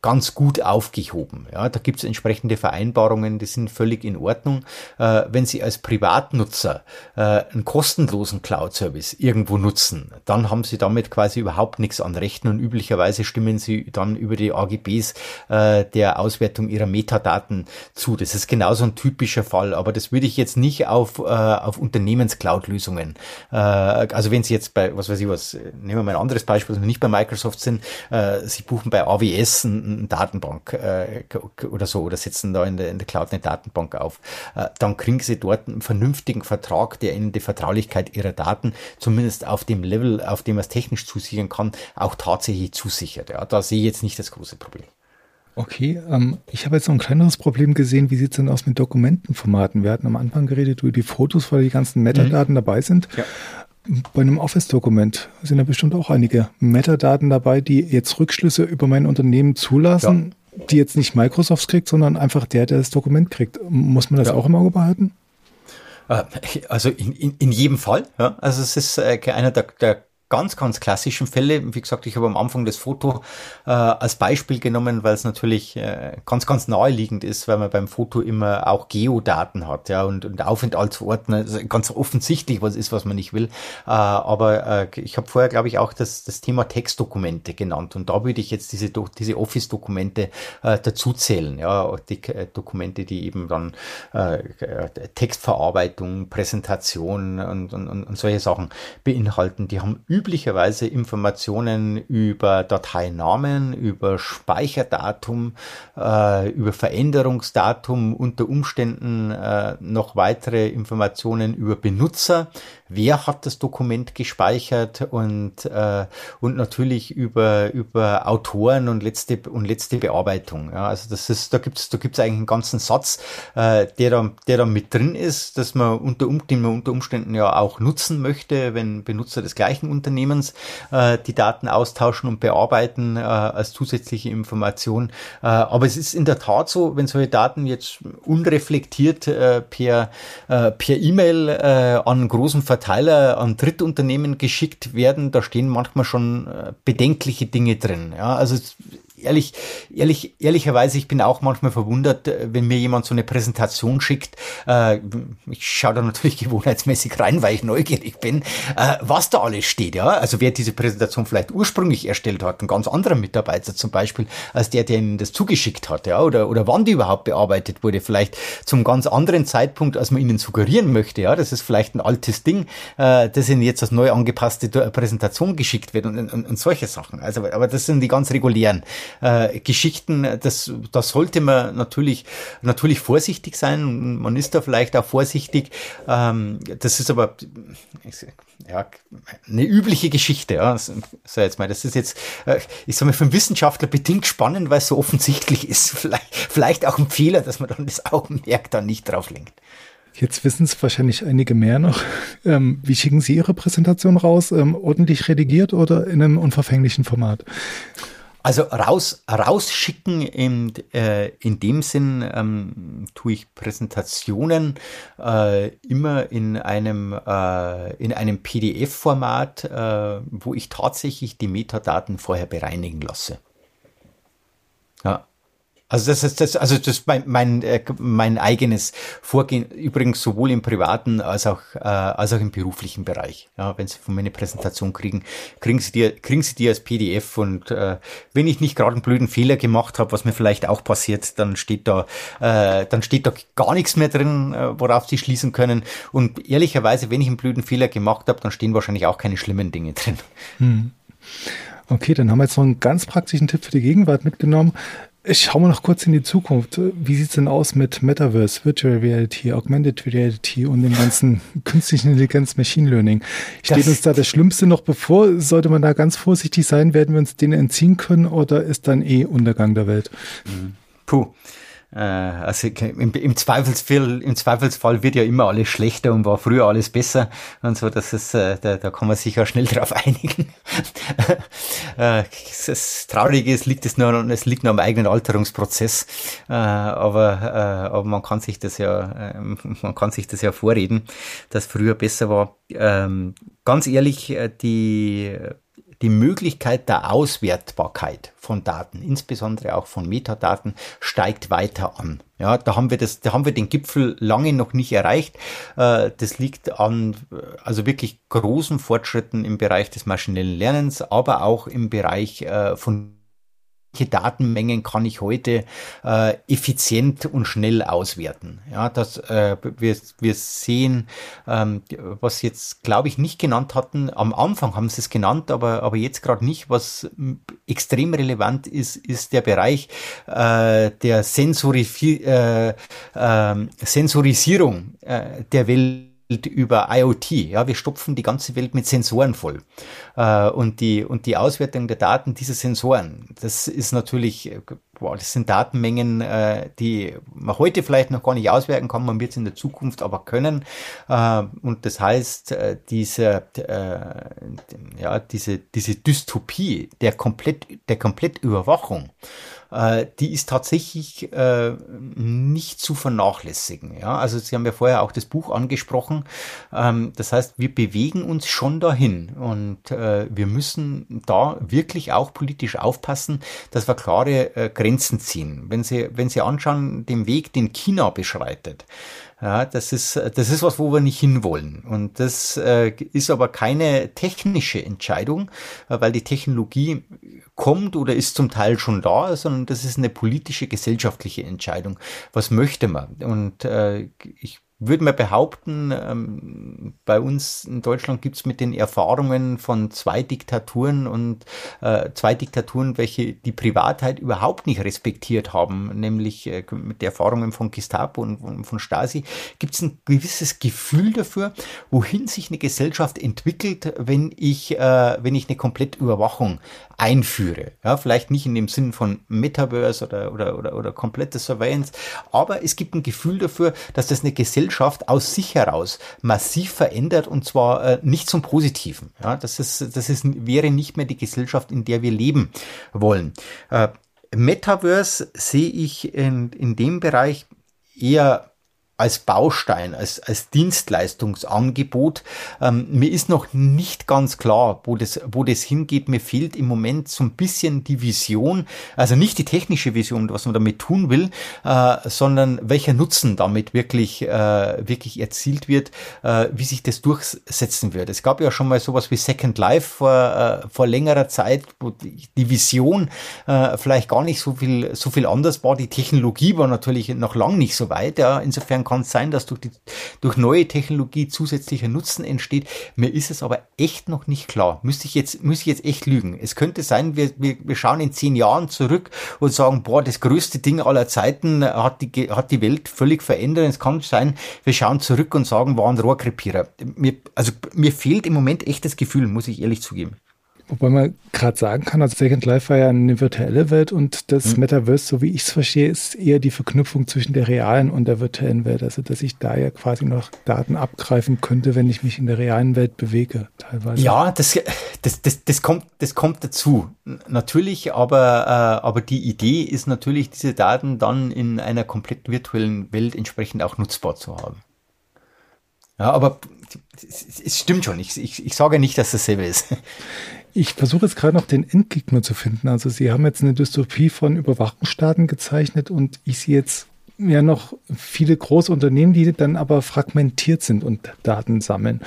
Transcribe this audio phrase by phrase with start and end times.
[0.00, 1.46] ganz gut aufgehoben.
[1.52, 4.64] Ja, da gibt es entsprechende Vereinbarungen, die sind völlig in Ordnung.
[4.98, 6.82] Äh, wenn Sie als Privatnutzer
[7.14, 12.48] äh, einen kostenlosen Cloud-Service irgendwo nutzen, dann haben Sie damit quasi überhaupt nichts an Rechten
[12.48, 15.12] und üblicherweise stimmen Sie dann über die AGBs
[15.50, 18.16] äh, der Auswertung Ihrer Metadaten zu.
[18.16, 21.76] Das ist genauso ein typischer Fall, aber das würde ich jetzt nicht auf, äh, auf
[21.76, 23.14] Unternehmens-Cloud-Lösungen.
[23.52, 26.44] Äh, also wenn Sie jetzt bei, was weiß ich was, nehmen wir mal ein anderes
[26.44, 30.72] Beispiel, wenn wir nicht bei Microsoft sind, äh, Sie buchen bei AWS AWS eine Datenbank
[30.72, 31.24] äh,
[31.66, 34.20] oder so oder setzen da in der, in der Cloud eine Datenbank auf,
[34.54, 39.46] äh, dann kriegen sie dort einen vernünftigen Vertrag, der ihnen die Vertraulichkeit ihrer Daten zumindest
[39.46, 43.30] auf dem Level, auf dem man es technisch zusichern kann, auch tatsächlich zusichert.
[43.30, 44.84] Ja, da sehe ich jetzt nicht das große Problem.
[45.56, 48.10] Okay, ähm, ich habe jetzt noch ein kleineres Problem gesehen.
[48.10, 49.82] Wie sieht es denn aus mit Dokumentenformaten?
[49.82, 52.56] Wir hatten am Anfang geredet über die Fotos, weil die ganzen Metadaten mhm.
[52.56, 53.08] dabei sind.
[53.16, 53.24] Ja.
[54.12, 59.06] Bei einem Office-Dokument sind ja bestimmt auch einige Metadaten dabei, die jetzt Rückschlüsse über mein
[59.06, 60.64] Unternehmen zulassen, ja.
[60.66, 63.58] die jetzt nicht Microsoft kriegt, sondern einfach der, der das Dokument kriegt.
[63.68, 64.34] Muss man das ja.
[64.34, 65.12] auch im Auge behalten?
[66.08, 66.24] Äh,
[66.68, 68.06] also in, in, in jedem Fall.
[68.18, 68.36] Ja.
[68.40, 71.74] Also es ist äh, einer der, der ganz, ganz klassischen Fälle.
[71.74, 73.22] Wie gesagt, ich habe am Anfang das Foto
[73.66, 77.88] äh, als Beispiel genommen, weil es natürlich äh, ganz, ganz naheliegend ist, weil man beim
[77.88, 83.04] Foto immer auch Geodaten hat, ja, und, und Aufenthaltsorten, also ganz offensichtlich was ist, was
[83.04, 83.44] man nicht will.
[83.86, 88.08] Äh, aber äh, ich habe vorher, glaube ich, auch das, das Thema Textdokumente genannt und
[88.08, 90.30] da würde ich jetzt diese, diese Office-Dokumente
[90.62, 93.74] äh, dazu zählen, ja, die äh, Dokumente, die eben dann
[94.12, 94.38] äh,
[95.16, 98.68] Textverarbeitung, Präsentation und, und, und solche Sachen
[99.02, 99.66] beinhalten.
[99.66, 105.54] Die haben üblicherweise Informationen über Dateinamen, über Speicherdatum,
[105.96, 112.48] äh, über Veränderungsdatum, unter Umständen äh, noch weitere Informationen über Benutzer,
[112.90, 116.06] wer hat das Dokument gespeichert und, äh,
[116.40, 120.70] und natürlich über, über Autoren und letzte, und letzte Bearbeitung.
[120.72, 123.22] Ja, also das ist, da gibt's da gibt's eigentlich einen ganzen Satz,
[123.54, 127.34] äh, der, da, der da mit drin ist, dass man unter, den man unter Umständen
[127.34, 130.52] ja auch nutzen möchte, wenn Benutzer des gleichen Unternehmens
[130.90, 135.12] äh, die Daten austauschen und bearbeiten äh, als zusätzliche Information.
[135.42, 140.10] Äh, aber es ist in der Tat so, wenn solche Daten jetzt unreflektiert äh, per
[140.48, 146.06] äh, per E-Mail äh, an großen Ver Verteiler an Drittunternehmen geschickt werden, da stehen manchmal
[146.06, 148.14] schon äh, bedenkliche Dinge drin.
[148.16, 148.56] Ja, also
[149.24, 149.54] ehrlich,
[149.94, 154.36] ehrlich, ehrlicherweise, ich bin auch manchmal verwundert, äh, wenn mir jemand so eine Präsentation schickt.
[154.66, 155.00] Äh,
[155.50, 158.42] ich schaue da natürlich gewohnheitsmäßig rein, weil ich neugierig bin,
[158.76, 159.94] äh, was da alles steht.
[159.94, 164.26] Ja, also wer diese Präsentation vielleicht ursprünglich erstellt hat, ein ganz anderer Mitarbeiter zum Beispiel,
[164.52, 168.00] als der, der ihnen das zugeschickt hat, ja, oder oder wann die überhaupt bearbeitet wurde,
[168.00, 171.22] vielleicht zum ganz anderen Zeitpunkt, als man ihnen suggerieren möchte.
[171.22, 172.66] Ja, das ist vielleicht ein altes Ding,
[172.98, 177.20] äh, das ihnen jetzt als neu angepasste Präsentation geschickt wird und, und, und solche Sachen.
[177.20, 178.82] Also, aber das sind die ganz regulären
[179.20, 182.24] äh, Geschichten, das, das sollte man natürlich,
[182.62, 184.16] natürlich vorsichtig sein.
[184.16, 185.70] Man ist da vielleicht auch vorsichtig.
[186.08, 187.36] Ähm, das ist aber
[188.68, 188.86] ja,
[189.48, 190.54] eine übliche Geschichte.
[190.54, 190.76] Ja.
[190.78, 194.70] So jetzt mal, das ist jetzt, äh, ich sage mal, für einen Wissenschaftler bedingt spannend,
[194.70, 195.90] weil es so offensichtlich ist.
[196.00, 199.52] Vielleicht, vielleicht auch ein Fehler, dass man dann das Augenmerk da nicht drauf lenkt.
[200.14, 202.02] Jetzt wissen es wahrscheinlich einige mehr noch.
[202.44, 204.52] Ähm, wie schicken Sie Ihre Präsentation raus?
[204.52, 207.44] Ähm, ordentlich redigiert oder in einem unverfänglichen Format?
[208.42, 214.76] Also raus, rausschicken in, äh, in dem Sinn ähm, tue ich Präsentationen
[215.18, 222.46] äh, immer in einem, äh, in einem PDF-Format, äh, wo ich tatsächlich die Metadaten vorher
[222.46, 223.38] bereinigen lasse.
[225.04, 225.26] Ja.
[225.90, 230.52] Also das ist das, also das ist mein, mein, äh, mein eigenes Vorgehen, übrigens sowohl
[230.52, 233.48] im privaten als auch, äh, als auch im beruflichen Bereich.
[233.58, 235.24] Ja, wenn Sie von mir eine Präsentation kriegen,
[235.58, 237.96] kriegen Sie die, kriegen Sie die als PDF und äh,
[238.32, 241.56] wenn ich nicht gerade einen blöden Fehler gemacht habe, was mir vielleicht auch passiert, dann
[241.56, 242.06] steht da,
[242.38, 245.82] äh, dann steht da gar nichts mehr drin, äh, worauf Sie schließen können.
[246.12, 249.72] Und ehrlicherweise, wenn ich einen blöden Fehler gemacht habe, dann stehen wahrscheinlich auch keine schlimmen
[249.72, 250.18] Dinge drin.
[250.58, 250.92] Hm.
[251.88, 254.72] Okay, dann haben wir jetzt noch einen ganz praktischen Tipp für die Gegenwart mitgenommen.
[255.22, 256.80] Ich schaue mal noch kurz in die Zukunft.
[256.94, 262.12] Wie sieht es denn aus mit Metaverse, Virtual Reality, Augmented Reality und dem ganzen künstlichen
[262.12, 263.22] Intelligenz, Machine Learning?
[263.62, 265.38] Steht das uns da das Schlimmste noch bevor?
[265.38, 266.94] Sollte man da ganz vorsichtig sein?
[266.94, 270.10] Werden wir uns denen entziehen können oder ist dann eh Untergang der Welt?
[271.04, 271.26] Puh.
[271.92, 276.66] Äh, also im, im, Zweifelsfall, im Zweifelsfall wird ja immer alles schlechter und war früher
[276.66, 277.30] alles besser
[277.62, 280.52] und so, das ist, äh, da, da kann man sich ja schnell drauf einigen.
[281.96, 282.24] äh,
[282.66, 286.06] das Traurige ist, liegt es nur, es liegt nur am eigenen Alterungsprozess,
[286.48, 289.40] äh, aber, äh, aber man kann sich das ja, äh,
[289.82, 291.06] man kann sich das ja vorreden,
[291.48, 292.56] dass früher besser war.
[292.70, 293.34] Ähm,
[293.64, 295.36] ganz ehrlich, äh, die
[296.02, 302.22] die Möglichkeit der Auswertbarkeit von Daten, insbesondere auch von Metadaten, steigt weiter an.
[302.38, 305.36] Ja, da haben wir das, da haben wir den Gipfel lange noch nicht erreicht.
[305.76, 307.16] Äh, das liegt an,
[307.62, 313.19] also wirklich großen Fortschritten im Bereich des maschinellen Lernens, aber auch im Bereich äh, von
[313.92, 315.64] Datenmengen kann ich heute
[316.04, 318.60] äh, effizient und schnell auswerten.
[318.70, 321.08] Ja, dass äh, wir, wir sehen,
[321.46, 321.82] ähm,
[322.20, 324.10] was jetzt glaube ich nicht genannt hatten.
[324.14, 326.70] Am Anfang haben sie es genannt, aber aber jetzt gerade nicht.
[326.70, 327.10] Was
[327.66, 329.88] extrem relevant ist, ist der Bereich
[330.26, 332.74] äh, der Sensori äh,
[333.14, 337.30] äh, Sensorisierung äh, der Welt über IoT.
[337.30, 339.62] Ja, wir stopfen die ganze Welt mit Sensoren voll.
[340.16, 344.52] Äh, und die, und die Auswertung der Daten dieser Sensoren, das ist natürlich,
[345.00, 349.18] wow, das sind Datenmengen, äh, die man heute vielleicht noch gar nicht auswerten kann, man
[349.20, 350.64] wird es in der Zukunft aber können.
[351.08, 359.10] Äh, und das heißt, äh, diese, äh, ja, diese, diese Dystopie der komplett, der Komplettüberwachung,
[359.70, 361.72] äh, die ist tatsächlich äh,
[362.14, 363.96] nicht zu vernachlässigen.
[363.98, 366.24] Ja, also Sie haben ja vorher auch das Buch angesprochen.
[366.72, 372.32] Ähm, das heißt, wir bewegen uns schon dahin und äh, wir müssen da wirklich auch
[372.32, 373.40] politisch aufpassen,
[373.70, 375.66] dass wir klare äh, Grenzen ziehen.
[375.68, 378.84] Wenn Sie, wenn Sie anschauen, den Weg, den China beschreitet,
[379.40, 381.80] ja, das ist, das ist was, wo wir nicht hinwollen.
[381.80, 385.50] Und das äh, ist aber keine technische Entscheidung,
[385.88, 387.04] weil die Technologie
[387.54, 391.98] kommt oder ist zum Teil schon da, sondern das ist eine politische, gesellschaftliche Entscheidung.
[392.32, 393.16] Was möchte man?
[393.22, 394.08] Und äh,
[394.40, 400.22] ich würde mal behaupten, ähm, bei uns in Deutschland gibt's mit den Erfahrungen von zwei
[400.22, 401.44] Diktaturen und
[401.82, 407.52] äh, zwei Diktaturen, welche die Privatheit überhaupt nicht respektiert haben, nämlich äh, mit den Erfahrungen
[407.52, 409.24] von Gestapo und von, von Stasi,
[409.58, 411.52] gibt's ein gewisses Gefühl dafür,
[411.90, 416.58] wohin sich eine Gesellschaft entwickelt, wenn ich, äh, wenn ich eine Komplettüberwachung
[417.00, 417.72] einführe.
[417.82, 421.92] Ja, vielleicht nicht in dem Sinn von Metaverse oder, oder, oder, oder komplette Surveillance,
[422.30, 427.26] aber es gibt ein Gefühl dafür, dass das eine Gesellschaft aus sich heraus massiv verändert
[427.26, 429.12] und zwar äh, nicht zum Positiven.
[429.22, 432.50] Ja, das ist, das ist, wäre nicht mehr die Gesellschaft, in der wir leben
[432.92, 433.32] wollen.
[433.70, 433.88] Äh,
[434.34, 437.46] Metaverse sehe ich in, in dem Bereich
[437.98, 438.49] eher
[439.00, 442.22] als Baustein, als, als Dienstleistungsangebot.
[442.60, 446.08] Ähm, mir ist noch nicht ganz klar, wo das, wo das hingeht.
[446.08, 450.44] Mir fehlt im Moment so ein bisschen die Vision, also nicht die technische Vision, was
[450.44, 451.30] man damit tun will,
[451.64, 455.90] äh, sondern welcher Nutzen damit wirklich, äh, wirklich erzielt wird,
[456.22, 458.10] äh, wie sich das durchsetzen wird.
[458.10, 461.90] Es gab ja schon mal sowas wie Second Life vor, äh, vor längerer Zeit, wo
[461.90, 463.08] die Vision
[463.46, 465.74] äh, vielleicht gar nicht so viel, so viel anders war.
[465.74, 468.18] Die Technologie war natürlich noch lang nicht so weit.
[468.18, 468.40] Ja.
[468.40, 469.70] Insofern kann sein, dass durch, die,
[470.20, 472.66] durch neue Technologie zusätzlicher Nutzen entsteht.
[472.96, 474.80] Mir ist es aber echt noch nicht klar.
[474.82, 476.36] Müsste ich jetzt, müsste ich jetzt echt lügen.
[476.36, 480.18] Es könnte sein, wir, wir, wir schauen in zehn Jahren zurück und sagen, boah, das
[480.18, 483.68] größte Ding aller Zeiten hat die, hat die Welt völlig verändert.
[483.68, 486.66] Es kann sein, wir schauen zurück und sagen, war ein Rohrkrepierer.
[486.96, 490.16] Mir, also mir fehlt im Moment echt das Gefühl, muss ich ehrlich zugeben.
[490.70, 494.54] Wobei man gerade sagen kann, also Second Life war ja eine virtuelle Welt und das
[494.54, 494.60] mhm.
[494.60, 498.20] Metaverse, so wie ich es verstehe, ist eher die Verknüpfung zwischen der realen und der
[498.20, 498.84] virtuellen Welt.
[498.84, 502.38] Also dass ich da ja quasi noch Daten abgreifen könnte, wenn ich mich in der
[502.38, 504.00] realen Welt bewege, teilweise.
[504.00, 504.56] Ja, das,
[505.02, 506.88] das, das, das, kommt, das kommt dazu.
[507.26, 512.92] Natürlich, aber, äh, aber die Idee ist natürlich, diese Daten dann in einer komplett virtuellen
[512.92, 514.62] Welt entsprechend auch nutzbar zu haben.
[515.98, 516.38] Ja, aber
[516.96, 517.98] es, es stimmt schon.
[517.98, 519.66] Ich, ich, ich sage nicht, dass dasselbe ist.
[520.52, 522.68] Ich versuche jetzt gerade noch den Endgegner zu finden.
[522.68, 526.86] Also Sie haben jetzt eine Dystopie von Überwachungsstaaten gezeichnet und ich sehe jetzt
[527.28, 532.00] ja noch viele große Unternehmen, die dann aber fragmentiert sind und Daten sammeln.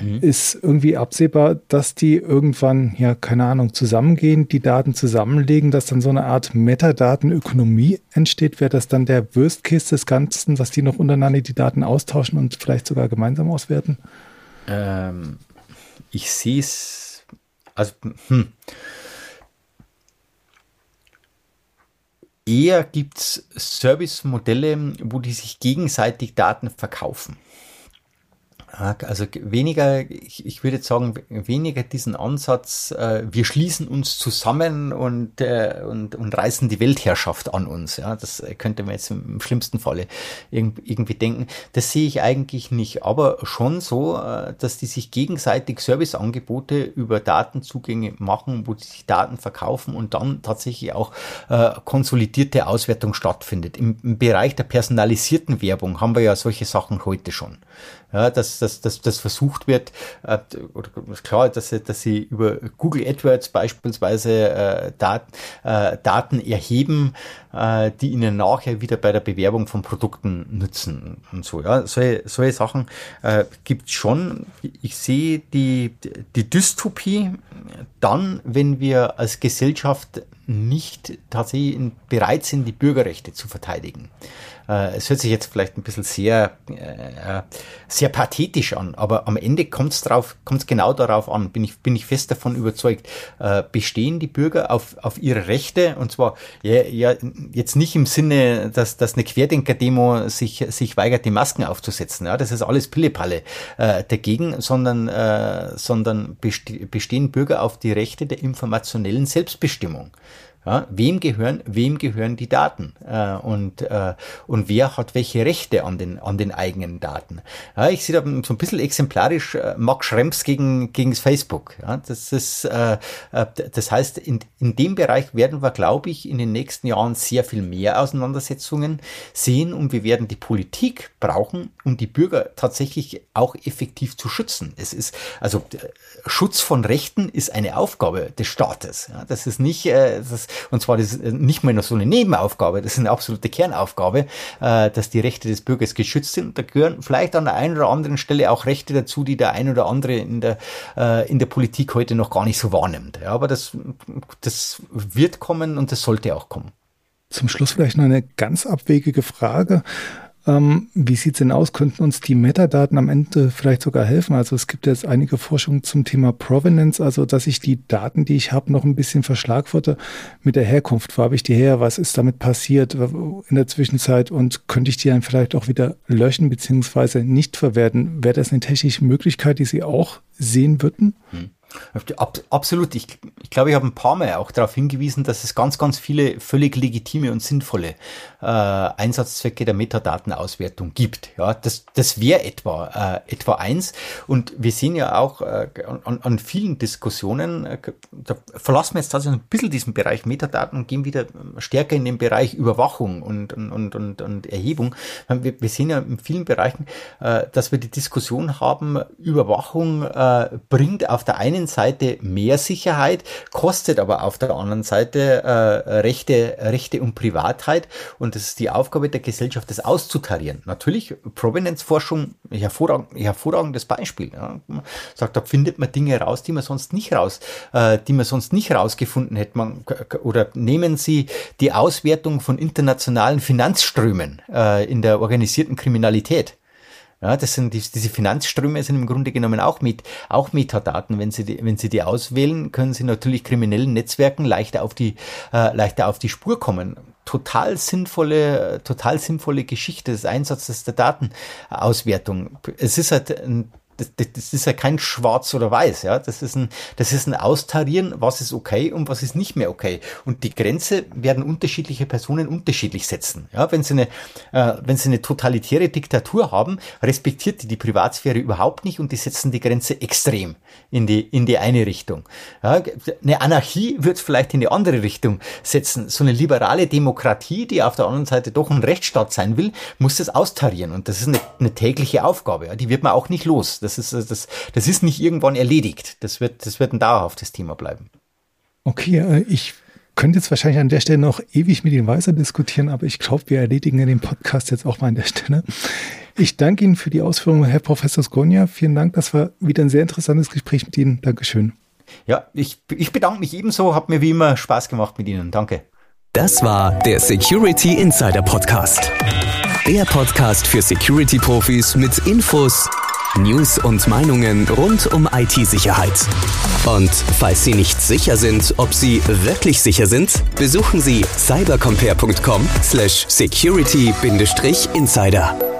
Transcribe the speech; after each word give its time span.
Mhm. 0.00 0.18
Ist 0.20 0.58
irgendwie 0.62 0.96
absehbar, 0.96 1.56
dass 1.68 1.94
die 1.94 2.16
irgendwann, 2.16 2.94
ja, 2.96 3.14
keine 3.14 3.44
Ahnung, 3.44 3.74
zusammengehen, 3.74 4.48
die 4.48 4.60
Daten 4.60 4.94
zusammenlegen, 4.94 5.70
dass 5.70 5.86
dann 5.86 6.00
so 6.00 6.08
eine 6.08 6.24
Art 6.24 6.54
Metadatenökonomie 6.54 8.00
entsteht? 8.12 8.60
Wäre 8.60 8.70
das 8.70 8.88
dann 8.88 9.06
der 9.06 9.34
Worst 9.36 9.64
Case 9.64 9.90
des 9.90 10.06
Ganzen, 10.06 10.56
dass 10.56 10.70
die 10.70 10.82
noch 10.82 10.96
untereinander 10.96 11.42
die 11.42 11.54
Daten 11.54 11.82
austauschen 11.82 12.38
und 12.38 12.56
vielleicht 12.56 12.86
sogar 12.86 13.08
gemeinsam 13.08 13.50
auswerten? 13.50 13.98
Ähm, 14.66 15.36
ich 16.10 16.30
sehe 16.30 16.60
es 16.60 17.03
also, 17.74 17.94
hm. 18.28 18.52
Eher 22.46 22.84
gibt 22.84 23.18
es 23.18 23.48
Service-Modelle, 23.56 24.92
wo 25.02 25.18
die 25.18 25.32
sich 25.32 25.60
gegenseitig 25.60 26.34
Daten 26.34 26.68
verkaufen. 26.70 27.38
Also 28.78 29.26
weniger, 29.40 30.10
ich, 30.10 30.44
ich 30.44 30.64
würde 30.64 30.82
sagen, 30.82 31.14
weniger 31.28 31.82
diesen 31.82 32.16
Ansatz, 32.16 32.90
äh, 32.90 33.22
wir 33.30 33.44
schließen 33.44 33.86
uns 33.86 34.18
zusammen 34.18 34.92
und, 34.92 35.40
äh, 35.40 35.82
und, 35.88 36.14
und 36.14 36.36
reißen 36.36 36.68
die 36.68 36.80
Weltherrschaft 36.80 37.54
an 37.54 37.66
uns. 37.66 37.98
Ja, 37.98 38.16
das 38.16 38.42
könnte 38.58 38.82
man 38.82 38.92
jetzt 38.92 39.10
im 39.10 39.40
schlimmsten 39.40 39.78
Falle 39.78 40.06
irgendwie 40.50 41.14
denken. 41.14 41.46
Das 41.72 41.92
sehe 41.92 42.06
ich 42.06 42.22
eigentlich 42.22 42.70
nicht, 42.70 43.04
aber 43.04 43.38
schon 43.42 43.80
so, 43.80 44.16
äh, 44.16 44.54
dass 44.58 44.78
die 44.78 44.86
sich 44.86 45.10
gegenseitig 45.10 45.80
Serviceangebote 45.80 46.82
über 46.82 47.20
Datenzugänge 47.20 48.14
machen, 48.18 48.66
wo 48.66 48.74
die 48.74 48.84
sich 48.84 49.06
Daten 49.06 49.36
verkaufen 49.36 49.94
und 49.94 50.14
dann 50.14 50.42
tatsächlich 50.42 50.92
auch 50.92 51.12
äh, 51.48 51.70
konsolidierte 51.84 52.66
Auswertung 52.66 53.14
stattfindet. 53.14 53.76
Im, 53.76 53.96
Im 54.02 54.18
Bereich 54.18 54.56
der 54.56 54.64
personalisierten 54.64 55.62
Werbung 55.62 56.00
haben 56.00 56.14
wir 56.14 56.22
ja 56.22 56.34
solche 56.34 56.64
Sachen 56.64 57.04
heute 57.04 57.30
schon 57.30 57.58
ja, 58.14 58.30
dass, 58.30 58.60
dass, 58.60 58.80
dass, 58.80 59.00
dass 59.00 59.18
versucht 59.18 59.66
wird, 59.66 59.92
äh, 60.22 60.38
oder 60.72 60.88
klar, 61.22 61.48
dass 61.48 61.70
sie, 61.70 61.80
dass 61.80 62.00
sie 62.00 62.18
über 62.18 62.56
Google 62.78 63.06
AdWords 63.06 63.48
beispielsweise 63.48 64.50
äh, 64.50 64.92
Daten, 64.96 65.32
äh, 65.64 65.98
Daten 66.02 66.40
erheben, 66.40 67.14
äh, 67.52 67.90
die 68.00 68.10
ihnen 68.10 68.36
nachher 68.36 68.80
wieder 68.80 68.96
bei 68.96 69.10
der 69.10 69.20
Bewerbung 69.20 69.66
von 69.66 69.82
Produkten 69.82 70.46
nützen 70.50 71.18
und 71.32 71.44
so. 71.44 71.60
Ja, 71.60 71.86
solche, 71.86 72.22
solche 72.26 72.52
Sachen 72.52 72.86
äh, 73.22 73.44
gibt 73.64 73.90
schon. 73.90 74.46
Ich 74.80 74.96
sehe 74.96 75.40
die, 75.52 75.96
die 76.36 76.48
Dystopie 76.48 77.32
dann, 78.00 78.40
wenn 78.44 78.80
wir 78.80 79.18
als 79.18 79.40
Gesellschaft 79.40 80.22
nicht 80.46 81.18
tatsächlich 81.30 81.92
bereit 82.08 82.44
sind, 82.44 82.66
die 82.66 82.72
Bürgerrechte 82.72 83.32
zu 83.32 83.48
verteidigen. 83.48 84.10
Äh, 84.68 84.96
es 84.96 85.10
hört 85.10 85.20
sich 85.20 85.30
jetzt 85.30 85.46
vielleicht 85.46 85.76
ein 85.76 85.82
bisschen 85.82 86.04
sehr, 86.04 86.56
äh, 86.68 87.42
sehr 87.88 88.08
pathetisch 88.08 88.74
an, 88.74 88.94
aber 88.94 89.28
am 89.28 89.36
Ende 89.36 89.66
kommt 89.66 89.92
es 89.92 90.66
genau 90.66 90.92
darauf 90.92 91.28
an, 91.28 91.50
bin 91.50 91.64
ich, 91.64 91.78
bin 91.78 91.96
ich 91.96 92.06
fest 92.06 92.30
davon 92.30 92.56
überzeugt, 92.56 93.06
äh, 93.38 93.62
bestehen 93.70 94.20
die 94.20 94.26
Bürger 94.26 94.70
auf, 94.70 94.96
auf 95.02 95.22
ihre 95.22 95.48
Rechte 95.48 95.96
und 95.96 96.12
zwar 96.12 96.34
ja, 96.62 96.82
ja 96.82 97.14
jetzt 97.52 97.76
nicht 97.76 97.94
im 97.94 98.06
Sinne, 98.06 98.70
dass, 98.70 98.96
dass 98.96 99.14
eine 99.14 99.24
Querdenker-Demo 99.24 100.28
sich, 100.28 100.64
sich 100.68 100.96
weigert, 100.96 101.24
die 101.24 101.30
Masken 101.30 101.64
aufzusetzen. 101.64 102.26
Ja, 102.26 102.36
das 102.36 102.52
ist 102.52 102.62
alles 102.62 102.88
Pillepalle 102.88 103.42
äh, 103.76 104.02
dagegen, 104.06 104.60
sondern, 104.60 105.08
äh, 105.08 105.76
sondern 105.76 106.36
bestehen 106.90 107.30
Bürger 107.30 107.53
auf 107.62 107.78
die 107.78 107.92
Rechte 107.92 108.26
der 108.26 108.42
informationellen 108.42 109.26
Selbstbestimmung. 109.26 110.10
Ja, 110.66 110.86
wem 110.90 111.20
gehören, 111.20 111.62
wem 111.66 111.98
gehören 111.98 112.36
die 112.36 112.48
Daten? 112.48 112.94
Äh, 113.06 113.34
und, 113.34 113.82
äh, 113.82 114.14
und 114.46 114.68
wer 114.68 114.96
hat 114.96 115.14
welche 115.14 115.44
Rechte 115.44 115.84
an 115.84 115.98
den, 115.98 116.18
an 116.18 116.38
den 116.38 116.52
eigenen 116.52 117.00
Daten? 117.00 117.42
Ja, 117.76 117.90
ich 117.90 118.04
sehe 118.04 118.14
da 118.14 118.22
so 118.42 118.54
ein 118.54 118.56
bisschen 118.56 118.78
exemplarisch 118.80 119.54
äh, 119.56 119.74
Max 119.76 120.06
Schrems 120.06 120.42
gegen, 120.42 120.92
gegen 120.92 121.14
Facebook. 121.14 121.74
Ja, 121.82 121.98
das 121.98 122.32
ist, 122.32 122.64
äh, 122.64 122.98
äh, 123.32 123.46
das 123.72 123.90
heißt, 123.90 124.18
in, 124.18 124.40
in 124.58 124.74
dem 124.74 124.94
Bereich 124.94 125.34
werden 125.34 125.62
wir, 125.62 125.70
glaube 125.70 126.08
ich, 126.08 126.28
in 126.28 126.38
den 126.38 126.52
nächsten 126.52 126.86
Jahren 126.86 127.14
sehr 127.14 127.44
viel 127.44 127.62
mehr 127.62 128.00
Auseinandersetzungen 128.00 129.00
sehen 129.34 129.74
und 129.74 129.92
wir 129.92 130.02
werden 130.02 130.28
die 130.28 130.36
Politik 130.36 131.10
brauchen, 131.20 131.72
um 131.84 131.98
die 131.98 132.06
Bürger 132.06 132.50
tatsächlich 132.56 133.20
auch 133.34 133.54
effektiv 133.54 134.16
zu 134.16 134.30
schützen. 134.30 134.72
Es 134.76 134.94
ist, 134.94 135.14
also 135.40 135.62
Schutz 136.26 136.60
von 136.60 136.84
Rechten 136.84 137.28
ist 137.28 137.52
eine 137.52 137.76
Aufgabe 137.76 138.32
des 138.38 138.46
Staates. 138.46 139.08
Ja, 139.12 139.24
das 139.26 139.46
ist 139.46 139.60
nicht, 139.60 139.84
äh, 139.86 140.22
das, 140.28 140.46
und 140.70 140.80
zwar 140.80 140.96
das 140.96 141.14
ist 141.14 141.34
nicht 141.34 141.64
mal 141.64 141.72
nur 141.72 141.82
so 141.82 141.94
eine 141.94 142.06
Nebenaufgabe, 142.06 142.82
das 142.82 142.94
ist 142.94 142.98
eine 142.98 143.10
absolute 143.10 143.48
Kernaufgabe, 143.48 144.26
äh, 144.60 144.90
dass 144.90 145.10
die 145.10 145.20
Rechte 145.20 145.48
des 145.48 145.60
Bürgers 145.60 145.94
geschützt 145.94 146.32
sind. 146.32 146.48
Und 146.48 146.58
da 146.58 146.62
gehören 146.62 147.02
vielleicht 147.02 147.36
an 147.36 147.44
der 147.44 147.54
einen 147.54 147.76
oder 147.76 147.88
anderen 147.88 148.16
Stelle 148.18 148.50
auch 148.50 148.66
Rechte 148.66 148.94
dazu, 148.94 149.24
die 149.24 149.36
der 149.36 149.52
ein 149.52 149.68
oder 149.68 149.86
andere 149.86 150.14
in 150.14 150.40
der, 150.40 150.58
äh, 150.96 151.28
in 151.28 151.38
der 151.38 151.46
Politik 151.46 151.94
heute 151.94 152.14
noch 152.14 152.30
gar 152.30 152.44
nicht 152.44 152.58
so 152.58 152.72
wahrnimmt. 152.72 153.20
Ja, 153.22 153.30
aber 153.30 153.48
das, 153.48 153.76
das 154.40 154.82
wird 154.90 155.40
kommen 155.40 155.78
und 155.78 155.92
das 155.92 156.02
sollte 156.02 156.34
auch 156.34 156.48
kommen. 156.48 156.72
Zum 157.30 157.48
Schluss 157.48 157.72
vielleicht 157.72 157.96
noch 157.96 158.04
eine 158.04 158.22
ganz 158.22 158.66
abwegige 158.66 159.22
Frage. 159.22 159.82
Ähm, 160.46 160.88
wie 160.94 161.16
sieht's 161.16 161.38
denn 161.38 161.52
aus? 161.52 161.72
Könnten 161.72 162.02
uns 162.02 162.20
die 162.20 162.34
Metadaten 162.34 162.98
am 162.98 163.08
Ende 163.08 163.50
vielleicht 163.50 163.82
sogar 163.82 164.04
helfen? 164.04 164.34
Also 164.34 164.54
es 164.54 164.66
gibt 164.66 164.86
jetzt 164.86 165.06
einige 165.06 165.38
Forschungen 165.38 165.82
zum 165.82 166.04
Thema 166.04 166.32
Provenance, 166.32 167.02
also 167.02 167.24
dass 167.24 167.46
ich 167.46 167.60
die 167.60 167.86
Daten, 167.88 168.24
die 168.24 168.36
ich 168.36 168.52
habe, 168.52 168.70
noch 168.70 168.84
ein 168.84 168.94
bisschen 168.94 169.22
verschlagworte 169.22 169.96
mit 170.42 170.56
der 170.56 170.64
Herkunft. 170.64 171.16
Wo 171.16 171.22
habe 171.22 171.34
ich 171.34 171.42
die 171.42 171.54
her? 171.54 171.80
Was 171.80 171.96
ist 171.96 172.18
damit 172.18 172.38
passiert 172.38 172.94
in 172.94 173.44
der 173.50 173.66
Zwischenzeit? 173.66 174.30
Und 174.30 174.68
könnte 174.68 174.90
ich 174.90 174.98
die 174.98 175.08
dann 175.08 175.22
vielleicht 175.22 175.54
auch 175.54 175.68
wieder 175.68 175.96
löschen 176.08 176.50
beziehungsweise 176.50 177.24
nicht 177.24 177.56
verwerten? 177.56 178.22
Wäre 178.22 178.34
das 178.34 178.52
eine 178.52 178.60
technische 178.60 179.04
Möglichkeit, 179.04 179.58
die 179.58 179.64
Sie 179.64 179.82
auch 179.82 180.20
sehen 180.32 180.82
würden? 180.82 181.14
Hm. 181.30 181.50
Absolut. 182.50 182.94
Ich, 182.94 183.06
ich 183.42 183.50
glaube, 183.50 183.70
ich 183.70 183.76
habe 183.76 183.86
ein 183.86 183.94
paar 183.94 184.16
Mal 184.16 184.34
auch 184.34 184.50
darauf 184.50 184.74
hingewiesen, 184.74 185.24
dass 185.24 185.44
es 185.44 185.54
ganz, 185.54 185.78
ganz 185.78 185.98
viele 185.98 186.40
völlig 186.40 186.76
legitime 186.76 187.32
und 187.32 187.42
sinnvolle 187.42 187.94
äh, 188.40 188.46
Einsatzzwecke 188.46 189.64
der 189.64 189.74
Metadatenauswertung 189.74 190.92
gibt. 190.94 191.30
Ja, 191.36 191.54
das, 191.54 191.84
das 191.94 192.20
wäre 192.20 192.44
etwa, 192.44 193.22
äh, 193.26 193.32
etwa 193.32 193.54
eins. 193.54 193.92
Und 194.26 194.52
wir 194.58 194.72
sehen 194.72 194.96
ja 194.96 195.18
auch 195.18 195.40
äh, 195.40 195.68
an, 196.04 196.20
an 196.22 196.38
vielen 196.38 196.78
Diskussionen, 196.78 197.66
äh, 197.66 197.78
da 198.12 198.36
verlassen 198.54 198.94
wir 198.94 199.00
jetzt 199.00 199.10
tatsächlich 199.10 199.40
ein 199.40 199.46
bisschen 199.48 199.70
diesen 199.70 199.94
Bereich 199.94 200.26
Metadaten 200.26 200.78
und 200.78 200.88
gehen 200.88 201.04
wieder 201.04 201.26
stärker 201.58 201.96
in 201.96 202.04
den 202.04 202.18
Bereich 202.18 202.54
Überwachung 202.54 203.22
und, 203.22 203.52
und, 203.52 203.94
und, 203.94 204.22
und 204.22 204.46
Erhebung. 204.46 204.94
Wir, 205.28 205.60
wir 205.60 205.68
sehen 205.68 205.90
ja 205.90 205.98
in 205.98 206.18
vielen 206.18 206.44
Bereichen, 206.44 206.86
äh, 207.20 207.44
dass 207.52 207.72
wir 207.72 207.78
die 207.78 207.90
Diskussion 207.90 208.60
haben, 208.60 208.98
Überwachung 209.18 210.02
äh, 210.02 210.50
bringt 210.68 211.08
auf 211.08 211.24
der 211.24 211.38
einen 211.38 211.63
Seite 211.66 212.18
mehr 212.20 212.58
Sicherheit, 212.58 213.24
kostet 213.50 213.98
aber 213.98 214.22
auf 214.22 214.38
der 214.38 214.50
anderen 214.50 214.82
Seite 214.82 215.42
äh, 215.42 216.00
Rechte, 216.00 216.56
Rechte 216.60 217.02
und 217.02 217.14
Privatheit. 217.14 217.88
Und 218.18 218.34
das 218.34 218.42
ist 218.42 218.58
die 218.60 218.70
Aufgabe 218.70 219.08
der 219.08 219.20
Gesellschaft, 219.20 219.70
das 219.70 219.80
auszutarieren. 219.80 220.62
Natürlich, 220.64 221.14
Provenance-Forschung, 221.34 222.34
hervorragend, 222.50 223.08
hervorragendes 223.14 223.84
Beispiel. 223.84 224.32
Ja. 224.32 224.60
Sagt, 225.14 225.36
da 225.36 225.40
findet 225.40 225.78
man 225.78 225.92
Dinge 225.92 226.18
raus, 226.20 226.42
die 226.42 226.52
man 226.52 226.62
sonst 226.62 226.92
nicht 226.92 227.12
raus, 227.12 227.40
äh, 227.72 227.98
die 228.06 228.12
man 228.12 228.24
sonst 228.24 228.52
nicht 228.52 228.72
rausgefunden 228.72 229.36
hätte. 229.36 229.58
Man, 229.58 229.84
oder 230.22 230.48
nehmen 230.54 230.96
Sie 230.96 231.26
die 231.60 231.72
Auswertung 231.72 232.40
von 232.40 232.58
internationalen 232.58 233.40
Finanzströmen 233.40 234.42
äh, 234.52 234.84
in 234.84 235.02
der 235.02 235.20
organisierten 235.20 235.76
Kriminalität. 235.76 236.56
Ja, 237.20 237.36
das 237.36 237.54
sind 237.54 237.72
die, 237.74 237.80
diese 237.80 238.08
Finanzströme 238.08 238.82
sind 238.82 238.96
im 238.96 239.06
Grunde 239.06 239.32
genommen 239.32 239.60
auch 239.60 239.80
mit 239.80 240.02
auch 240.28 240.52
Metadaten. 240.52 241.18
Wenn 241.18 241.30
Sie 241.30 241.44
die, 241.44 241.58
wenn 241.62 241.76
Sie 241.76 241.88
die 241.88 242.02
auswählen, 242.02 242.72
können 242.72 242.94
Sie 242.94 243.04
natürlich 243.04 243.44
kriminellen 243.44 243.92
Netzwerken 243.92 244.44
leichter 244.44 244.82
auf 244.82 244.94
die 244.94 245.16
äh, 245.52 245.74
leichter 245.74 246.08
auf 246.08 246.18
die 246.18 246.28
Spur 246.28 246.60
kommen 246.60 246.96
total 247.24 247.76
sinnvolle, 247.76 248.82
total 248.84 249.18
sinnvolle 249.18 249.64
Geschichte 249.64 250.12
des 250.12 250.26
Einsatzes 250.26 250.84
der 250.84 250.94
Datenauswertung. 250.94 252.58
Es 252.76 252.98
ist 252.98 253.12
halt 253.12 253.40
ein 253.40 253.72
das, 253.96 254.10
das 254.32 254.52
ist 254.52 254.66
ja 254.66 254.72
kein 254.72 254.98
Schwarz 254.98 255.54
oder 255.54 255.70
Weiß, 255.70 256.02
ja. 256.02 256.18
Das 256.18 256.42
ist 256.42 256.56
ein, 256.56 256.68
das 256.96 257.12
ist 257.12 257.26
ein 257.26 257.34
Austarieren, 257.34 258.14
was 258.18 258.40
ist 258.40 258.52
okay 258.52 258.92
und 258.92 259.08
was 259.08 259.22
ist 259.22 259.36
nicht 259.36 259.56
mehr 259.56 259.70
okay. 259.70 260.00
Und 260.24 260.44
die 260.44 260.54
Grenze 260.54 261.04
werden 261.14 261.42
unterschiedliche 261.42 262.06
Personen 262.06 262.48
unterschiedlich 262.48 263.06
setzen. 263.06 263.48
Ja, 263.52 263.70
wenn 263.70 263.82
sie 263.82 263.94
eine, 263.94 264.08
äh, 264.52 264.80
wenn 264.84 264.96
sie 264.96 265.08
eine 265.08 265.22
totalitäre 265.22 265.88
Diktatur 265.88 266.50
haben, 266.50 266.78
respektiert 267.02 267.62
die 267.62 267.68
die 267.68 267.76
Privatsphäre 267.76 268.38
überhaupt 268.38 268.84
nicht 268.84 269.00
und 269.00 269.12
die 269.12 269.16
setzen 269.16 269.50
die 269.50 269.60
Grenze 269.60 270.00
extrem 270.00 270.56
in 270.90 271.06
die, 271.06 271.20
in 271.20 271.46
die 271.46 271.58
eine 271.58 271.86
Richtung. 271.86 272.24
Ja, 272.62 272.82
eine 273.22 273.40
Anarchie 273.40 273.96
wird 273.98 274.18
vielleicht 274.18 274.54
in 274.54 274.60
die 274.60 274.68
andere 274.68 275.02
Richtung 275.02 275.40
setzen. 275.62 276.08
So 276.08 276.24
eine 276.24 276.32
liberale 276.32 276.86
Demokratie, 276.86 277.66
die 277.66 277.82
auf 277.82 277.96
der 277.96 278.06
anderen 278.06 278.26
Seite 278.26 278.52
doch 278.52 278.70
ein 278.70 278.82
Rechtsstaat 278.82 279.32
sein 279.32 279.56
will, 279.56 279.72
muss 279.98 280.16
das 280.16 280.28
austarieren. 280.28 280.92
Und 280.92 281.08
das 281.08 281.20
ist 281.20 281.28
eine, 281.28 281.40
eine 281.58 281.74
tägliche 281.74 282.24
Aufgabe. 282.24 282.66
Ja. 282.66 282.76
Die 282.76 282.88
wird 282.88 283.02
man 283.02 283.12
auch 283.12 283.28
nicht 283.28 283.44
los. 283.44 283.80
Das 283.84 283.98
ist, 283.98 284.12
das, 284.12 284.48
das 284.72 284.88
ist 284.88 285.02
nicht 285.02 285.20
irgendwann 285.20 285.56
erledigt. 285.56 286.16
Das 286.20 286.40
wird, 286.40 286.66
das 286.66 286.80
wird 286.80 286.92
ein 286.92 286.98
dauerhaftes 286.98 287.52
Thema 287.52 287.74
bleiben. 287.74 288.10
Okay, 288.84 289.18
äh, 289.18 289.44
ich 289.48 289.74
könnte 290.14 290.38
jetzt 290.38 290.50
wahrscheinlich 290.50 290.80
an 290.80 290.88
der 290.88 291.00
Stelle 291.00 291.18
noch 291.18 291.40
ewig 291.52 291.84
mit 291.84 291.92
Ihnen 291.92 292.06
weiter 292.06 292.32
diskutieren, 292.32 292.88
aber 292.88 293.06
ich 293.06 293.18
glaube, 293.18 293.44
wir 293.48 293.60
erledigen 293.60 293.98
den 293.98 294.20
Podcast 294.20 294.70
jetzt 294.70 294.86
auch 294.86 295.00
mal 295.00 295.08
an 295.08 295.14
der 295.16 295.24
Stelle. 295.24 295.64
Ich 296.36 296.56
danke 296.56 296.84
Ihnen 296.84 296.96
für 296.96 297.10
die 297.10 297.22
Ausführungen, 297.22 297.64
Herr 297.64 297.80
Professor 297.80 298.22
Skonja. 298.22 298.66
Vielen 298.66 298.94
Dank, 298.94 299.14
das 299.14 299.34
war 299.34 299.50
wieder 299.60 299.82
ein 299.82 299.88
sehr 299.88 300.02
interessantes 300.02 300.50
Gespräch 300.50 300.84
mit 300.84 300.96
Ihnen. 300.98 301.20
Dankeschön. 301.22 301.72
Ja, 302.26 302.48
ich, 302.52 302.82
ich 302.90 303.12
bedanke 303.12 303.40
mich 303.40 303.54
ebenso. 303.54 303.94
Hat 303.94 304.08
mir 304.08 304.20
wie 304.20 304.30
immer 304.30 304.56
Spaß 304.56 304.88
gemacht 304.88 305.18
mit 305.18 305.28
Ihnen. 305.28 305.50
Danke. 305.50 305.82
Das 306.32 306.62
war 306.62 306.98
der 307.00 307.20
Security 307.20 307.94
Insider 307.94 308.42
Podcast. 308.42 309.10
Der 309.86 310.04
Podcast 310.04 310.66
für 310.66 310.82
Security-Profis 310.82 311.94
mit 311.94 312.18
Infos, 312.26 312.88
News 313.38 313.78
und 313.78 314.06
Meinungen 314.06 314.68
rund 314.68 315.12
um 315.12 315.28
IT-Sicherheit. 315.32 316.12
Und 316.86 317.10
falls 317.10 317.64
Sie 317.64 317.74
nicht 317.74 318.00
sicher 318.00 318.36
sind, 318.36 318.74
ob 318.76 318.94
Sie 318.94 319.20
wirklich 319.26 319.80
sicher 319.80 320.06
sind, 320.06 320.30
besuchen 320.56 321.00
Sie 321.00 321.24
cybercompare.com 321.36 322.68
slash 322.82 323.26
security-insider. 323.28 325.73